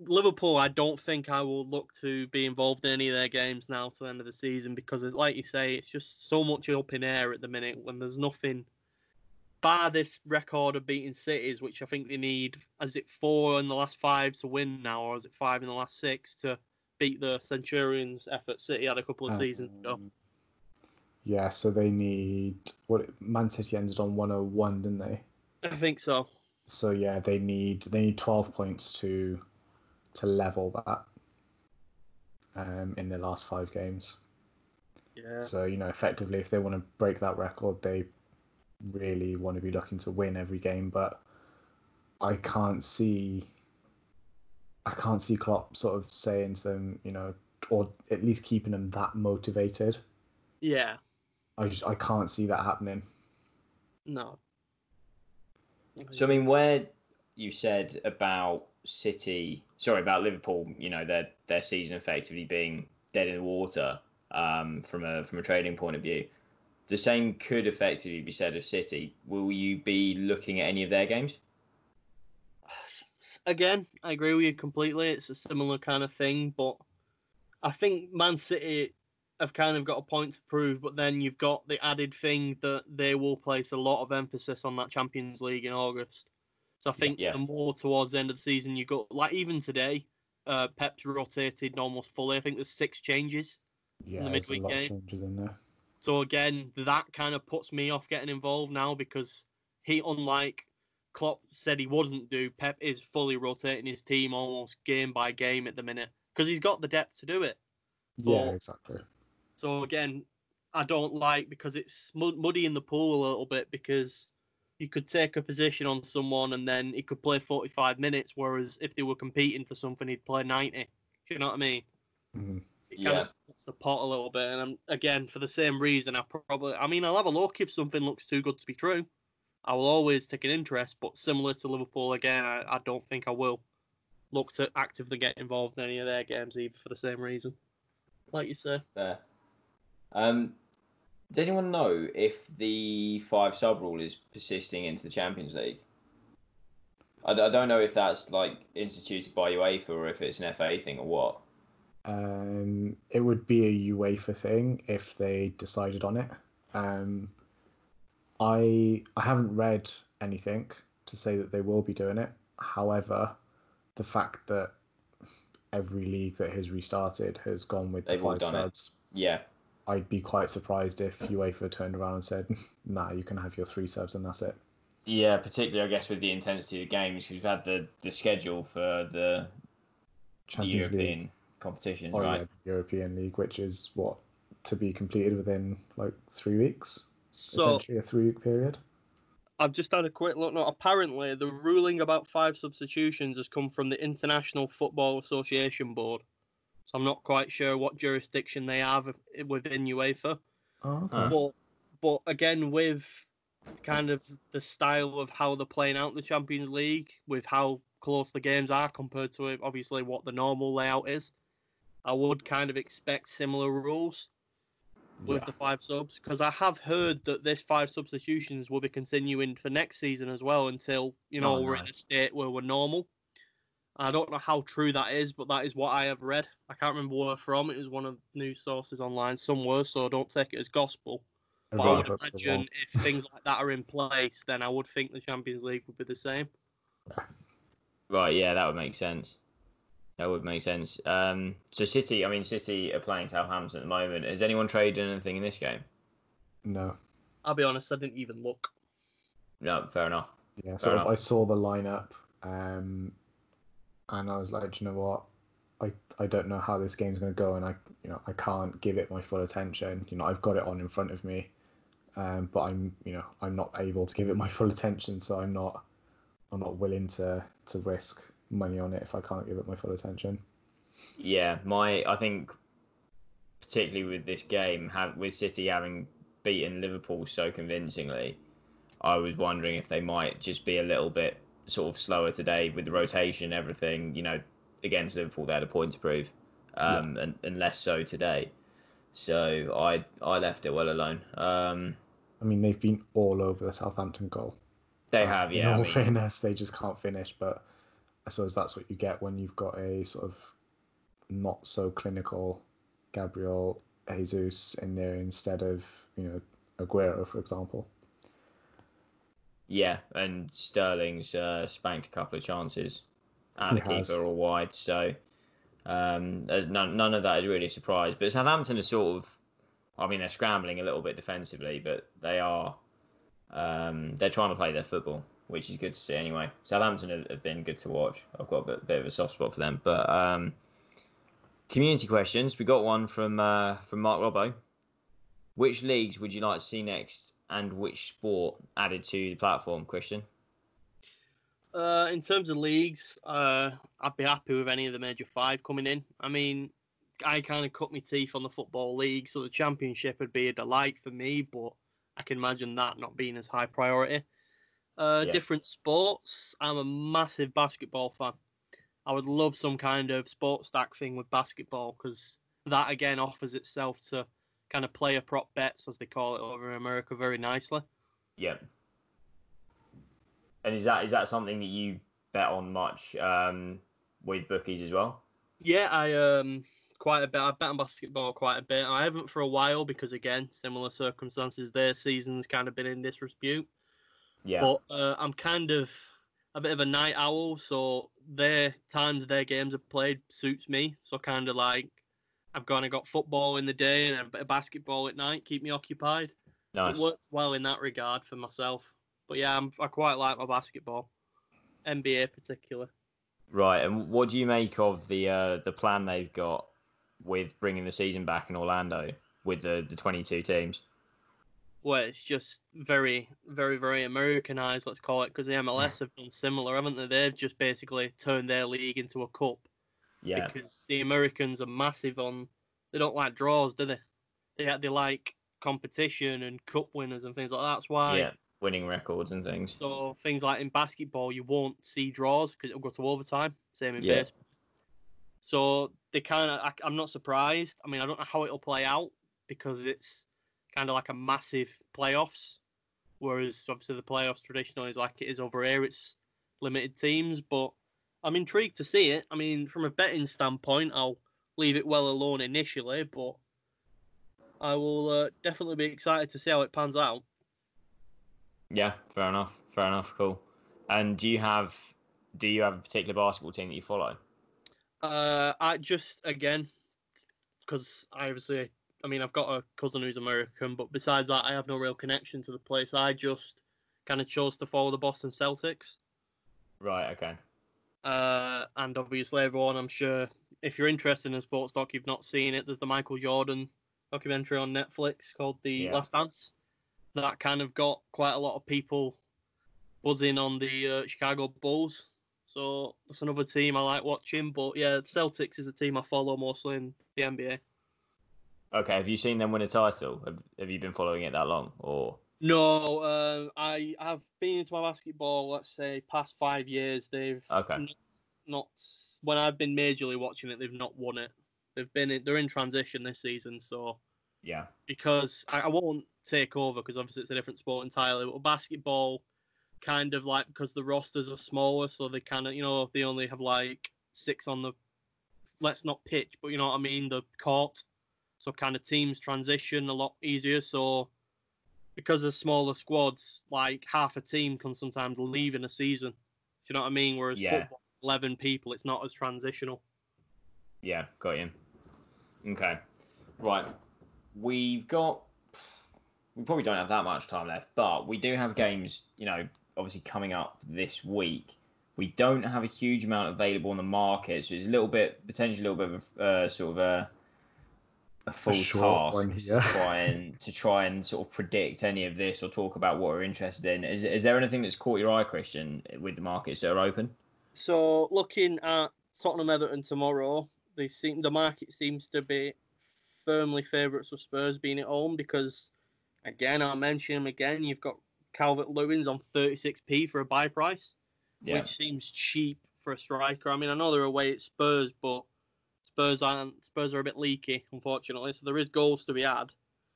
[0.00, 3.68] Liverpool, I don't think I will look to be involved in any of their games
[3.68, 6.42] now to the end of the season because, it's, like you say, it's just so
[6.42, 8.64] much up in air at the minute when there's nothing.
[9.60, 13.68] Bar this record of beating cities, which I think they need, is it four in
[13.68, 16.58] the last five to win now, or is it five in the last six to
[16.98, 19.38] beat the Centurions' effort City had a couple of oh.
[19.38, 20.00] seasons ago?
[21.24, 22.56] Yeah, so they need
[22.86, 25.20] what Man City ended on 101, didn't they?
[25.62, 26.28] I think so.
[26.66, 29.40] So yeah, they need they need 12 points to
[30.14, 31.04] to level that
[32.56, 34.18] um, in their last five games.
[35.14, 35.40] Yeah.
[35.40, 38.04] So you know, effectively, if they want to break that record, they
[38.92, 40.90] really want to be looking to win every game.
[40.90, 41.20] But
[42.20, 43.44] I can't see,
[44.86, 47.34] I can't see Klopp sort of saying to them, you know,
[47.70, 49.98] or at least keeping them that motivated.
[50.60, 50.96] Yeah.
[51.56, 53.02] I just I can't see that happening.
[54.06, 54.38] No.
[56.10, 56.86] So I mean, where
[57.36, 63.28] you said about City, sorry about Liverpool, you know their their season effectively being dead
[63.28, 63.98] in the water
[64.32, 66.26] um, from a from a trading point of view.
[66.88, 69.14] The same could effectively be said of City.
[69.26, 71.38] Will you be looking at any of their games?
[73.46, 75.10] again, I agree with you completely.
[75.10, 76.76] It's a similar kind of thing, but
[77.62, 78.94] I think Man City
[79.44, 80.80] have kind of got a point to prove.
[80.80, 84.64] But then you've got the added thing that they will place a lot of emphasis
[84.64, 86.28] on that Champions League in August.
[86.80, 87.32] So I think yeah.
[87.32, 90.06] the more towards the end of the season you go, like even today,
[90.46, 92.36] uh, Pep's rotated almost fully.
[92.36, 93.60] I think there's six changes.
[94.06, 94.88] Yeah, the there's a midweek lot of game.
[94.88, 95.58] changes in there.
[96.00, 99.44] So again, that kind of puts me off getting involved now because
[99.82, 100.66] he, unlike
[101.14, 105.66] Klopp said he wouldn't do, Pep is fully rotating his team almost game by game
[105.66, 107.56] at the minute because he's got the depth to do it.
[108.18, 108.98] Yeah, exactly.
[109.56, 110.24] So again,
[110.72, 114.26] I don't like because it's muddy in the pool a little bit because
[114.78, 118.78] you could take a position on someone and then he could play 45 minutes, whereas
[118.82, 120.88] if they were competing for something, he'd play 90.
[121.28, 121.82] Do you know what I mean?
[122.36, 122.62] Mhm.
[122.90, 124.46] it kind of splits the pot a little bit.
[124.46, 127.60] And I'm, again, for the same reason, I probably, I mean, I'll have a look
[127.60, 129.04] if something looks too good to be true.
[129.64, 133.26] I will always take an interest, but similar to Liverpool, again, I, I don't think
[133.26, 133.60] I will
[134.32, 137.54] look to actively get involved in any of their games either for the same reason.
[138.32, 139.18] Like you say, There.
[140.14, 140.54] Um,
[141.32, 145.78] does anyone know if the five sub rule is persisting into the Champions League?
[147.24, 150.78] I, I don't know if that's like instituted by UEFA or if it's an FA
[150.78, 151.40] thing or what.
[152.04, 156.30] Um, it would be a UEFA thing if they decided on it.
[156.74, 157.28] Um,
[158.40, 160.70] I I haven't read anything
[161.06, 162.30] to say that they will be doing it.
[162.60, 163.34] However,
[163.94, 164.72] the fact that
[165.72, 168.58] every league that has restarted has gone with the They've all five done it.
[168.58, 168.90] subs.
[169.12, 169.38] Yeah,
[169.86, 172.46] I'd be quite surprised if UEFA turned around and said,
[172.86, 174.54] "Nah, you can have your three subs and that's it."
[175.04, 175.36] yeah.
[175.36, 179.08] Particularly, I guess, with the intensity of the games, we've had the the schedule for
[179.12, 179.46] the,
[180.56, 181.30] the European League,
[181.60, 182.40] competitions, oh, or right?
[182.40, 184.16] yeah, the European League, which is what
[184.64, 188.78] to be completed within like three weeks, So essentially a three-week period.
[189.60, 190.52] I've just had a quick look.
[190.52, 196.22] No, apparently the ruling about five substitutions has come from the International Football Association Board.
[196.86, 199.06] So I'm not quite sure what jurisdiction they have
[199.46, 200.38] within UEFA.
[200.82, 201.16] Oh, okay.
[201.18, 201.28] Uh-huh.
[201.30, 201.54] But
[202.00, 203.26] but again, with
[203.82, 208.32] kind of the style of how they're playing out the Champions League, with how close
[208.32, 211.32] the games are compared to obviously what the normal layout is,
[212.04, 214.28] I would kind of expect similar rules
[215.26, 215.44] with Yeah.
[215.46, 219.70] the five subs because I have heard that this five substitutions will be continuing for
[219.70, 222.60] next season as well until you oh, know Oh, we're in a state where we're
[222.60, 223.08] normal.
[223.96, 226.48] I don't know how true that is, but that is what I have read.
[226.68, 227.70] I can't remember where from.
[227.70, 231.22] It was one of the news sources online somewhere, so don't take it as gospel.
[231.70, 235.12] But I would imagine if things like that are in place, then I would think
[235.12, 236.48] the Champions League would be the same.
[238.08, 239.38] Right, yeah, that would make sense.
[240.18, 241.00] That would make sense.
[241.06, 244.24] Um, so City, I mean, City are playing Southampton at the moment.
[244.24, 245.80] Has anyone traded anything in this game?
[246.64, 246.96] No,
[247.44, 248.68] I'll be honest, I didn't even look.
[249.60, 250.28] No, fair enough.
[250.62, 250.76] yeah.
[250.76, 251.08] so enough.
[251.08, 252.10] I saw the lineup,
[252.42, 253.10] um,
[254.10, 255.22] and I was like, "Do you know what?
[255.80, 258.32] I I don't know how this game's going to go, and I you know I
[258.32, 260.06] can't give it my full attention.
[260.10, 261.48] You know, I've got it on in front of me,
[262.16, 265.40] um, but I'm you know I'm not able to give it my full attention, so
[265.40, 265.82] I'm not
[266.52, 269.76] I'm not willing to to risk money on it if I can't give it my
[269.76, 270.38] full attention.
[271.16, 272.52] Yeah, my I think
[273.60, 276.06] particularly with this game, have, with City having
[276.42, 278.36] beaten Liverpool so convincingly,
[279.00, 282.70] I was wondering if they might just be a little bit sort of slower today
[282.70, 284.14] with the rotation, and everything.
[284.14, 284.40] You know,
[284.82, 286.30] against Liverpool, they had a point to prove,
[286.76, 288.50] um, and, and less so today.
[289.12, 291.20] So I I left it well alone.
[291.36, 291.96] Um,
[292.42, 294.54] I mean, they've been all over the Southampton goal.
[295.10, 295.74] they have, In yeah.
[295.74, 297.34] I mean, fairness, they just can't finish.
[297.38, 297.64] But
[298.26, 300.54] I suppose that's what you get when you've got a sort of
[301.30, 302.60] not so clinical
[303.12, 303.80] Gabriel
[304.10, 306.40] Jesus in there instead of you know
[306.84, 307.86] Aguero, for example.
[309.74, 313.02] Yeah, and Sterling's uh, spanked a couple of chances
[313.58, 314.08] at He the has.
[314.08, 315.12] keeper or wide, so
[315.84, 318.14] um, there's none, none of that is really a surprise.
[318.16, 319.36] But Southampton are sort of,
[319.98, 322.72] I mean, they're scrambling a little bit defensively, but they are,
[323.52, 326.48] um, they're trying to play their football, which is good to see anyway.
[326.62, 328.22] Southampton have, have been good to watch.
[328.38, 329.80] I've got a bit, bit of a soft spot for them.
[329.82, 330.52] But um,
[331.68, 334.54] community questions, we got one from uh, from Mark Robbo.
[335.56, 339.84] Which leagues would you like to see next, and which sport added to the platform,
[339.84, 340.22] Christian?
[341.72, 345.62] Uh, in terms of leagues, uh, I'd be happy with any of the major five
[345.62, 346.04] coming in.
[346.20, 346.70] I mean,
[347.24, 350.48] I kind of cut my teeth on the football league, so the championship would be
[350.48, 351.72] a delight for me, but
[352.16, 354.22] I can imagine that not being as high priority.
[354.96, 355.32] Uh, Yeah.
[355.32, 356.54] Different sports.
[356.60, 358.32] I'm a massive basketball fan.
[359.06, 364.00] I would love some kind of SportStack thing with basketball because that again offers itself
[364.08, 364.26] to
[364.74, 367.80] kind of player prop bets, as they call it over in America, very nicely.
[368.36, 368.56] Yeah.
[370.64, 372.00] And is that is that something that you
[372.32, 373.78] bet on much um,
[374.24, 375.22] with bookies as well?
[375.60, 376.64] Yeah, I um
[376.98, 377.40] quite a bit.
[377.40, 378.84] I bet on basketball quite a bit.
[378.84, 381.70] I haven't for a while because again, similar circumstances.
[381.70, 383.68] Their season's kind of been in disrepute.
[384.44, 384.60] Yeah.
[384.60, 385.88] But uh, I'm kind of
[386.56, 390.96] a bit of a night owl, so their times their games are played suits me.
[391.04, 391.88] So kind of like
[392.54, 395.44] I've kind of got football in the day and a bit of basketball at night,
[395.44, 396.30] keep me occupied.
[396.74, 398.94] So it works well in that regard for myself.
[399.28, 401.08] But yeah, I'm, I quite like my basketball,
[401.86, 402.88] NBA particular.
[403.50, 403.84] Right.
[403.84, 406.66] And what do you make of the uh, the plan they've got
[407.22, 409.10] with bringing the season back in Orlando
[409.44, 410.82] with the the 22 teams?
[411.84, 416.30] Well, it's just very, very, very Americanized, let's call it, because the MLS have done
[416.30, 417.06] similar, haven't they?
[417.06, 419.58] They've just basically turned their league into a cup
[420.24, 420.46] Yeah.
[420.46, 422.48] because the Americans are massive on.
[422.92, 423.98] They don't like draws, do they?
[424.56, 427.74] They they like competition and cup winners and things like that.
[427.74, 428.18] That's why.
[428.18, 428.30] Yeah.
[428.60, 429.72] Winning records and things.
[429.72, 433.54] So things like in basketball, you won't see draws because it'll go to overtime.
[433.74, 434.20] Same in Yeah.
[434.20, 434.44] baseball.
[435.40, 437.78] So they kind of, I'm not surprised.
[437.84, 439.10] I mean, I don't know how it'll play out
[439.46, 440.24] because it's
[440.74, 442.58] kind of like a massive playoffs,
[443.18, 445.84] whereas obviously the playoffs traditionally is like it is over here.
[445.84, 446.16] It's
[446.60, 447.72] limited teams, but
[448.24, 449.26] I'm intrigued to see it.
[449.30, 451.18] I mean, from a betting standpoint, I'll
[451.58, 453.34] leave it well alone initially, but
[454.60, 457.22] I will uh, definitely be excited to see how it pans out.
[458.70, 458.94] Yeah.
[459.14, 459.56] Fair enough.
[459.74, 460.14] Fair enough.
[460.16, 460.40] Cool.
[460.88, 461.78] And do you have
[462.38, 464.16] do you have a particular basketball team that you follow?
[465.02, 466.66] Uh, I just again,
[467.60, 468.70] because I obviously,
[469.04, 471.94] I mean, I've got a cousin who's American, but besides that, I have no real
[471.94, 472.94] connection to the place.
[472.94, 473.60] I just
[474.06, 475.96] kind of chose to follow the Boston Celtics.
[476.80, 477.12] Right.
[477.12, 477.34] Okay.
[478.04, 480.28] Uh, and obviously, everyone, I'm sure,
[480.62, 482.66] if you're interested in sports doc, you've not seen it.
[482.66, 483.68] There's the Michael Jordan
[484.12, 485.94] documentary on Netflix called The Yeah.
[485.94, 486.52] Last Dance.
[487.14, 489.16] That kind of got quite a lot of people
[490.02, 492.10] buzzing on the uh, Chicago Bulls.
[492.46, 494.52] So that's another team I like watching.
[494.52, 497.58] But yeah, Celtics is a team I follow mostly in the NBA.
[498.74, 498.92] Okay.
[498.92, 500.20] Have you seen them win a title?
[500.26, 502.18] Have, have you been following it that long, or?
[502.44, 505.48] No, uh, I have been into my basketball.
[505.48, 507.08] Let's say past five years.
[507.08, 507.78] They've Okay.
[507.78, 507.96] not,
[508.46, 508.68] not
[509.22, 510.58] when I've been majorly watching it.
[510.58, 511.30] They've not won it.
[511.74, 513.58] They've been in, they're in transition this season.
[513.58, 513.96] So
[514.42, 514.66] Yeah.
[514.86, 518.26] because I, I won't take over because obviously it's a different sport entirely.
[518.26, 519.22] But basketball,
[519.80, 523.04] kind of like because the rosters are smaller, so they kind of you know they
[523.04, 524.72] only have like six on the
[525.62, 527.82] let's not pitch, but you know what I mean the court.
[528.36, 530.60] So kind of teams transition a lot easier.
[530.60, 531.08] So
[531.94, 536.10] because of smaller squads, like half a team can sometimes leave in a season.
[536.10, 536.16] Do
[536.68, 537.16] you know what I mean?
[537.16, 537.60] Whereas Yeah.
[537.60, 539.82] football, eleven people, it's not as transitional.
[540.82, 541.50] Yeah, got you.
[542.46, 542.78] Okay.
[543.38, 543.66] Right.
[544.34, 545.22] We've got.
[546.34, 549.48] We probably don't have that much time left, but we do have games, you know,
[549.76, 551.56] obviously coming up this week.
[551.96, 555.24] We don't have a huge amount available on the market, so it's a little bit,
[555.28, 557.08] potentially a little bit of a uh, sort of a,
[558.26, 562.06] a full short task one to try and to try and sort of predict any
[562.06, 563.84] of this or talk about what we're interested in.
[563.84, 567.10] Is, is there anything that's caught your eye, Christian, with the markets that are open?
[567.52, 568.90] So looking at
[569.20, 572.54] Tottenham Everton tomorrow, they seem the market seems to be
[573.24, 575.70] firmly favourites of Spurs being at home because
[576.24, 577.62] again I'll mention him again.
[577.62, 577.96] You've got
[578.32, 580.94] Calvert-Lewin's on 36p for a buy price,
[581.42, 581.54] Yeah.
[581.54, 583.50] which seems cheap for a striker.
[583.50, 585.22] I mean I know they're away at Spurs, but
[585.94, 588.32] Spurs aren't Spurs are a bit leaky, unfortunately.
[588.32, 589.52] So there is goals to be had.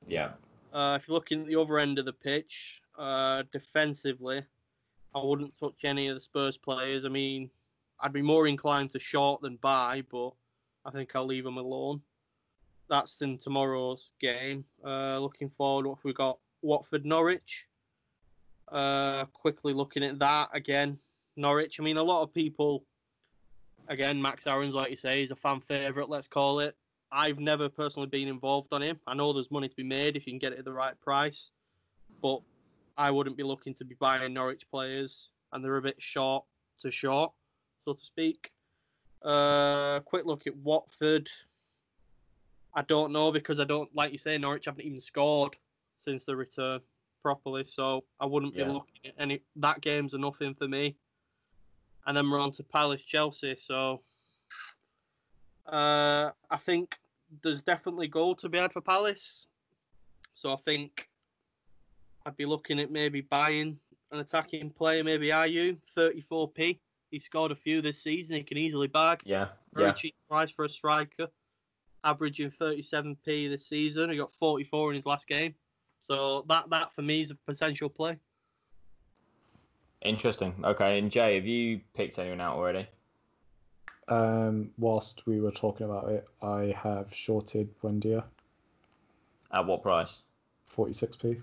[0.07, 0.31] Yeah.
[0.71, 4.41] Uh, if you're looking at the other end of the pitch, uh, defensively,
[5.13, 7.03] I wouldn't touch any of the Spurs players.
[7.03, 7.49] I mean,
[7.99, 10.31] I'd be more inclined to short than buy, but
[10.85, 12.01] I think I'll leave them alone.
[12.89, 14.63] That's in tomorrow's game.
[14.85, 16.39] Uh, looking forward, what we got?
[16.61, 17.67] Watford Norwich.
[18.71, 20.97] Uh, quickly looking at that again.
[21.35, 21.77] Norwich.
[21.77, 22.85] I mean, a lot of people.
[23.89, 26.09] Again, Max Aarons, like you say, he's a fan favourite.
[26.09, 26.77] Let's call it.
[27.11, 28.99] I've never personally been involved on him.
[29.07, 30.99] I know there's money to be made if you can get it at the right
[31.01, 31.49] price,
[32.21, 32.41] but
[32.97, 36.45] I wouldn't be looking to be buying Norwich players, and they're a bit short
[36.79, 37.31] to short,
[37.79, 38.51] so to speak.
[39.23, 41.27] Uh, quick look at Watford.
[42.75, 45.57] I don't know because I don't like you say Norwich haven't even scored
[45.97, 46.79] since the return
[47.23, 48.71] properly, so I wouldn't be Yeah.
[48.71, 49.41] looking at any.
[49.55, 50.95] That game's a nothing for me.
[52.07, 54.01] And then we're on to Palace Chelsea, so
[55.67, 56.97] uh, I think
[57.43, 59.47] there's definitely goal to be had for Palace.
[60.33, 61.07] So I think
[62.25, 63.77] I'd be looking at maybe buying
[64.11, 65.03] an attacking player.
[65.03, 66.79] Maybe Ayew, 34p?
[67.11, 68.37] He scored a few this season.
[68.37, 69.21] He can easily bag.
[69.25, 69.49] Yeah.
[69.73, 69.93] Very Yeah.
[69.93, 71.27] cheap price for a striker.
[72.03, 74.09] Averaging 37p this season.
[74.09, 75.53] He got 44 in his last game.
[75.99, 78.17] So that that for me is a potential play.
[80.01, 80.55] Interesting.
[80.63, 80.99] Okay.
[80.99, 82.87] And Jay, have you picked anyone out already?
[84.07, 88.23] Um, whilst we were talking about it, I have shorted Buendia,
[89.51, 90.21] At what price?
[90.75, 91.41] 46p.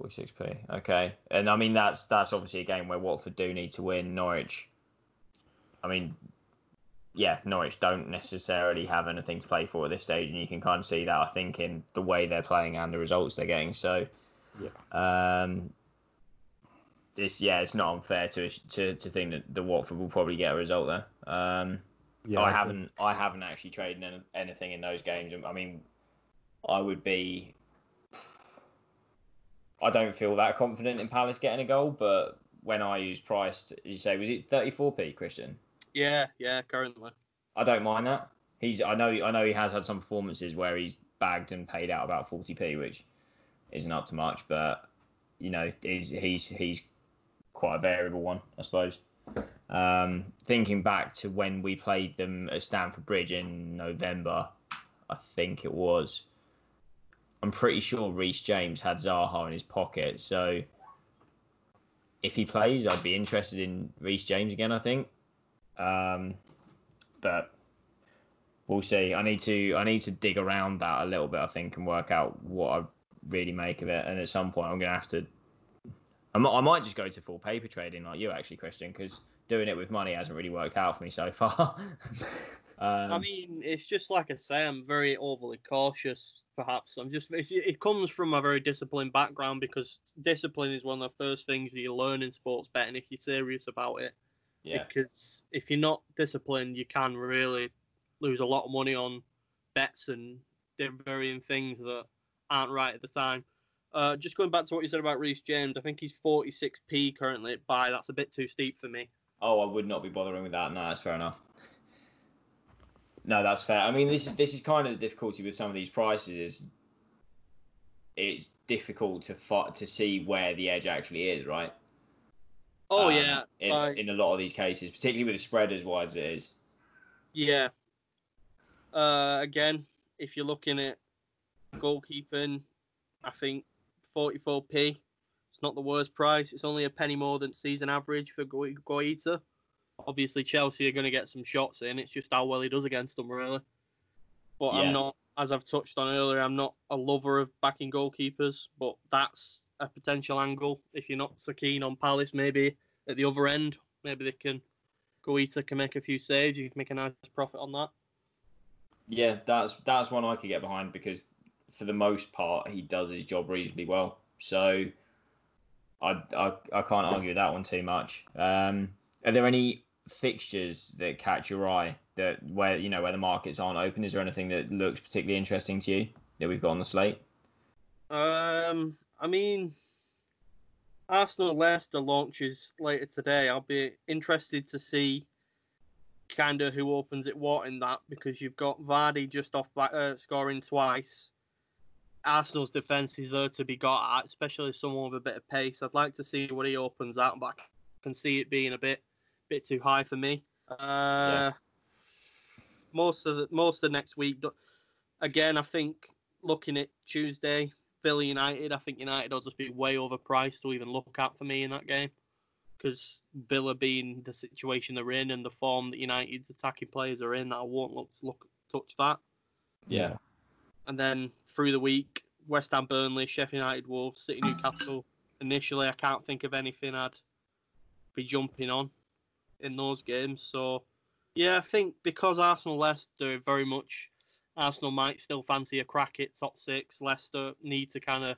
[0.00, 0.56] 46p.
[0.78, 1.14] Okay.
[1.30, 4.14] And I mean that's that's obviously a game where Watford do need to win.
[4.14, 4.68] Norwich.
[5.84, 6.16] I mean,
[7.14, 10.60] yeah, Norwich don't necessarily have anything to play for at this stage, and you can
[10.60, 13.46] kind of see that I think in the way they're playing and the results they're
[13.46, 13.72] getting.
[13.74, 14.06] So,
[14.60, 14.70] Yeah.
[15.42, 15.70] um,
[17.14, 20.52] this yeah, it's not unfair to to to think that the Watford will probably get
[20.52, 21.06] a result there.
[21.32, 21.80] Um,
[22.26, 25.32] Yeah, I think- haven't I haven't actually traded anything in those games.
[25.46, 25.82] I mean,
[26.68, 27.54] I would be.
[29.82, 33.78] I don't feel that confident in Palace getting a goal, but when Ayew's price, as
[33.84, 35.58] you say, was it 34p, Christian?
[35.92, 37.10] Yeah, yeah, currently.
[37.56, 38.28] I don't mind that.
[38.58, 41.90] He's I know I know he has had some performances where he's bagged and paid
[41.90, 43.04] out about 40p, which
[43.70, 44.88] isn't up to much, but
[45.38, 46.82] you know he's he's he's
[47.64, 48.98] quite a variable one, I suppose.
[49.70, 54.48] Um, thinking back to when we played them at Stamford Bridge in November,
[55.08, 56.24] I think it was.
[57.42, 60.60] I'm pretty sure Reece James had Zaha in his pocket, so
[62.22, 64.70] if he plays, I'd be interested in Reece James again.
[64.70, 65.08] I think,
[65.78, 66.34] um,
[67.22, 67.50] but
[68.66, 69.14] we'll see.
[69.14, 71.40] I need to I need to dig around that a little bit.
[71.40, 72.84] I think and work out what I
[73.30, 74.04] really make of it.
[74.06, 75.26] And at some point, I'm gonna have to.
[76.34, 79.20] I might, I might just go to full paper trading like you actually, Christian, because
[79.48, 81.76] doing it with money hasn't really worked out for me so far.
[82.78, 86.42] Um, I mean, it's just like I say, I'm very overly cautious.
[86.56, 87.32] Perhaps I'm just.
[87.32, 91.46] It's, it comes from a very disciplined background because discipline is one of the first
[91.46, 94.12] things you learn in sports betting if you're serious about it.
[94.64, 97.70] yeah, Because if you're not disciplined, you can really
[98.20, 99.22] lose a lot of money on
[99.74, 100.38] bets and
[101.06, 102.04] varying things that
[102.50, 103.44] aren't right at the time.
[103.94, 107.16] Uh, just going back to what you said about Reece James, I think he's 46p
[107.16, 107.90] currently at buy.
[107.90, 109.08] That's a bit too steep for me.
[109.40, 110.72] Oh, I would not be bothering with that.
[110.72, 111.38] No, that's fair enough.
[113.24, 113.78] No, that's fair.
[113.80, 116.34] I mean, this is this is kind of the difficulty with some of these prices.
[116.36, 116.62] Is
[118.16, 121.72] it's difficult to fi- to see where the edge actually is, right?
[122.90, 125.72] Oh Um, yeah, in, like- in a lot of these cases, particularly with the spread
[125.72, 126.52] as wide as it is.
[127.32, 127.68] Yeah.
[128.92, 129.86] Uh, again,
[130.18, 130.98] if you're looking at
[131.76, 132.60] goalkeeping,
[133.24, 133.64] I think
[134.16, 134.96] 44p.
[135.54, 136.52] It's not the worst price.
[136.52, 139.40] It's only a penny more than season average for Guaita.
[140.06, 141.98] Obviously, Chelsea are going to get some shots in.
[141.98, 143.60] It's just how well he does against them, really.
[144.58, 144.80] But Yeah.
[144.80, 148.68] I'm not, as I've touched on earlier, I'm not a lover of backing goalkeepers.
[148.78, 150.80] But that's a potential angle.
[150.92, 152.76] If you're not so keen on Palace, maybe
[153.08, 154.60] at the other end, maybe they can.
[155.24, 156.58] Guaita can make a few saves.
[156.58, 157.88] You can make a nice profit on that.
[159.06, 161.22] Yeah, that's that's one I could get behind because
[161.74, 164.18] for the most part he does his job reasonably well.
[164.38, 164.84] So
[166.00, 168.24] I I, I can't argue with that one too much.
[168.36, 168.90] Um,
[169.24, 173.58] are there any fixtures that catch your eye that where you know where the markets
[173.58, 174.04] aren't open?
[174.04, 177.20] Is there anything that looks particularly interesting to you that we've got on the slate?
[178.10, 179.74] Um, I mean,
[181.08, 183.48] Arsenal Leicester launches later today.
[183.48, 185.26] I'll be interested to see
[186.28, 189.92] kind of who opens it what in that because you've got Vardy just off back,
[189.92, 191.30] uh, scoring twice.
[192.24, 195.82] Arsenal's defense is there to be got at, especially someone with a bit of pace.
[195.82, 197.62] I'd like to see what he opens out, but I
[198.02, 199.02] can see it being a bit
[199.48, 200.42] bit too high for me.
[200.70, 201.52] Uh,
[202.92, 204.42] Most of the most of next week,
[205.20, 205.96] again, I think
[206.42, 207.70] looking at Tuesday,
[208.02, 211.44] Villa United, I think United will just be way overpriced to even look at for
[211.44, 212.10] me in that game.
[212.76, 217.34] Because Villa being the situation they're in and the form that United's attacking players are
[217.34, 219.18] in, I won't look, look touch that.
[219.88, 220.16] Yeah.
[220.86, 225.04] And then through the week, West Ham, Burnley, Sheffield United, Wolves, City, Newcastle.
[225.40, 227.18] Initially, I can't think of anything I'd
[228.14, 228.90] be jumping on
[229.60, 230.42] in those games.
[230.42, 230.82] So,
[231.34, 234.10] yeah, I think because Arsenal, Leicester, very much
[234.56, 237.00] Arsenal might still fancy a crack at top six.
[237.00, 238.36] Leicester need to kind of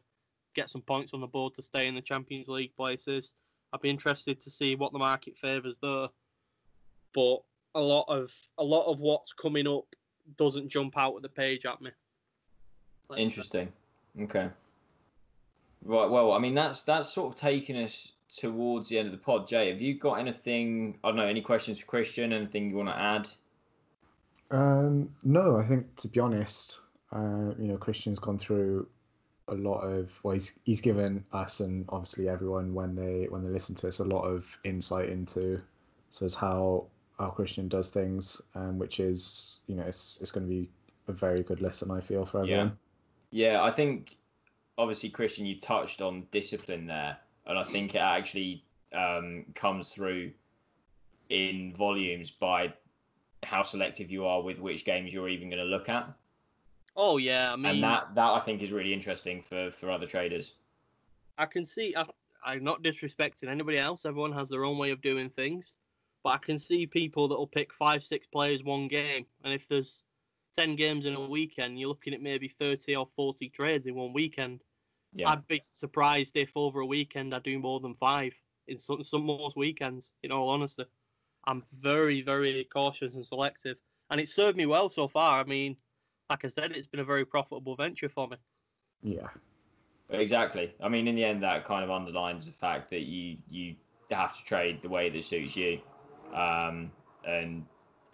[0.54, 3.32] get some points on the board to stay in the Champions League places.
[3.72, 6.08] I'd be interested to see what the market favours there.
[7.14, 7.42] But
[7.74, 9.84] a lot of a lot of what's coming up
[10.38, 11.90] doesn't jump out of the page at me.
[13.08, 13.72] Let's- Interesting.
[14.20, 14.48] Okay.
[15.84, 16.10] Right.
[16.10, 19.46] Well, I mean, that's that's sort of taking us towards the end of the pod.
[19.46, 20.98] Jay, have you got anything?
[21.04, 21.26] I don't know.
[21.26, 22.32] Any questions for Christian?
[22.32, 23.28] Anything you want to add?
[24.50, 26.80] Um, no, I think to be honest,
[27.12, 28.88] uh, you know, Christian's gone through
[29.48, 33.50] a lot of well, he's he's given us and obviously everyone when they when they
[33.50, 35.60] listen to this a lot of insight into
[36.10, 36.84] so as how
[37.18, 40.68] how Christian does things, um, which is you know it's it's going to be
[41.08, 42.66] a very good lesson I feel for everyone.
[42.68, 42.70] Yeah,
[43.62, 44.16] I think
[44.78, 47.16] obviously Christian, you touched on discipline there,
[47.46, 50.32] and I think it actually um, comes through
[51.28, 52.72] in volumes by
[53.42, 56.08] how selective you are with which games you're even going to look at,
[56.96, 60.06] Oh yeah, I mean, and that that I think is really interesting for for other
[60.06, 60.54] traders.
[61.36, 61.94] I can see.
[61.94, 62.06] I,
[62.44, 64.06] I'm not disrespecting anybody else.
[64.06, 65.74] Everyone has their own way of doing things,
[66.24, 69.68] but I can see people that will pick five, six players one game, and if
[69.68, 70.04] there's
[70.56, 74.12] ten games in a weekend, you're looking at maybe thirty or forty trades in one
[74.12, 74.62] weekend.
[75.14, 78.34] Yeah, I'd be surprised if over a weekend I do more than five
[78.68, 80.12] in some, some most weekends.
[80.22, 80.84] In all honesty,
[81.46, 83.78] I'm very, very cautious and selective,
[84.10, 85.40] and it's served me well so far.
[85.40, 85.76] I mean,
[86.28, 88.36] like I said, it's been a very profitable venture for me.
[89.02, 89.28] Yeah,
[90.10, 90.74] exactly.
[90.82, 93.76] I mean, in the end, that kind of underlines the fact that you you
[94.10, 95.80] have to trade the way that suits you,
[96.34, 96.90] um,
[97.26, 97.64] and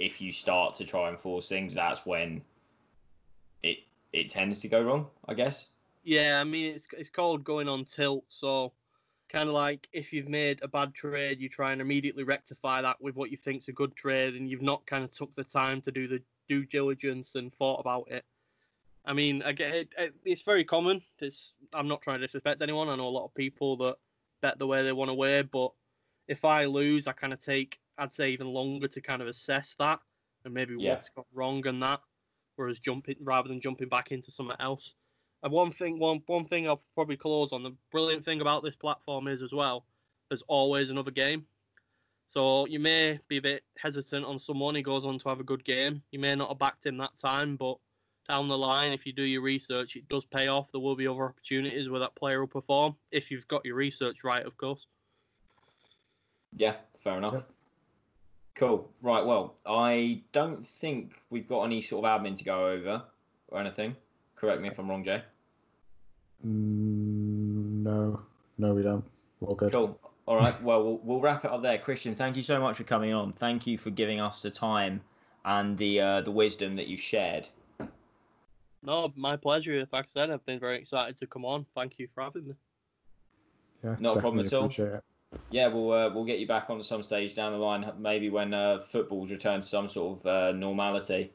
[0.03, 2.43] if you start to try and force things, that's when
[3.63, 3.79] it
[4.13, 5.07] it tends to go wrong.
[5.29, 5.69] I guess.
[6.03, 8.25] Yeah, I mean it's it's called going on tilt.
[8.27, 8.73] So
[9.29, 13.01] kind of like if you've made a bad trade, you try and immediately rectify that
[13.01, 15.81] with what you think's a good trade, and you've not kind of took the time
[15.83, 18.25] to do the due diligence and thought about it.
[19.05, 21.01] I mean, again, it, it, it's very common.
[21.21, 22.89] It's I'm not trying to disrespect anyone.
[22.89, 23.97] I know a lot of people that
[24.41, 25.71] bet the way they want to wear, but
[26.27, 29.75] if I lose, I kind of take I'd say even longer to kind of assess
[29.79, 30.01] that
[30.45, 30.95] and maybe Yeah.
[30.95, 32.01] what's got wrong and that,
[32.57, 34.97] whereas jumping rather than jumping back into something else.
[35.45, 37.63] And one thing, one one thing I'll probably close on.
[37.63, 39.87] The brilliant thing about this platform is as well,
[40.29, 41.47] there's always another game.
[42.27, 44.75] So you may be a bit hesitant on someone.
[44.75, 46.03] who goes on to have a good game.
[46.11, 47.79] You may not have backed him that time, but
[48.29, 50.73] down the line, if you do your research, it does pay off.
[50.73, 54.25] There will be other opportunities where that player will perform if you've got your research
[54.25, 54.87] right, of course.
[56.57, 57.45] Yeah, fair enough.
[58.55, 58.69] Yep.
[58.69, 58.91] Cool.
[59.01, 59.25] Right.
[59.25, 63.03] Well, I don't think we've got any sort of admin to go over
[63.49, 63.97] or anything.
[64.37, 65.23] Correct me if I'm wrong, Jay.
[66.47, 68.21] Mm, no,
[68.59, 69.05] no, we don't.
[69.41, 69.73] We're all good.
[69.73, 69.99] Cool.
[70.27, 70.61] All right.
[70.63, 71.79] Well, we'll we'll wrap it up there.
[71.79, 73.33] Christian, thank you so much for coming on.
[73.33, 75.01] Thank you for giving us the time
[75.45, 77.49] and the uh, the wisdom that you shared.
[78.85, 79.87] No, my pleasure.
[79.93, 81.67] Like I said, I've been very excited to come on.
[81.75, 82.55] Thank you for having me.
[83.85, 84.65] Yeah, Not a problem at all.
[84.65, 85.05] appreciate it.
[85.51, 87.91] Yeah, we'll uh, we'll get you back on at some stage down the line.
[87.99, 91.33] Maybe when uh, football's returned to some sort of uh, normality.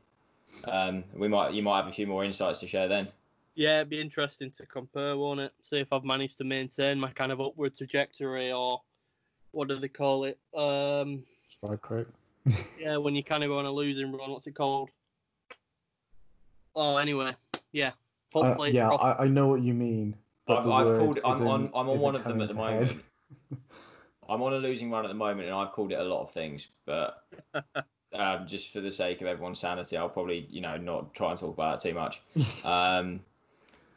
[0.65, 3.09] Um, we might you might have a few more insights to share then.
[3.55, 5.51] Yeah, it'd be interesting to compare, won't it?
[5.61, 8.81] See if I've managed to maintain my kind of upward trajectory, or
[9.51, 10.37] what do they call it?
[10.55, 12.07] Um, Strike rate.
[12.79, 14.89] yeah, when you kind of go on a losing run, what's it called?
[16.75, 17.35] Oh, anyway,
[17.71, 17.91] yeah.
[18.35, 20.15] Uh, Hopefully, it's yeah, I, I know what you mean.
[20.45, 21.19] but I've, I've called.
[21.25, 21.71] I'm isn't- on.
[21.73, 22.93] I'm on one of them at the moment.
[24.29, 26.31] I'm on a losing run at the moment, and I've called it a lot of
[26.31, 26.67] things.
[26.85, 27.23] But
[28.13, 31.39] um, just for the sake of everyone's sanity, I'll probably you know not try and
[31.39, 32.21] talk about it too much.
[32.65, 33.21] Um,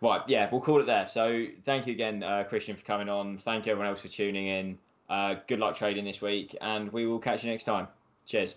[0.00, 1.08] right, yeah, we'll call it there.
[1.08, 3.38] So thank you again, uh, Christian, for coming on.
[3.38, 4.78] Thank you everyone else for tuning in.
[5.08, 7.88] Uh, good luck trading this week, and we will catch you next time.
[8.26, 8.54] Cheers.